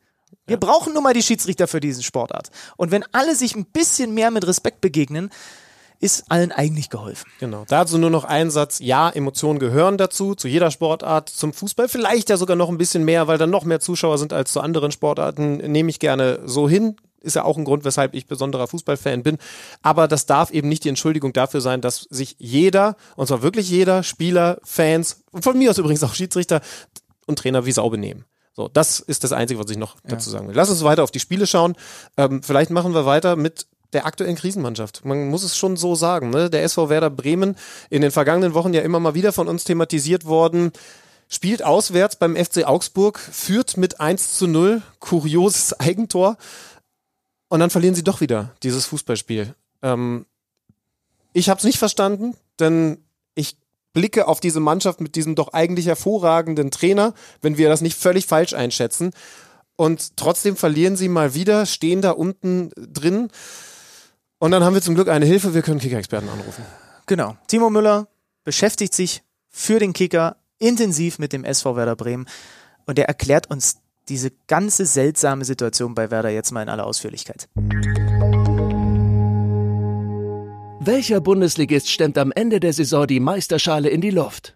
[0.47, 2.51] Wir brauchen nun mal die Schiedsrichter für diesen Sportart.
[2.77, 5.31] Und wenn alle sich ein bisschen mehr mit Respekt begegnen,
[5.99, 7.29] ist allen eigentlich geholfen.
[7.39, 7.65] Genau.
[7.67, 8.79] Dazu nur noch ein Satz.
[8.79, 13.03] Ja, Emotionen gehören dazu, zu jeder Sportart, zum Fußball vielleicht ja sogar noch ein bisschen
[13.03, 15.57] mehr, weil dann noch mehr Zuschauer sind als zu anderen Sportarten.
[15.57, 16.95] Nehme ich gerne so hin.
[17.21, 19.37] Ist ja auch ein Grund, weshalb ich besonderer Fußballfan bin.
[19.81, 23.69] Aber das darf eben nicht die Entschuldigung dafür sein, dass sich jeder, und zwar wirklich
[23.69, 26.61] jeder, Spieler, Fans und von mir aus übrigens auch Schiedsrichter
[27.25, 28.25] und Trainer wie Sau benehmen.
[28.55, 30.55] So, das ist das Einzige, was ich noch dazu sagen will.
[30.55, 31.75] Lass uns weiter auf die Spiele schauen.
[32.15, 35.03] Ähm, vielleicht machen wir weiter mit der aktuellen Krisenmannschaft.
[35.05, 36.29] Man muss es schon so sagen.
[36.29, 36.49] Ne?
[36.49, 37.55] Der SV Werder Bremen
[37.89, 40.71] in den vergangenen Wochen ja immer mal wieder von uns thematisiert worden.
[41.27, 46.37] spielt auswärts beim FC Augsburg, führt mit 1 zu 0, kurioses Eigentor.
[47.47, 49.55] Und dann verlieren sie doch wieder dieses Fußballspiel.
[49.81, 50.25] Ähm,
[51.33, 52.99] ich habe es nicht verstanden, denn
[53.33, 53.57] ich
[53.93, 58.25] blicke auf diese Mannschaft mit diesem doch eigentlich hervorragenden Trainer, wenn wir das nicht völlig
[58.25, 59.11] falsch einschätzen.
[59.77, 63.29] Und trotzdem verlieren sie mal wieder, stehen da unten drin.
[64.39, 66.63] Und dann haben wir zum Glück eine Hilfe, wir können Kicker-Experten anrufen.
[67.05, 67.37] Genau.
[67.47, 68.07] Timo Müller
[68.43, 72.25] beschäftigt sich für den Kicker intensiv mit dem SV Werder Bremen
[72.85, 73.77] und er erklärt uns
[74.09, 77.47] diese ganze seltsame Situation bei Werder jetzt mal in aller Ausführlichkeit.
[80.79, 84.55] Welcher Bundesligist stemmt am Ende der Saison die Meisterschale in die Luft?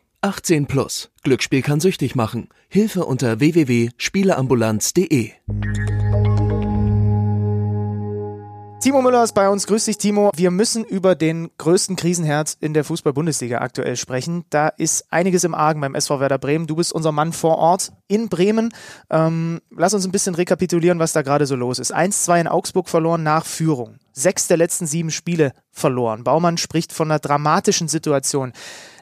[0.23, 1.09] 18 plus.
[1.23, 2.49] Glücksspiel kann süchtig machen.
[2.69, 5.31] Hilfe unter www.spieleambulanz.de.
[8.81, 9.65] Timo Müller ist bei uns.
[9.65, 10.29] Grüß dich, Timo.
[10.35, 14.45] Wir müssen über den größten Krisenherz in der Fußball-Bundesliga aktuell sprechen.
[14.51, 16.67] Da ist einiges im Argen beim SV Werder Bremen.
[16.67, 18.73] Du bist unser Mann vor Ort in Bremen.
[19.09, 21.95] Ähm, lass uns ein bisschen rekapitulieren, was da gerade so los ist.
[21.95, 23.97] 1-2 in Augsburg verloren nach Führung.
[24.13, 26.23] Sechs der letzten sieben Spiele verloren.
[26.23, 28.51] Baumann spricht von einer dramatischen Situation.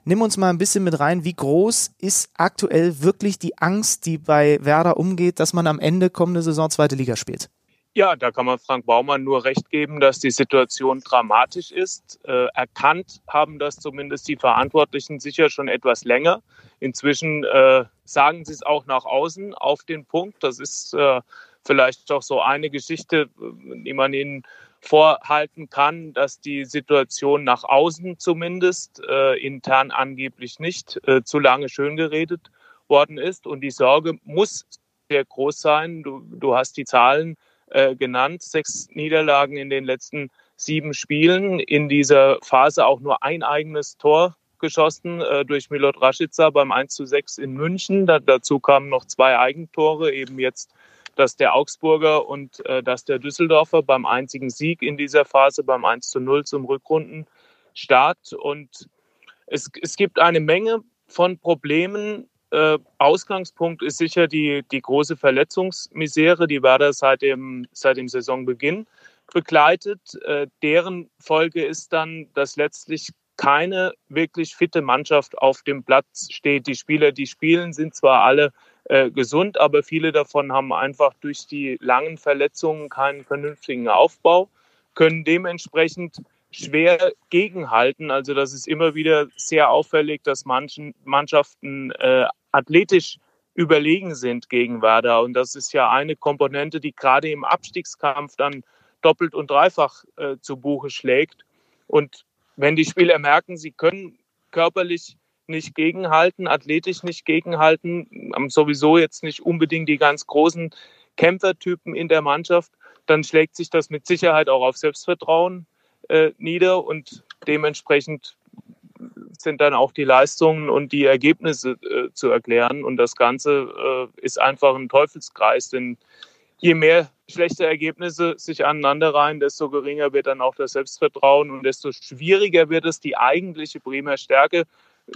[0.06, 4.18] Nimm uns mal ein bisschen mit rein, wie groß ist aktuell wirklich die Angst, die
[4.18, 7.50] bei Werder umgeht, dass man am Ende kommende Saison zweite Liga spielt?
[7.96, 12.20] Ja, da kann man Frank Baumann nur recht geben, dass die Situation dramatisch ist.
[12.24, 16.42] Äh, erkannt haben das zumindest die Verantwortlichen sicher schon etwas länger.
[16.80, 20.44] Inzwischen äh, sagen sie es auch nach außen auf den Punkt.
[20.44, 21.22] Das ist äh,
[21.66, 24.44] vielleicht doch so eine Geschichte, die man ihnen
[24.81, 31.69] vorhalten kann, dass die Situation nach außen zumindest äh, intern angeblich nicht äh, zu lange
[31.69, 32.49] schön geredet
[32.88, 33.45] worden ist.
[33.45, 34.65] Und die Sorge muss
[35.10, 36.03] sehr groß sein.
[36.03, 37.35] Du, du hast die Zahlen
[37.68, 38.41] äh, genannt.
[38.41, 41.60] Sechs Niederlagen in den letzten sieben Spielen.
[41.60, 46.93] In dieser Phase auch nur ein eigenes Tor geschossen äh, durch Milot Rashica beim 1
[46.93, 48.06] zu 6 in München.
[48.06, 50.73] Da, dazu kamen noch zwei Eigentore, eben jetzt
[51.15, 55.86] dass der Augsburger und äh, dass der Düsseldorfer beim einzigen Sieg in dieser Phase beim
[55.86, 58.34] 1 zu 0 zum Rückrundenstart.
[58.34, 58.90] Und
[59.48, 62.30] es, es gibt eine Menge von Problemen.
[62.52, 68.88] Äh, Ausgangspunkt ist sicher die, die große Verletzungsmisere, die Werder seit dem, seit dem Saisonbeginn
[69.34, 70.02] begleitet.
[70.26, 76.68] Äh, deren Folge ist dann, dass letztlich keine wirklich fitte Mannschaft auf dem Platz steht.
[76.68, 78.52] Die Spieler, die spielen, sind zwar alle
[78.90, 84.49] äh, gesund, aber viele davon haben einfach durch die langen Verletzungen keinen vernünftigen Aufbau,
[84.95, 86.18] können dementsprechend
[86.52, 88.11] schwer gegenhalten.
[88.11, 93.18] Also das ist immer wieder sehr auffällig, dass manchen Mannschaften äh, athletisch
[93.53, 95.22] überlegen sind gegen Werder.
[95.22, 98.64] Und das ist ja eine Komponente, die gerade im Abstiegskampf dann
[99.02, 101.45] doppelt und dreifach äh, zu Buche schlägt.
[101.88, 102.26] Und
[102.56, 104.18] wenn die Spieler merken, sie können
[104.52, 105.16] körperlich
[105.50, 110.70] nicht gegenhalten, athletisch nicht gegenhalten, haben sowieso jetzt nicht unbedingt die ganz großen
[111.18, 112.72] Kämpfertypen in der Mannschaft,
[113.06, 115.66] dann schlägt sich das mit Sicherheit auch auf Selbstvertrauen
[116.08, 118.38] äh, nieder und dementsprechend
[119.38, 122.84] sind dann auch die Leistungen und die Ergebnisse äh, zu erklären.
[122.84, 125.98] Und das Ganze äh, ist einfach ein Teufelskreis, denn
[126.58, 131.92] je mehr schlechte Ergebnisse sich aneinanderreihen, desto geringer wird dann auch das Selbstvertrauen und desto
[131.92, 134.66] schwieriger wird es, die eigentliche Bremer Stärke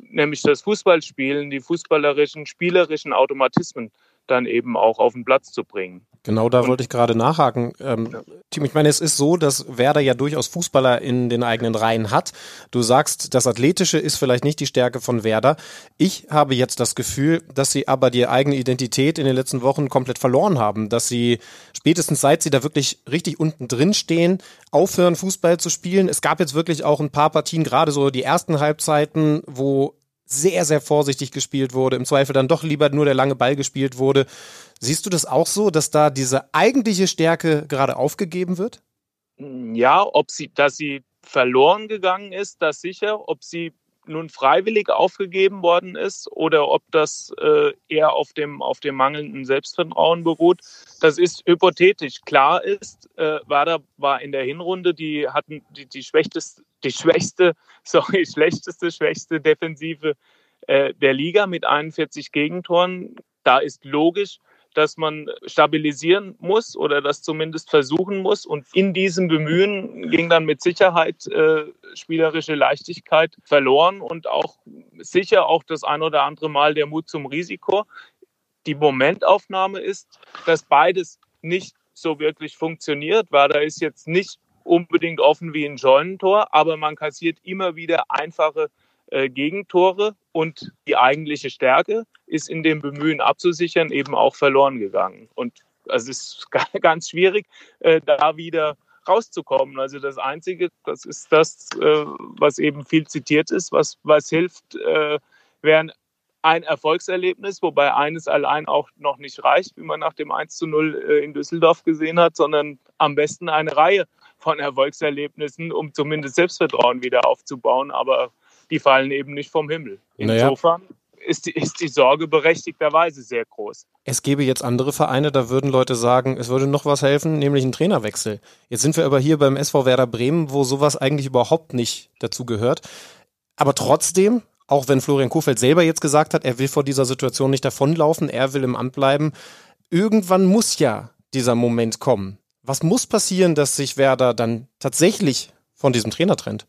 [0.10, 3.92] nämlich das Fußballspielen, die fußballerischen, spielerischen Automatismen
[4.28, 6.06] dann eben auch auf den Platz zu bringen.
[6.26, 7.74] Genau, da wollte ich gerade nachhaken.
[7.82, 8.22] Ähm, ja.
[8.50, 12.12] Tim, ich meine, es ist so, dass Werder ja durchaus Fußballer in den eigenen Reihen
[12.12, 12.32] hat.
[12.72, 15.58] Du sagst, das Athletische ist vielleicht nicht die Stärke von Werder.
[15.98, 19.90] Ich habe jetzt das Gefühl, dass sie aber die eigene Identität in den letzten Wochen
[19.90, 20.88] komplett verloren haben.
[20.88, 21.40] Dass sie
[21.76, 24.38] spätestens seit sie da wirklich richtig unten drin stehen,
[24.72, 26.08] aufhören, Fußball zu spielen.
[26.08, 29.96] Es gab jetzt wirklich auch ein paar Partien, gerade so die ersten Halbzeiten, wo
[30.34, 33.98] sehr, sehr vorsichtig gespielt wurde, im Zweifel dann doch lieber nur der lange Ball gespielt
[33.98, 34.26] wurde.
[34.80, 38.82] Siehst du das auch so, dass da diese eigentliche Stärke gerade aufgegeben wird?
[39.38, 43.28] Ja, ob sie, dass sie verloren gegangen ist, das sicher.
[43.28, 43.74] Ob sie
[44.06, 49.46] nun freiwillig aufgegeben worden ist oder ob das äh, eher auf dem, auf dem mangelnden
[49.46, 50.60] Selbstvertrauen beruht,
[51.00, 52.22] das ist hypothetisch.
[52.26, 56.40] Klar ist, äh, Werder war in der Hinrunde, die hatten die, die schwächste,
[56.84, 57.54] die schwächste,
[57.84, 60.16] sorry, schlechteste, schwächste Defensive
[60.68, 63.16] äh, der Liga mit 41 Gegentoren.
[63.44, 64.40] Da ist logisch,
[64.74, 68.46] dass man stabilisieren muss oder das zumindest versuchen muss.
[68.46, 74.58] Und in diesem Bemühen ging dann mit Sicherheit äh, spielerische Leichtigkeit verloren und auch
[75.00, 77.86] sicher auch das ein oder andere Mal der Mut zum Risiko.
[78.66, 83.32] Die Momentaufnahme ist, dass beides nicht so wirklich funktioniert.
[83.32, 88.70] Werder ist jetzt nicht unbedingt offen wie ein Scheunentor, aber man kassiert immer wieder einfache
[89.08, 95.30] äh, Gegentore und die eigentliche Stärke ist in dem Bemühen abzusichern eben auch verloren gegangen.
[95.36, 96.48] Und es ist
[96.82, 97.48] ganz schwierig,
[97.80, 98.78] äh, da wieder
[99.08, 99.80] rauszukommen.
[99.80, 102.06] Also das Einzige, das ist das, äh,
[102.40, 105.20] was eben viel zitiert ist, was, was hilft, äh,
[105.62, 105.92] wären
[106.42, 110.68] ein Erfolgserlebnis, wobei eines allein auch noch nicht reicht, wie man nach dem 1 zu
[110.68, 114.06] 0 äh, in Düsseldorf gesehen hat, sondern am besten eine Reihe
[114.44, 117.90] von Erfolgserlebnissen, um zumindest Selbstvertrauen wieder aufzubauen.
[117.92, 118.32] Aber
[118.70, 120.00] die fallen eben nicht vom Himmel.
[120.18, 120.96] Insofern naja.
[121.26, 123.88] ist, die, ist die Sorge berechtigterweise sehr groß.
[124.04, 127.64] Es gäbe jetzt andere Vereine, da würden Leute sagen, es würde noch was helfen, nämlich
[127.64, 128.42] ein Trainerwechsel.
[128.70, 132.46] Jetzt sind wir aber hier beim SV Werder Bremen, wo sowas eigentlich überhaupt nicht dazu
[132.46, 132.82] gehört.
[133.56, 137.52] Aber trotzdem, auch wenn Florian Kofeld selber jetzt gesagt hat, er will vor dieser Situation
[137.52, 139.32] nicht davonlaufen, er will im Amt bleiben,
[139.90, 142.40] irgendwann muss ja dieser Moment kommen.
[142.64, 146.66] Was muss passieren, dass sich Werder dann tatsächlich von diesem Trainer trennt?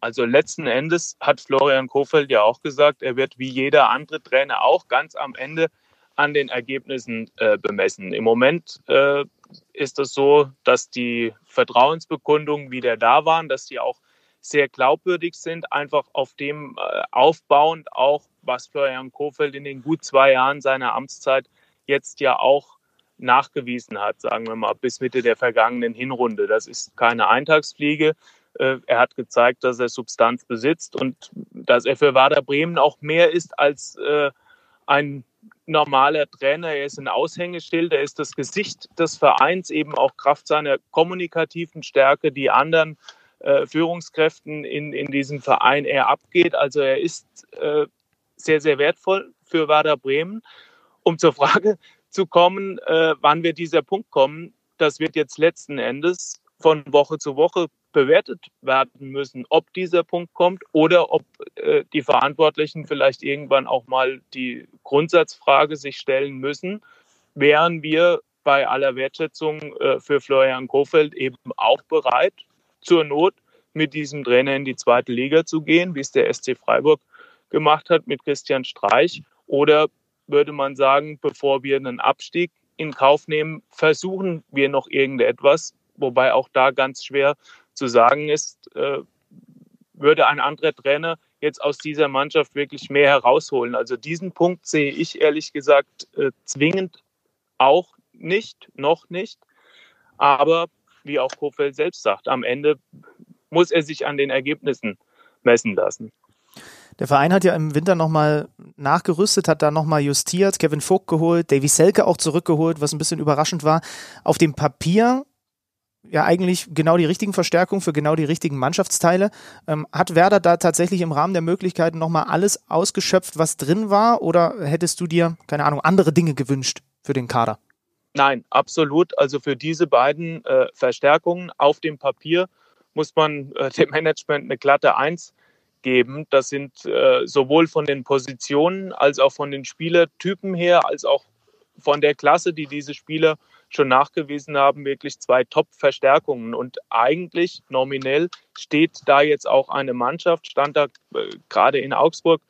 [0.00, 4.62] Also letzten Endes hat Florian Kofeld ja auch gesagt, er wird wie jeder andere Trainer
[4.62, 5.68] auch ganz am Ende
[6.16, 8.12] an den Ergebnissen äh, bemessen.
[8.12, 9.24] Im Moment äh,
[9.72, 14.00] ist es so, dass die Vertrauensbekundungen wieder da waren, dass die auch
[14.40, 20.04] sehr glaubwürdig sind, einfach auf dem äh, aufbauend auch, was Florian Kofeld in den gut
[20.04, 21.48] zwei Jahren seiner Amtszeit
[21.86, 22.73] jetzt ja auch
[23.18, 26.46] nachgewiesen hat, sagen wir mal, bis Mitte der vergangenen Hinrunde.
[26.46, 28.14] Das ist keine Eintagsfliege.
[28.58, 33.00] Äh, er hat gezeigt, dass er Substanz besitzt und dass er für Werder Bremen auch
[33.00, 34.30] mehr ist als äh,
[34.86, 35.24] ein
[35.66, 36.68] normaler Trainer.
[36.68, 41.82] Er ist ein Aushängeschild, er ist das Gesicht des Vereins, eben auch Kraft seiner kommunikativen
[41.82, 42.96] Stärke, die anderen
[43.40, 46.54] äh, Führungskräften in, in diesem Verein eher abgeht.
[46.54, 47.26] Also er ist
[48.36, 50.42] sehr, sehr wertvoll für Werder Bremen.
[51.02, 51.78] Um zur Frage
[52.14, 57.18] zu kommen, äh, wann wird dieser Punkt kommen, das wird jetzt letzten Endes von Woche
[57.18, 61.24] zu Woche bewertet werden müssen, ob dieser Punkt kommt oder ob
[61.56, 66.82] äh, die Verantwortlichen vielleicht irgendwann auch mal die Grundsatzfrage sich stellen müssen,
[67.34, 72.34] wären wir bei aller Wertschätzung äh, für Florian Kofeld eben auch bereit,
[72.80, 73.34] zur Not
[73.72, 77.00] mit diesem Trainer in die zweite Liga zu gehen, wie es der SC Freiburg
[77.50, 79.22] gemacht hat mit Christian Streich?
[79.46, 79.88] Oder
[80.26, 86.32] würde man sagen, bevor wir einen Abstieg in Kauf nehmen, versuchen wir noch irgendetwas, wobei
[86.32, 87.36] auch da ganz schwer
[87.74, 88.98] zu sagen ist, äh,
[89.92, 93.74] würde ein anderer Trainer jetzt aus dieser Mannschaft wirklich mehr herausholen.
[93.74, 97.02] Also diesen Punkt sehe ich ehrlich gesagt äh, zwingend
[97.58, 99.38] auch nicht, noch nicht.
[100.16, 100.66] Aber
[101.04, 102.78] wie auch Kofeld selbst sagt, am Ende
[103.50, 104.98] muss er sich an den Ergebnissen
[105.42, 106.10] messen lassen.
[106.98, 111.50] Der Verein hat ja im Winter nochmal nachgerüstet, hat da nochmal justiert, Kevin Vogt geholt,
[111.50, 113.80] Davy Selke auch zurückgeholt, was ein bisschen überraschend war.
[114.22, 115.24] Auf dem Papier
[116.10, 119.30] ja eigentlich genau die richtigen Verstärkungen für genau die richtigen Mannschaftsteile.
[119.66, 124.22] Ähm, hat Werder da tatsächlich im Rahmen der Möglichkeiten nochmal alles ausgeschöpft, was drin war?
[124.22, 127.58] Oder hättest du dir, keine Ahnung, andere Dinge gewünscht für den Kader?
[128.14, 129.18] Nein, absolut.
[129.18, 132.48] Also für diese beiden äh, Verstärkungen auf dem Papier
[132.94, 135.32] muss man äh, dem Management eine glatte Eins
[135.84, 136.26] geben.
[136.30, 141.24] Das sind äh, sowohl von den Positionen als auch von den Spielertypen her, als auch
[141.78, 143.36] von der Klasse, die diese Spieler
[143.68, 146.54] schon nachgewiesen haben, wirklich zwei Top-Verstärkungen.
[146.54, 152.40] Und eigentlich nominell steht da jetzt auch eine Mannschaft, stand da äh, gerade in Augsburg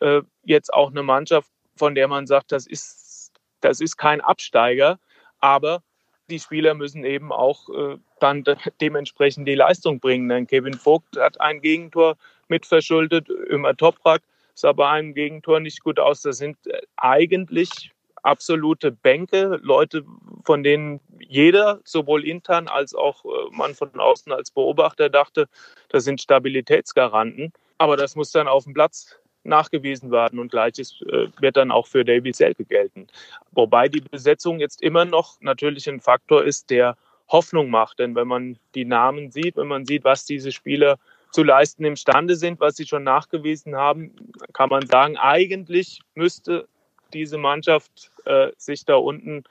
[0.00, 4.98] äh, jetzt auch eine Mannschaft, von der man sagt, das ist, das ist kein Absteiger,
[5.40, 5.82] aber
[6.30, 8.44] die Spieler müssen eben auch äh, dann
[8.80, 10.28] dementsprechend die Leistung bringen.
[10.28, 12.16] Denn Kevin Vogt hat ein Gegentor
[12.52, 14.22] mitverschuldet, Ömer Toprak
[14.54, 16.20] sah bei einem Gegentor nicht gut aus.
[16.20, 17.90] Das sind äh, eigentlich
[18.22, 20.04] absolute Bänke, Leute,
[20.44, 25.48] von denen jeder, sowohl intern als auch äh, man von außen als Beobachter dachte,
[25.88, 27.52] das sind Stabilitätsgaranten.
[27.78, 31.86] Aber das muss dann auf dem Platz nachgewiesen werden und gleiches äh, wird dann auch
[31.86, 33.08] für Davy Selke gelten.
[33.50, 36.96] Wobei die Besetzung jetzt immer noch natürlich ein Faktor ist, der
[37.28, 37.98] Hoffnung macht.
[37.98, 40.98] Denn wenn man die Namen sieht, wenn man sieht, was diese Spieler
[41.32, 44.14] zu leisten imstande sind, was sie schon nachgewiesen haben,
[44.52, 46.68] kann man sagen, eigentlich müsste
[47.12, 49.44] diese Mannschaft äh, sich da unten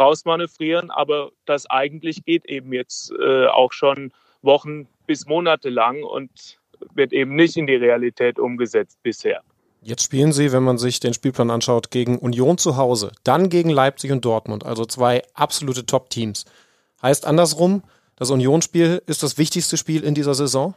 [0.00, 0.90] rausmanövrieren.
[0.90, 6.58] Aber das eigentlich geht eben jetzt äh, auch schon Wochen bis Monate lang und
[6.94, 9.42] wird eben nicht in die Realität umgesetzt bisher.
[9.82, 13.70] Jetzt spielen sie, wenn man sich den Spielplan anschaut, gegen Union zu Hause, dann gegen
[13.70, 16.44] Leipzig und Dortmund, also zwei absolute Top-Teams.
[17.02, 17.82] Heißt andersrum,
[18.16, 20.74] das Unionsspiel ist das wichtigste Spiel in dieser Saison?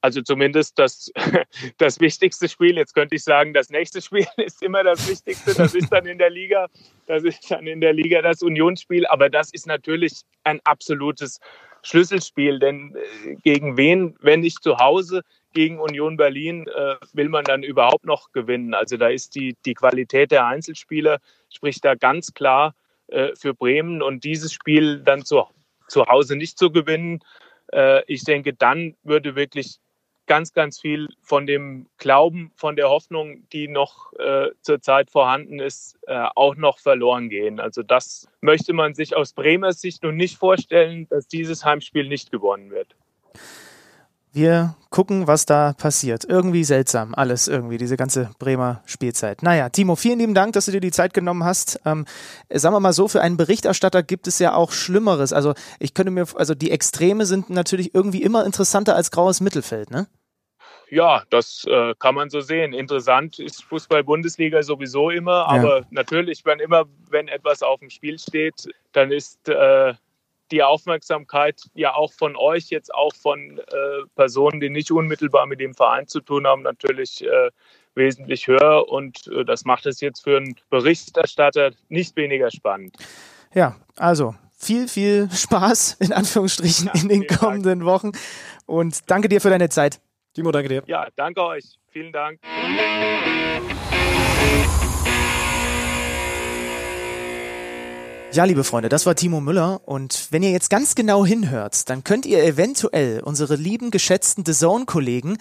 [0.00, 1.10] Also zumindest das,
[1.78, 2.76] das wichtigste Spiel.
[2.76, 5.54] Jetzt könnte ich sagen, das nächste Spiel ist immer das Wichtigste.
[5.54, 6.68] Das ist dann in der Liga.
[7.06, 9.06] Das ist dann in der Liga das Unionsspiel.
[9.06, 11.40] Aber das ist natürlich ein absolutes
[11.82, 12.60] Schlüsselspiel.
[12.60, 12.94] Denn
[13.24, 15.22] äh, gegen wen, wenn nicht zu Hause,
[15.52, 18.74] gegen Union Berlin, äh, will man dann überhaupt noch gewinnen?
[18.74, 21.18] Also da ist die, die Qualität der Einzelspieler,
[21.50, 22.74] spricht da ganz klar
[23.08, 24.00] äh, für Bremen.
[24.00, 25.44] Und dieses Spiel dann zu,
[25.88, 27.20] zu Hause nicht zu gewinnen,
[28.06, 29.78] ich denke, dann würde wirklich
[30.28, 35.98] ganz, ganz viel von dem Glauben, von der Hoffnung, die noch äh, zurzeit vorhanden ist,
[36.06, 37.58] äh, auch noch verloren gehen.
[37.58, 42.30] Also das möchte man sich aus Bremer Sicht nun nicht vorstellen, dass dieses Heimspiel nicht
[42.30, 42.94] gewonnen wird.
[44.32, 46.24] Wir gucken, was da passiert.
[46.24, 49.42] Irgendwie seltsam, alles irgendwie, diese ganze Bremer Spielzeit.
[49.42, 51.80] Naja, Timo, vielen lieben Dank, dass du dir die Zeit genommen hast.
[51.86, 52.04] Ähm,
[52.52, 55.32] sagen wir mal so, für einen Berichterstatter gibt es ja auch Schlimmeres.
[55.32, 59.90] Also ich könnte mir, also die Extreme sind natürlich irgendwie immer interessanter als graues Mittelfeld,
[59.90, 60.06] ne?
[60.90, 62.72] Ja, das äh, kann man so sehen.
[62.72, 65.86] Interessant ist Fußball-Bundesliga sowieso immer, aber ja.
[65.90, 69.94] natürlich, wenn immer, wenn etwas auf dem Spiel steht, dann ist äh,
[70.50, 73.62] die Aufmerksamkeit ja auch von euch, jetzt auch von äh,
[74.14, 77.50] Personen, die nicht unmittelbar mit dem Verein zu tun haben, natürlich äh,
[77.94, 78.88] wesentlich höher.
[78.88, 82.96] Und äh, das macht es jetzt für einen Berichterstatter nicht weniger spannend.
[83.54, 87.90] Ja, also viel, viel Spaß in Anführungsstrichen ja, in den kommenden Dank.
[87.90, 88.12] Wochen.
[88.66, 90.00] Und danke dir für deine Zeit.
[90.38, 90.84] Timo, danke dir.
[90.86, 91.64] Ja, danke euch.
[91.90, 92.38] Vielen Dank.
[98.30, 102.04] Ja, liebe Freunde, das war Timo Müller und wenn ihr jetzt ganz genau hinhört, dann
[102.04, 105.38] könnt ihr eventuell unsere lieben, geschätzten The Zone-Kollegen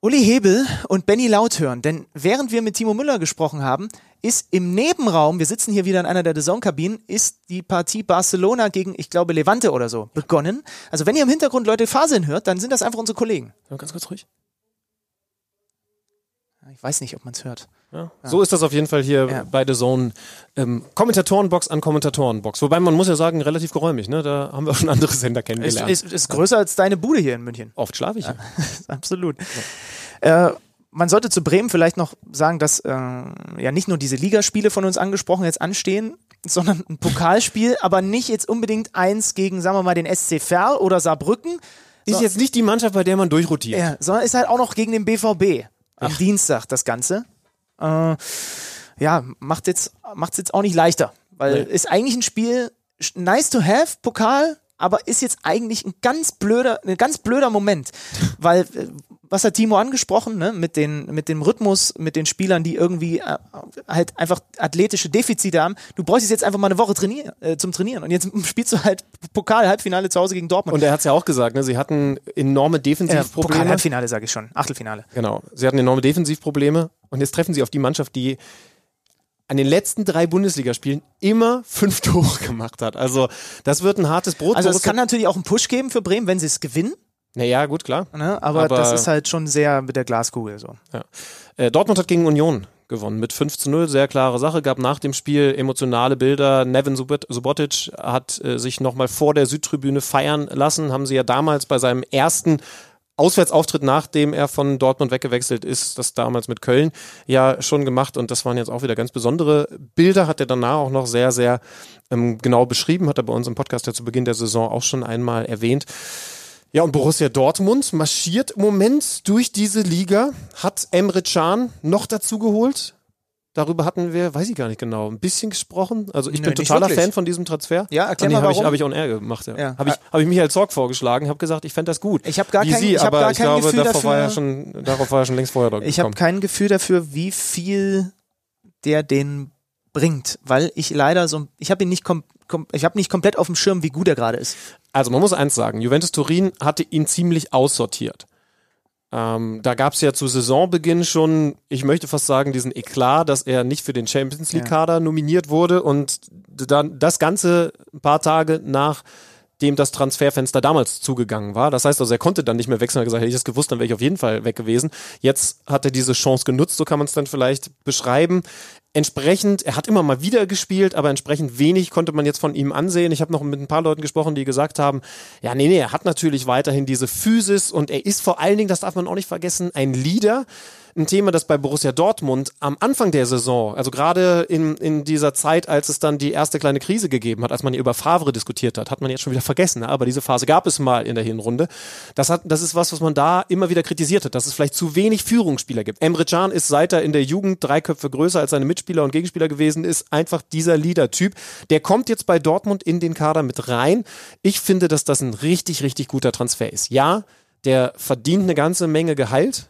[0.00, 3.88] Uli Hebel und Benny Laut hören, denn während wir mit Timo Müller gesprochen haben,
[4.22, 8.02] ist im Nebenraum, wir sitzen hier wieder in einer der The Zone-Kabinen, ist die Partie
[8.02, 10.64] Barcelona gegen, ich glaube, Levante oder so begonnen.
[10.90, 13.52] Also wenn ihr im Hintergrund Leute faseln hört, dann sind das einfach unsere Kollegen.
[13.76, 14.26] Ganz kurz ruhig.
[16.74, 17.68] Ich weiß nicht, ob man es hört.
[17.92, 18.10] Ja.
[18.22, 19.44] So ist das auf jeden Fall hier ja.
[19.44, 20.12] bei The Zone.
[20.56, 22.60] Ähm, Kommentatorenbox an Kommentatorenbox.
[22.60, 24.08] Wobei man muss ja sagen, relativ geräumig.
[24.08, 24.22] Ne?
[24.22, 25.90] Da haben wir schon andere Sender kennengelernt.
[25.90, 27.72] Ist, ist, ist größer als deine Bude hier in München.
[27.74, 28.34] Oft schlafe ich ja.
[28.88, 29.36] Absolut.
[30.20, 30.50] Äh,
[30.90, 34.84] man sollte zu Bremen vielleicht noch sagen, dass äh, ja nicht nur diese Ligaspiele von
[34.84, 36.16] uns angesprochen jetzt anstehen,
[36.46, 40.76] sondern ein Pokalspiel, aber nicht jetzt unbedingt eins gegen, sagen wir mal, den SC Verl
[40.76, 41.60] oder Saarbrücken.
[42.06, 43.78] Ist so, jetzt nicht die Mannschaft, bei der man durchrotiert.
[43.78, 45.66] Ja, sondern ist halt auch noch gegen den BVB
[45.96, 46.16] am Ach.
[46.16, 47.24] Dienstag das Ganze.
[47.80, 48.16] Äh,
[48.98, 51.72] ja, macht jetzt macht's jetzt auch nicht leichter, weil nee.
[51.72, 52.72] ist eigentlich ein Spiel
[53.14, 57.90] nice to have Pokal, aber ist jetzt eigentlich ein ganz blöder ein ganz blöder Moment,
[58.38, 58.88] weil äh,
[59.30, 60.52] was hat Timo angesprochen, ne?
[60.52, 63.36] mit, den, mit dem Rhythmus, mit den Spielern, die irgendwie äh,
[63.86, 65.74] halt einfach athletische Defizite haben.
[65.96, 68.02] Du bräuchtest jetzt einfach mal eine Woche trainier, äh, zum Trainieren.
[68.02, 70.74] Und jetzt spielst du halt Pokal, Halbfinale zu Hause gegen Dortmund.
[70.74, 71.62] Und er hat es ja auch gesagt, ne?
[71.62, 73.54] sie hatten enorme Defensivprobleme.
[73.54, 75.04] Äh, Pokal, Halbfinale sage ich schon, Achtelfinale.
[75.14, 78.38] Genau, sie hatten enorme Defensivprobleme und jetzt treffen sie auf die Mannschaft, die
[79.48, 82.96] an den letzten drei Bundesligaspielen immer fünf Tore gemacht hat.
[82.96, 83.28] Also
[83.64, 84.56] das wird ein hartes Brot.
[84.56, 86.94] Also es kann natürlich auch einen Push geben für Bremen, wenn sie es gewinnen.
[87.34, 88.06] Naja, gut, klar.
[88.14, 88.42] Ne?
[88.42, 90.76] Aber, Aber, das ist halt schon sehr mit der Glaskugel so.
[90.92, 91.04] Ja.
[91.56, 94.98] Äh, Dortmund hat gegen Union gewonnen mit 5 zu 0, sehr klare Sache, gab nach
[94.98, 96.64] dem Spiel emotionale Bilder.
[96.64, 101.66] Nevin Subotic hat äh, sich nochmal vor der Südtribüne feiern lassen, haben sie ja damals
[101.66, 102.60] bei seinem ersten
[103.18, 106.92] Auswärtsauftritt, nachdem er von Dortmund weggewechselt ist, das damals mit Köln
[107.26, 110.76] ja schon gemacht und das waren jetzt auch wieder ganz besondere Bilder, hat er danach
[110.76, 111.60] auch noch sehr, sehr
[112.10, 114.82] ähm, genau beschrieben, hat er bei uns im Podcast ja zu Beginn der Saison auch
[114.82, 115.84] schon einmal erwähnt.
[116.72, 122.38] Ja, und Borussia Dortmund marschiert im Moment durch diese Liga, hat Emre Can noch dazu
[122.38, 122.94] geholt.
[123.54, 126.08] Darüber hatten wir, weiß ich gar nicht genau, ein bisschen gesprochen.
[126.12, 127.86] Also ich Nö, bin totaler Fan von diesem Transfer.
[127.90, 128.44] Ja, erklär mal warum.
[128.44, 129.56] Habe ich, hab ich on air gemacht, ja.
[129.56, 129.78] ja.
[129.78, 132.24] Habe ich, hab ich Michael Zorg vorgeschlagen, habe gesagt, ich fände das gut.
[132.26, 134.04] Ich habe gar wie kein, Sie, ich hab aber gar ich kein glaube, Gefühl dafür.
[134.04, 137.12] War ja schon, darauf war ja schon längst vorher dort Ich habe kein Gefühl dafür,
[137.14, 138.12] wie viel
[138.84, 139.50] der den
[139.98, 143.36] bringt, weil ich leider so, ich habe ihn nicht, kom, kom ich habe nicht komplett
[143.36, 144.56] auf dem Schirm, wie gut er gerade ist.
[144.92, 148.26] Also man muss eins sagen, Juventus Turin hatte ihn ziemlich aussortiert.
[149.10, 153.42] Ähm, da gab es ja zu Saisonbeginn schon, ich möchte fast sagen, diesen Eklat, dass
[153.42, 155.00] er nicht für den Champions League-Kader ja.
[155.00, 159.02] nominiert wurde und dann das Ganze ein paar Tage nach
[159.60, 161.70] dem das Transferfenster damals zugegangen war.
[161.70, 162.98] Das heißt also, er konnte dann nicht mehr wechseln.
[162.98, 164.90] Er hat gesagt, hätte ich das gewusst, dann wäre ich auf jeden Fall weg gewesen.
[165.20, 168.42] Jetzt hat er diese Chance genutzt, so kann man es dann vielleicht beschreiben
[168.94, 172.72] entsprechend, er hat immer mal wieder gespielt, aber entsprechend wenig konnte man jetzt von ihm
[172.72, 173.12] ansehen.
[173.12, 175.02] Ich habe noch mit ein paar Leuten gesprochen, die gesagt haben,
[175.42, 178.68] ja, nee, nee, er hat natürlich weiterhin diese Physis und er ist vor allen Dingen,
[178.68, 180.46] das darf man auch nicht vergessen, ein Leader.
[180.98, 185.32] Ein Thema, das bei Borussia Dortmund am Anfang der Saison, also gerade in, in dieser
[185.32, 188.32] Zeit, als es dann die erste kleine Krise gegeben hat, als man hier über Favre
[188.32, 189.88] diskutiert hat, hat man jetzt schon wieder vergessen, ne?
[189.88, 191.68] aber diese Phase gab es mal in der Hinrunde.
[192.14, 194.74] Das, hat, das ist was, was man da immer wieder kritisiert hat, dass es vielleicht
[194.74, 196.02] zu wenig Führungsspieler gibt.
[196.02, 199.12] Emre Can ist seit er in der Jugend drei Köpfe größer als seine Mitspieler und
[199.12, 201.34] Gegenspieler gewesen ist, einfach dieser Leader-Typ.
[201.70, 204.04] Der kommt jetzt bei Dortmund in den Kader mit rein.
[204.42, 206.90] Ich finde, dass das ein richtig, richtig guter Transfer ist.
[206.90, 207.24] Ja,
[207.64, 209.68] der verdient eine ganze Menge Gehalt,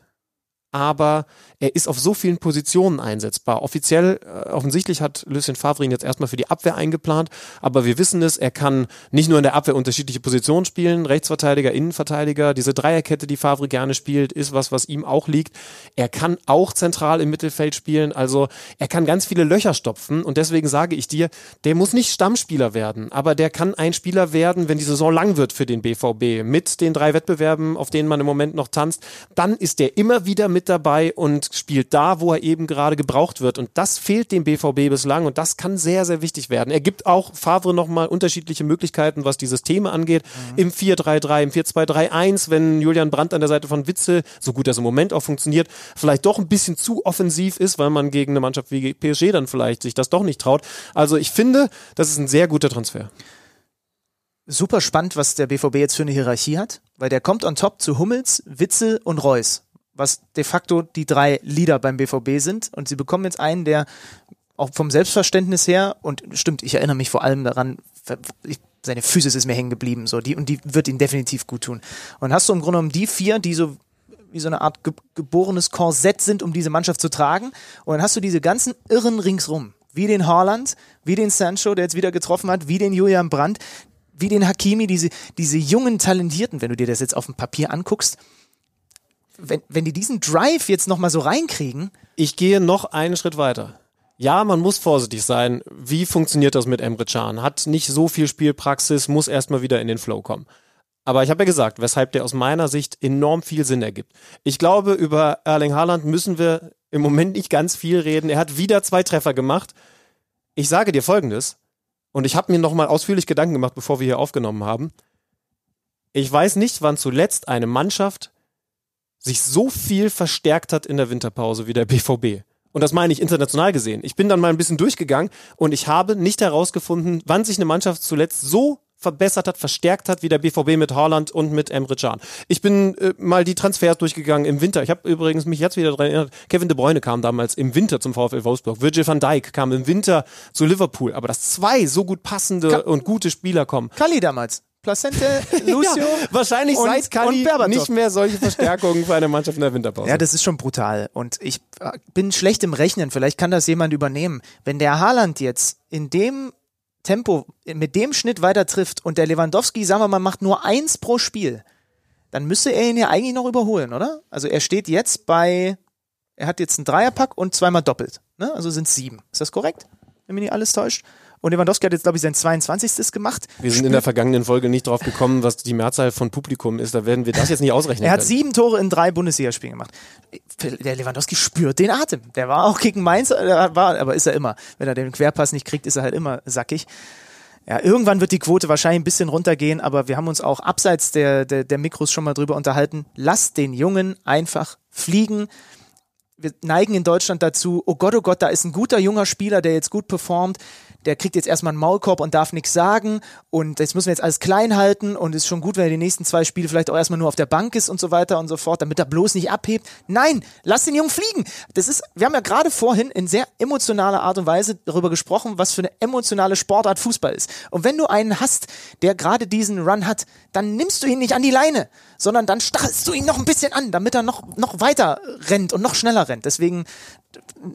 [0.73, 1.27] aber
[1.61, 3.63] er ist auf so vielen Positionen einsetzbar.
[3.63, 7.31] Offiziell, äh, offensichtlich hat Lucien Favre ihn jetzt erstmal für die Abwehr eingeplant,
[7.61, 11.73] aber wir wissen es, er kann nicht nur in der Abwehr unterschiedliche Positionen spielen, Rechtsverteidiger,
[11.73, 15.57] Innenverteidiger, diese Dreierkette, die Favre gerne spielt, ist was, was ihm auch liegt.
[15.97, 18.49] Er kann auch zentral im Mittelfeld spielen, also
[18.79, 20.23] er kann ganz viele Löcher stopfen.
[20.23, 21.29] Und deswegen sage ich dir,
[21.65, 25.37] der muss nicht Stammspieler werden, aber der kann ein Spieler werden, wenn die Saison lang
[25.37, 29.05] wird für den BVB, mit den drei Wettbewerben, auf denen man im Moment noch tanzt,
[29.35, 33.41] dann ist der immer wieder mit dabei und spielt da, wo er eben gerade gebraucht
[33.41, 33.59] wird.
[33.59, 36.71] Und das fehlt dem BVB bislang und das kann sehr, sehr wichtig werden.
[36.71, 40.23] Er gibt auch Favre nochmal unterschiedliche Möglichkeiten, was die Systeme angeht.
[40.53, 40.59] Mhm.
[40.59, 44.79] Im 4-3-3, im 4-2-3-1, wenn Julian Brandt an der Seite von Witzel, so gut das
[44.79, 48.41] im Moment auch funktioniert, vielleicht doch ein bisschen zu offensiv ist, weil man gegen eine
[48.41, 50.63] Mannschaft wie PSG dann vielleicht sich das doch nicht traut.
[50.95, 53.11] Also ich finde, das ist ein sehr guter Transfer
[54.49, 57.81] super spannend, was der BVB jetzt für eine Hierarchie hat, weil der kommt on top
[57.81, 59.68] zu Hummels, Witzel und Reus
[59.99, 62.71] was de facto die drei Leader beim BVB sind.
[62.75, 63.87] Und sie bekommen jetzt einen, der
[64.57, 67.79] auch vom Selbstverständnis her, und stimmt, ich erinnere mich vor allem daran,
[68.45, 71.63] ich, seine Physis ist mir hängen geblieben, so, die, und die wird ihn definitiv gut
[71.63, 71.81] tun.
[72.21, 73.77] Und hast du im Grunde genommen die vier, die so
[74.31, 77.47] wie so eine Art ge geborenes Korsett sind, um diese Mannschaft zu tragen.
[77.85, 81.87] Und dann hast du diese ganzen Irren ringsrum, wie den Haaland, wie den Sancho, der
[81.87, 83.59] jetzt wieder getroffen hat, wie den Julian Brandt,
[84.13, 85.09] wie den Hakimi, diese,
[85.39, 88.19] diese jungen Talentierten, wenn du dir das jetzt auf dem Papier anguckst,
[89.39, 91.91] wenn, wenn die diesen Drive jetzt nochmal so reinkriegen.
[92.17, 93.81] Ich gehe noch einen Schritt weiter.
[94.17, 95.63] Ja, man muss vorsichtig sein.
[95.71, 97.41] Wie funktioniert das mit Emre Can?
[97.41, 100.47] Hat nicht so viel Spielpraxis, muss erstmal wieder in den Flow kommen.
[101.05, 104.13] Aber ich habe ja gesagt, weshalb der aus meiner Sicht enorm viel Sinn ergibt.
[104.43, 108.29] Ich glaube, über Erling Haaland müssen wir im Moment nicht ganz viel reden.
[108.29, 109.73] Er hat wieder zwei Treffer gemacht.
[110.55, 111.57] Ich sage dir Folgendes,
[112.13, 114.93] und ich habe mir nochmal ausführlich Gedanken gemacht, bevor wir hier aufgenommen haben.
[116.13, 118.33] Ich weiß nicht, wann zuletzt eine Mannschaft
[119.19, 122.43] sich so viel verstärkt hat in der Winterpause wie der BVB.
[122.73, 124.03] Und das meine ich international gesehen.
[124.05, 127.65] Ich bin dann mal ein bisschen durchgegangen und ich habe nicht herausgefunden, wann sich eine
[127.65, 131.95] Mannschaft zuletzt so verbessert hat, verstärkt hat, wie der BVB mit Haaland und mit Emre
[131.95, 132.21] Can.
[132.49, 134.83] Ich bin äh, mal die Transfers durchgegangen im Winter.
[134.83, 138.01] Ich habe übrigens mich jetzt wieder daran erinnert, Kevin De Bruyne kam damals im Winter
[138.01, 138.81] zum VfL Wolfsburg.
[138.81, 141.15] Virgil van Dijk kam im Winter zu Liverpool.
[141.15, 143.91] Aber dass zwei so gut passende Ka und gute Spieler kommen.
[143.95, 144.63] Kali damals.
[144.83, 145.97] Placente, Lucio.
[145.97, 150.09] ja, wahrscheinlich und, seit Kali nicht mehr solche Verstärkungen für eine Mannschaft in der Winterpause.
[150.09, 151.11] Ja, das ist schon brutal.
[151.13, 153.11] Und ich äh, bin schlecht im Rechnen.
[153.11, 154.41] Vielleicht kann das jemand übernehmen.
[154.65, 156.53] Wenn der Haaland jetzt in dem
[157.03, 160.99] Tempo, mit dem Schnitt weiter trifft und der Lewandowski, sagen wir mal, macht nur eins
[160.99, 161.65] pro Spiel,
[162.31, 164.21] dann müsste er ihn ja eigentlich noch überholen, oder?
[164.31, 165.79] Also er steht jetzt bei,
[166.37, 168.21] er hat jetzt einen Dreierpack und zweimal doppelt.
[168.37, 168.53] Ne?
[168.55, 169.21] Also sind es sieben.
[169.33, 169.87] Ist das korrekt?
[170.27, 171.05] Wenn mich nicht alles täuscht.
[171.41, 173.13] Und Lewandowski hat jetzt, glaube ich, sein 22.
[173.13, 173.47] gemacht.
[173.61, 176.95] Wir sind in der vergangenen Folge nicht drauf gekommen, was die Mehrzahl von Publikum ist.
[176.95, 178.07] Da werden wir das jetzt nicht ausrechnen.
[178.07, 178.29] er hat können.
[178.29, 179.91] sieben Tore in drei Bundesligaspielen gemacht.
[180.63, 182.21] Der Lewandowski spürt den Atem.
[182.35, 184.57] Der war auch gegen Mainz, war, aber ist er immer.
[184.79, 186.87] Wenn er den Querpass nicht kriegt, ist er halt immer sackig.
[187.67, 191.11] Ja, irgendwann wird die Quote wahrscheinlich ein bisschen runtergehen, aber wir haben uns auch abseits
[191.13, 193.05] der, der, der Mikros schon mal drüber unterhalten.
[193.15, 195.49] Lass den Jungen einfach fliegen
[196.39, 199.61] wir neigen in Deutschland dazu, oh Gott, oh Gott, da ist ein guter junger Spieler,
[199.61, 200.59] der jetzt gut performt
[201.07, 203.21] der kriegt jetzt erstmal einen Maulkorb und darf nichts sagen
[203.51, 205.97] und jetzt müssen wir jetzt alles klein halten und ist schon gut, wenn er die
[205.97, 208.49] nächsten zwei Spiele vielleicht auch erstmal nur auf der Bank ist und so weiter und
[208.49, 209.89] so fort, damit er bloß nicht abhebt.
[210.07, 211.45] Nein, lass den Jungen fliegen.
[211.75, 215.59] Das ist, wir haben ja gerade vorhin in sehr emotionaler Art und Weise darüber gesprochen,
[215.59, 217.51] was für eine emotionale Sportart Fußball ist.
[217.71, 218.67] Und wenn du einen hast,
[219.03, 222.61] der gerade diesen Run hat, dann nimmst du ihn nicht an die Leine, sondern dann
[222.61, 225.95] stachelst du ihn noch ein bisschen an, damit er noch, noch weiter rennt und noch
[225.95, 226.45] schneller rennt.
[226.45, 226.85] Deswegen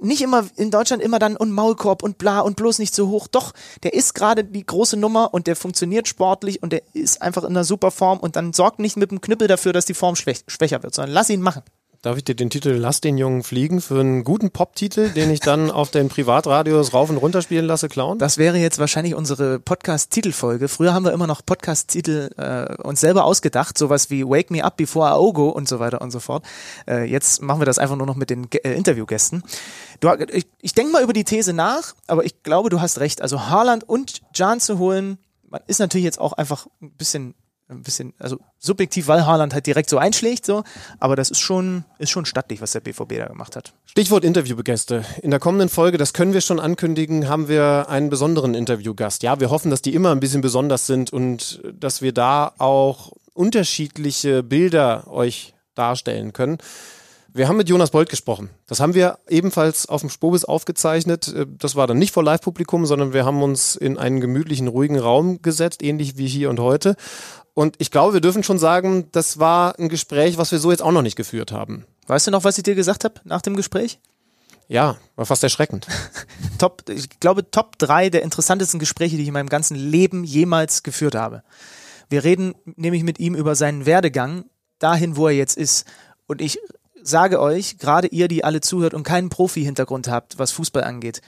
[0.02, 3.28] nicht immer in Deutschland immer dann und Maulkorb und bla und bloß nicht so hoch.
[3.28, 3.54] Doch,
[3.84, 7.50] der ist gerade die große Nummer und der funktioniert sportlich und der ist einfach in
[7.50, 10.84] einer super Form und dann sorgt nicht mit dem Knüppel dafür, dass die Form schwächer
[10.84, 11.64] wird, sondern lass ihn machen.
[12.04, 15.40] Darf ich dir den Titel Lass den Jungen fliegen für einen guten Pop-Titel, den ich
[15.40, 18.20] dann auf den Privatradios rauf und runter spielen lasse, klauen?
[18.20, 20.68] Das wäre jetzt wahrscheinlich unsere Podcast-Titelfolge.
[20.68, 24.76] Früher haben wir immer noch Podcast-Titel äh, uns selber ausgedacht, sowas wie Wake Me Up
[24.76, 26.44] Before Aogo und so weiter und so fort.
[26.90, 29.42] Äh, jetzt machen wir das einfach nur noch mit den äh, Interviewgästen.
[30.02, 33.22] Du, ich, ich denke mal über die These nach, aber ich glaube, du hast recht.
[33.22, 37.34] Also Haaland und Jan zu holen, man ist natürlich jetzt auch einfach ein bisschen
[37.70, 40.64] ein bisschen, also subjektiv, weil Haaland halt direkt so einschlägt, so,
[41.00, 43.74] aber das ist schon, ist schon stattlich, was der BVB da gemacht hat.
[43.86, 45.06] Stichwort Interviewgäste.
[45.22, 49.24] In der kommenden Folge, das können wir schon ankündigen, haben wir einen besonderen Interviewgast.
[49.24, 53.12] Ja, wir hoffen, dass die immer ein bisschen besonders sind und dass wir da auch
[53.34, 56.58] unterschiedliche Bilder euch darstellen können.
[57.36, 58.52] Wir haben mit Jonas Bolt gesprochen.
[58.68, 61.34] Das haben wir ebenfalls auf dem Spobis aufgezeichnet.
[61.58, 65.42] Das war dann nicht vor Live-Publikum, sondern wir haben uns in einen gemütlichen, ruhigen Raum
[65.42, 66.96] gesetzt, ähnlich wie hier und heute.
[67.54, 70.82] Und ich glaube, wir dürfen schon sagen, das war ein Gespräch, was wir so jetzt
[70.82, 71.86] auch noch nicht geführt haben.
[72.08, 74.00] Weißt du noch, was ich dir gesagt habe nach dem Gespräch?
[74.68, 75.88] Ja, war fast erschreckend.
[76.58, 80.84] top, ich glaube, Top drei der interessantesten Gespräche, die ich in meinem ganzen Leben jemals
[80.84, 81.44] geführt habe.
[82.10, 84.46] Wir reden nämlich mit ihm über seinen Werdegang
[84.80, 85.86] dahin, wo er jetzt ist.
[86.28, 86.60] Und ich
[87.02, 91.22] sage euch, gerade ihr, die alle zuhört und keinen Profi-Hintergrund habt, was Fußball angeht,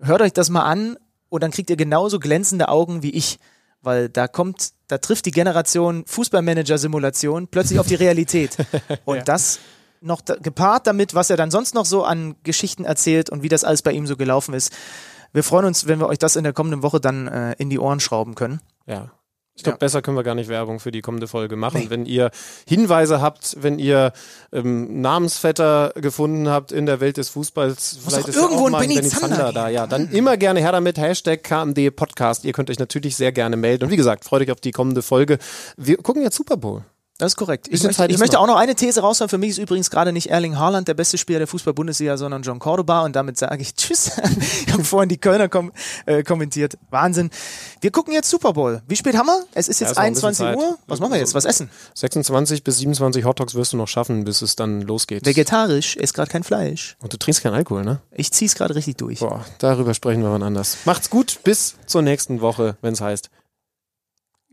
[0.00, 0.96] hört euch das mal an
[1.28, 3.38] und dann kriegt ihr genauso glänzende Augen wie ich,
[3.84, 8.56] weil da kommt, da trifft die Generation Fußballmanager-Simulation plötzlich auf die Realität.
[9.04, 9.22] Und ja.
[9.24, 9.60] das
[10.00, 13.48] noch da, gepaart damit, was er dann sonst noch so an Geschichten erzählt und wie
[13.48, 14.72] das alles bei ihm so gelaufen ist.
[15.32, 17.78] Wir freuen uns, wenn wir euch das in der kommenden Woche dann äh, in die
[17.78, 18.60] Ohren schrauben können.
[18.86, 19.10] Ja,
[19.56, 19.78] ich glaube, ja.
[19.78, 21.82] besser können wir gar nicht Werbung für die kommende Folge machen.
[21.82, 21.90] Nee.
[21.90, 22.32] Wenn ihr
[22.66, 24.12] Hinweise habt, wenn ihr
[24.52, 28.82] ähm, Namensvetter gefunden habt in der Welt des Fußballs, Muss vielleicht ist irgendwo auch mal
[28.82, 29.68] ein Benny Zander da.
[29.68, 30.14] Ja, dann mhm.
[30.14, 30.98] immer gerne her damit.
[30.98, 32.44] Hashtag KMD Podcast.
[32.44, 33.84] Ihr könnt euch natürlich sehr gerne melden.
[33.84, 35.38] Und wie gesagt, freut euch auf die kommende Folge.
[35.76, 36.84] Wir gucken jetzt Super Bowl.
[37.18, 37.68] Das ist korrekt.
[37.70, 39.28] Ich, möchte, ich möchte, auch noch eine These raushauen.
[39.28, 42.58] Für mich ist übrigens gerade nicht Erling Haaland der beste Spieler der Fußball-Bundesliga, sondern John
[42.58, 43.04] Cordoba.
[43.04, 44.10] Und damit sage ich Tschüss.
[44.66, 45.70] ich habe vorhin die Kölner kom
[46.06, 46.76] äh, kommentiert.
[46.90, 47.30] Wahnsinn.
[47.80, 48.82] Wir gucken jetzt Super Bowl.
[48.88, 49.44] Wie spät haben wir?
[49.54, 50.76] Es ist jetzt ja, 21 Uhr.
[50.88, 51.34] Was machen wir jetzt?
[51.34, 51.70] Was essen?
[51.94, 55.24] 26 bis 27 Hotdogs wirst du noch schaffen, bis es dann losgeht.
[55.24, 56.96] Vegetarisch, ist gerade kein Fleisch.
[57.00, 58.00] Und du trinkst keinen Alkohol, ne?
[58.10, 59.20] Ich zieh's gerade richtig durch.
[59.20, 60.78] Boah, darüber sprechen wir wann anders.
[60.84, 61.38] Macht's gut.
[61.44, 63.30] Bis zur nächsten Woche, wenn es heißt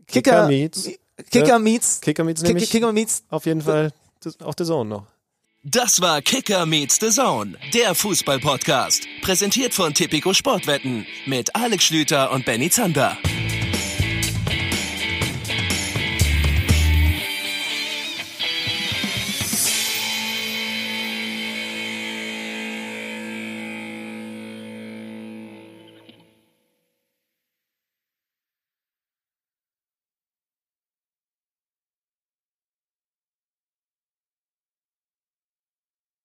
[0.06, 0.88] Kicker, Kicker Meets.
[1.30, 2.00] Kicker Meets.
[2.00, 3.24] Kicker Meets Kicker, Kicker Meets.
[3.30, 3.92] Auf jeden Fall
[4.44, 5.06] auch The Zone noch.
[5.64, 9.06] Das war Kicker Meets The Zone, der Fußball-Podcast.
[9.22, 13.16] Präsentiert von Tipico Sportwetten mit Alex Schlüter und Benny Zander.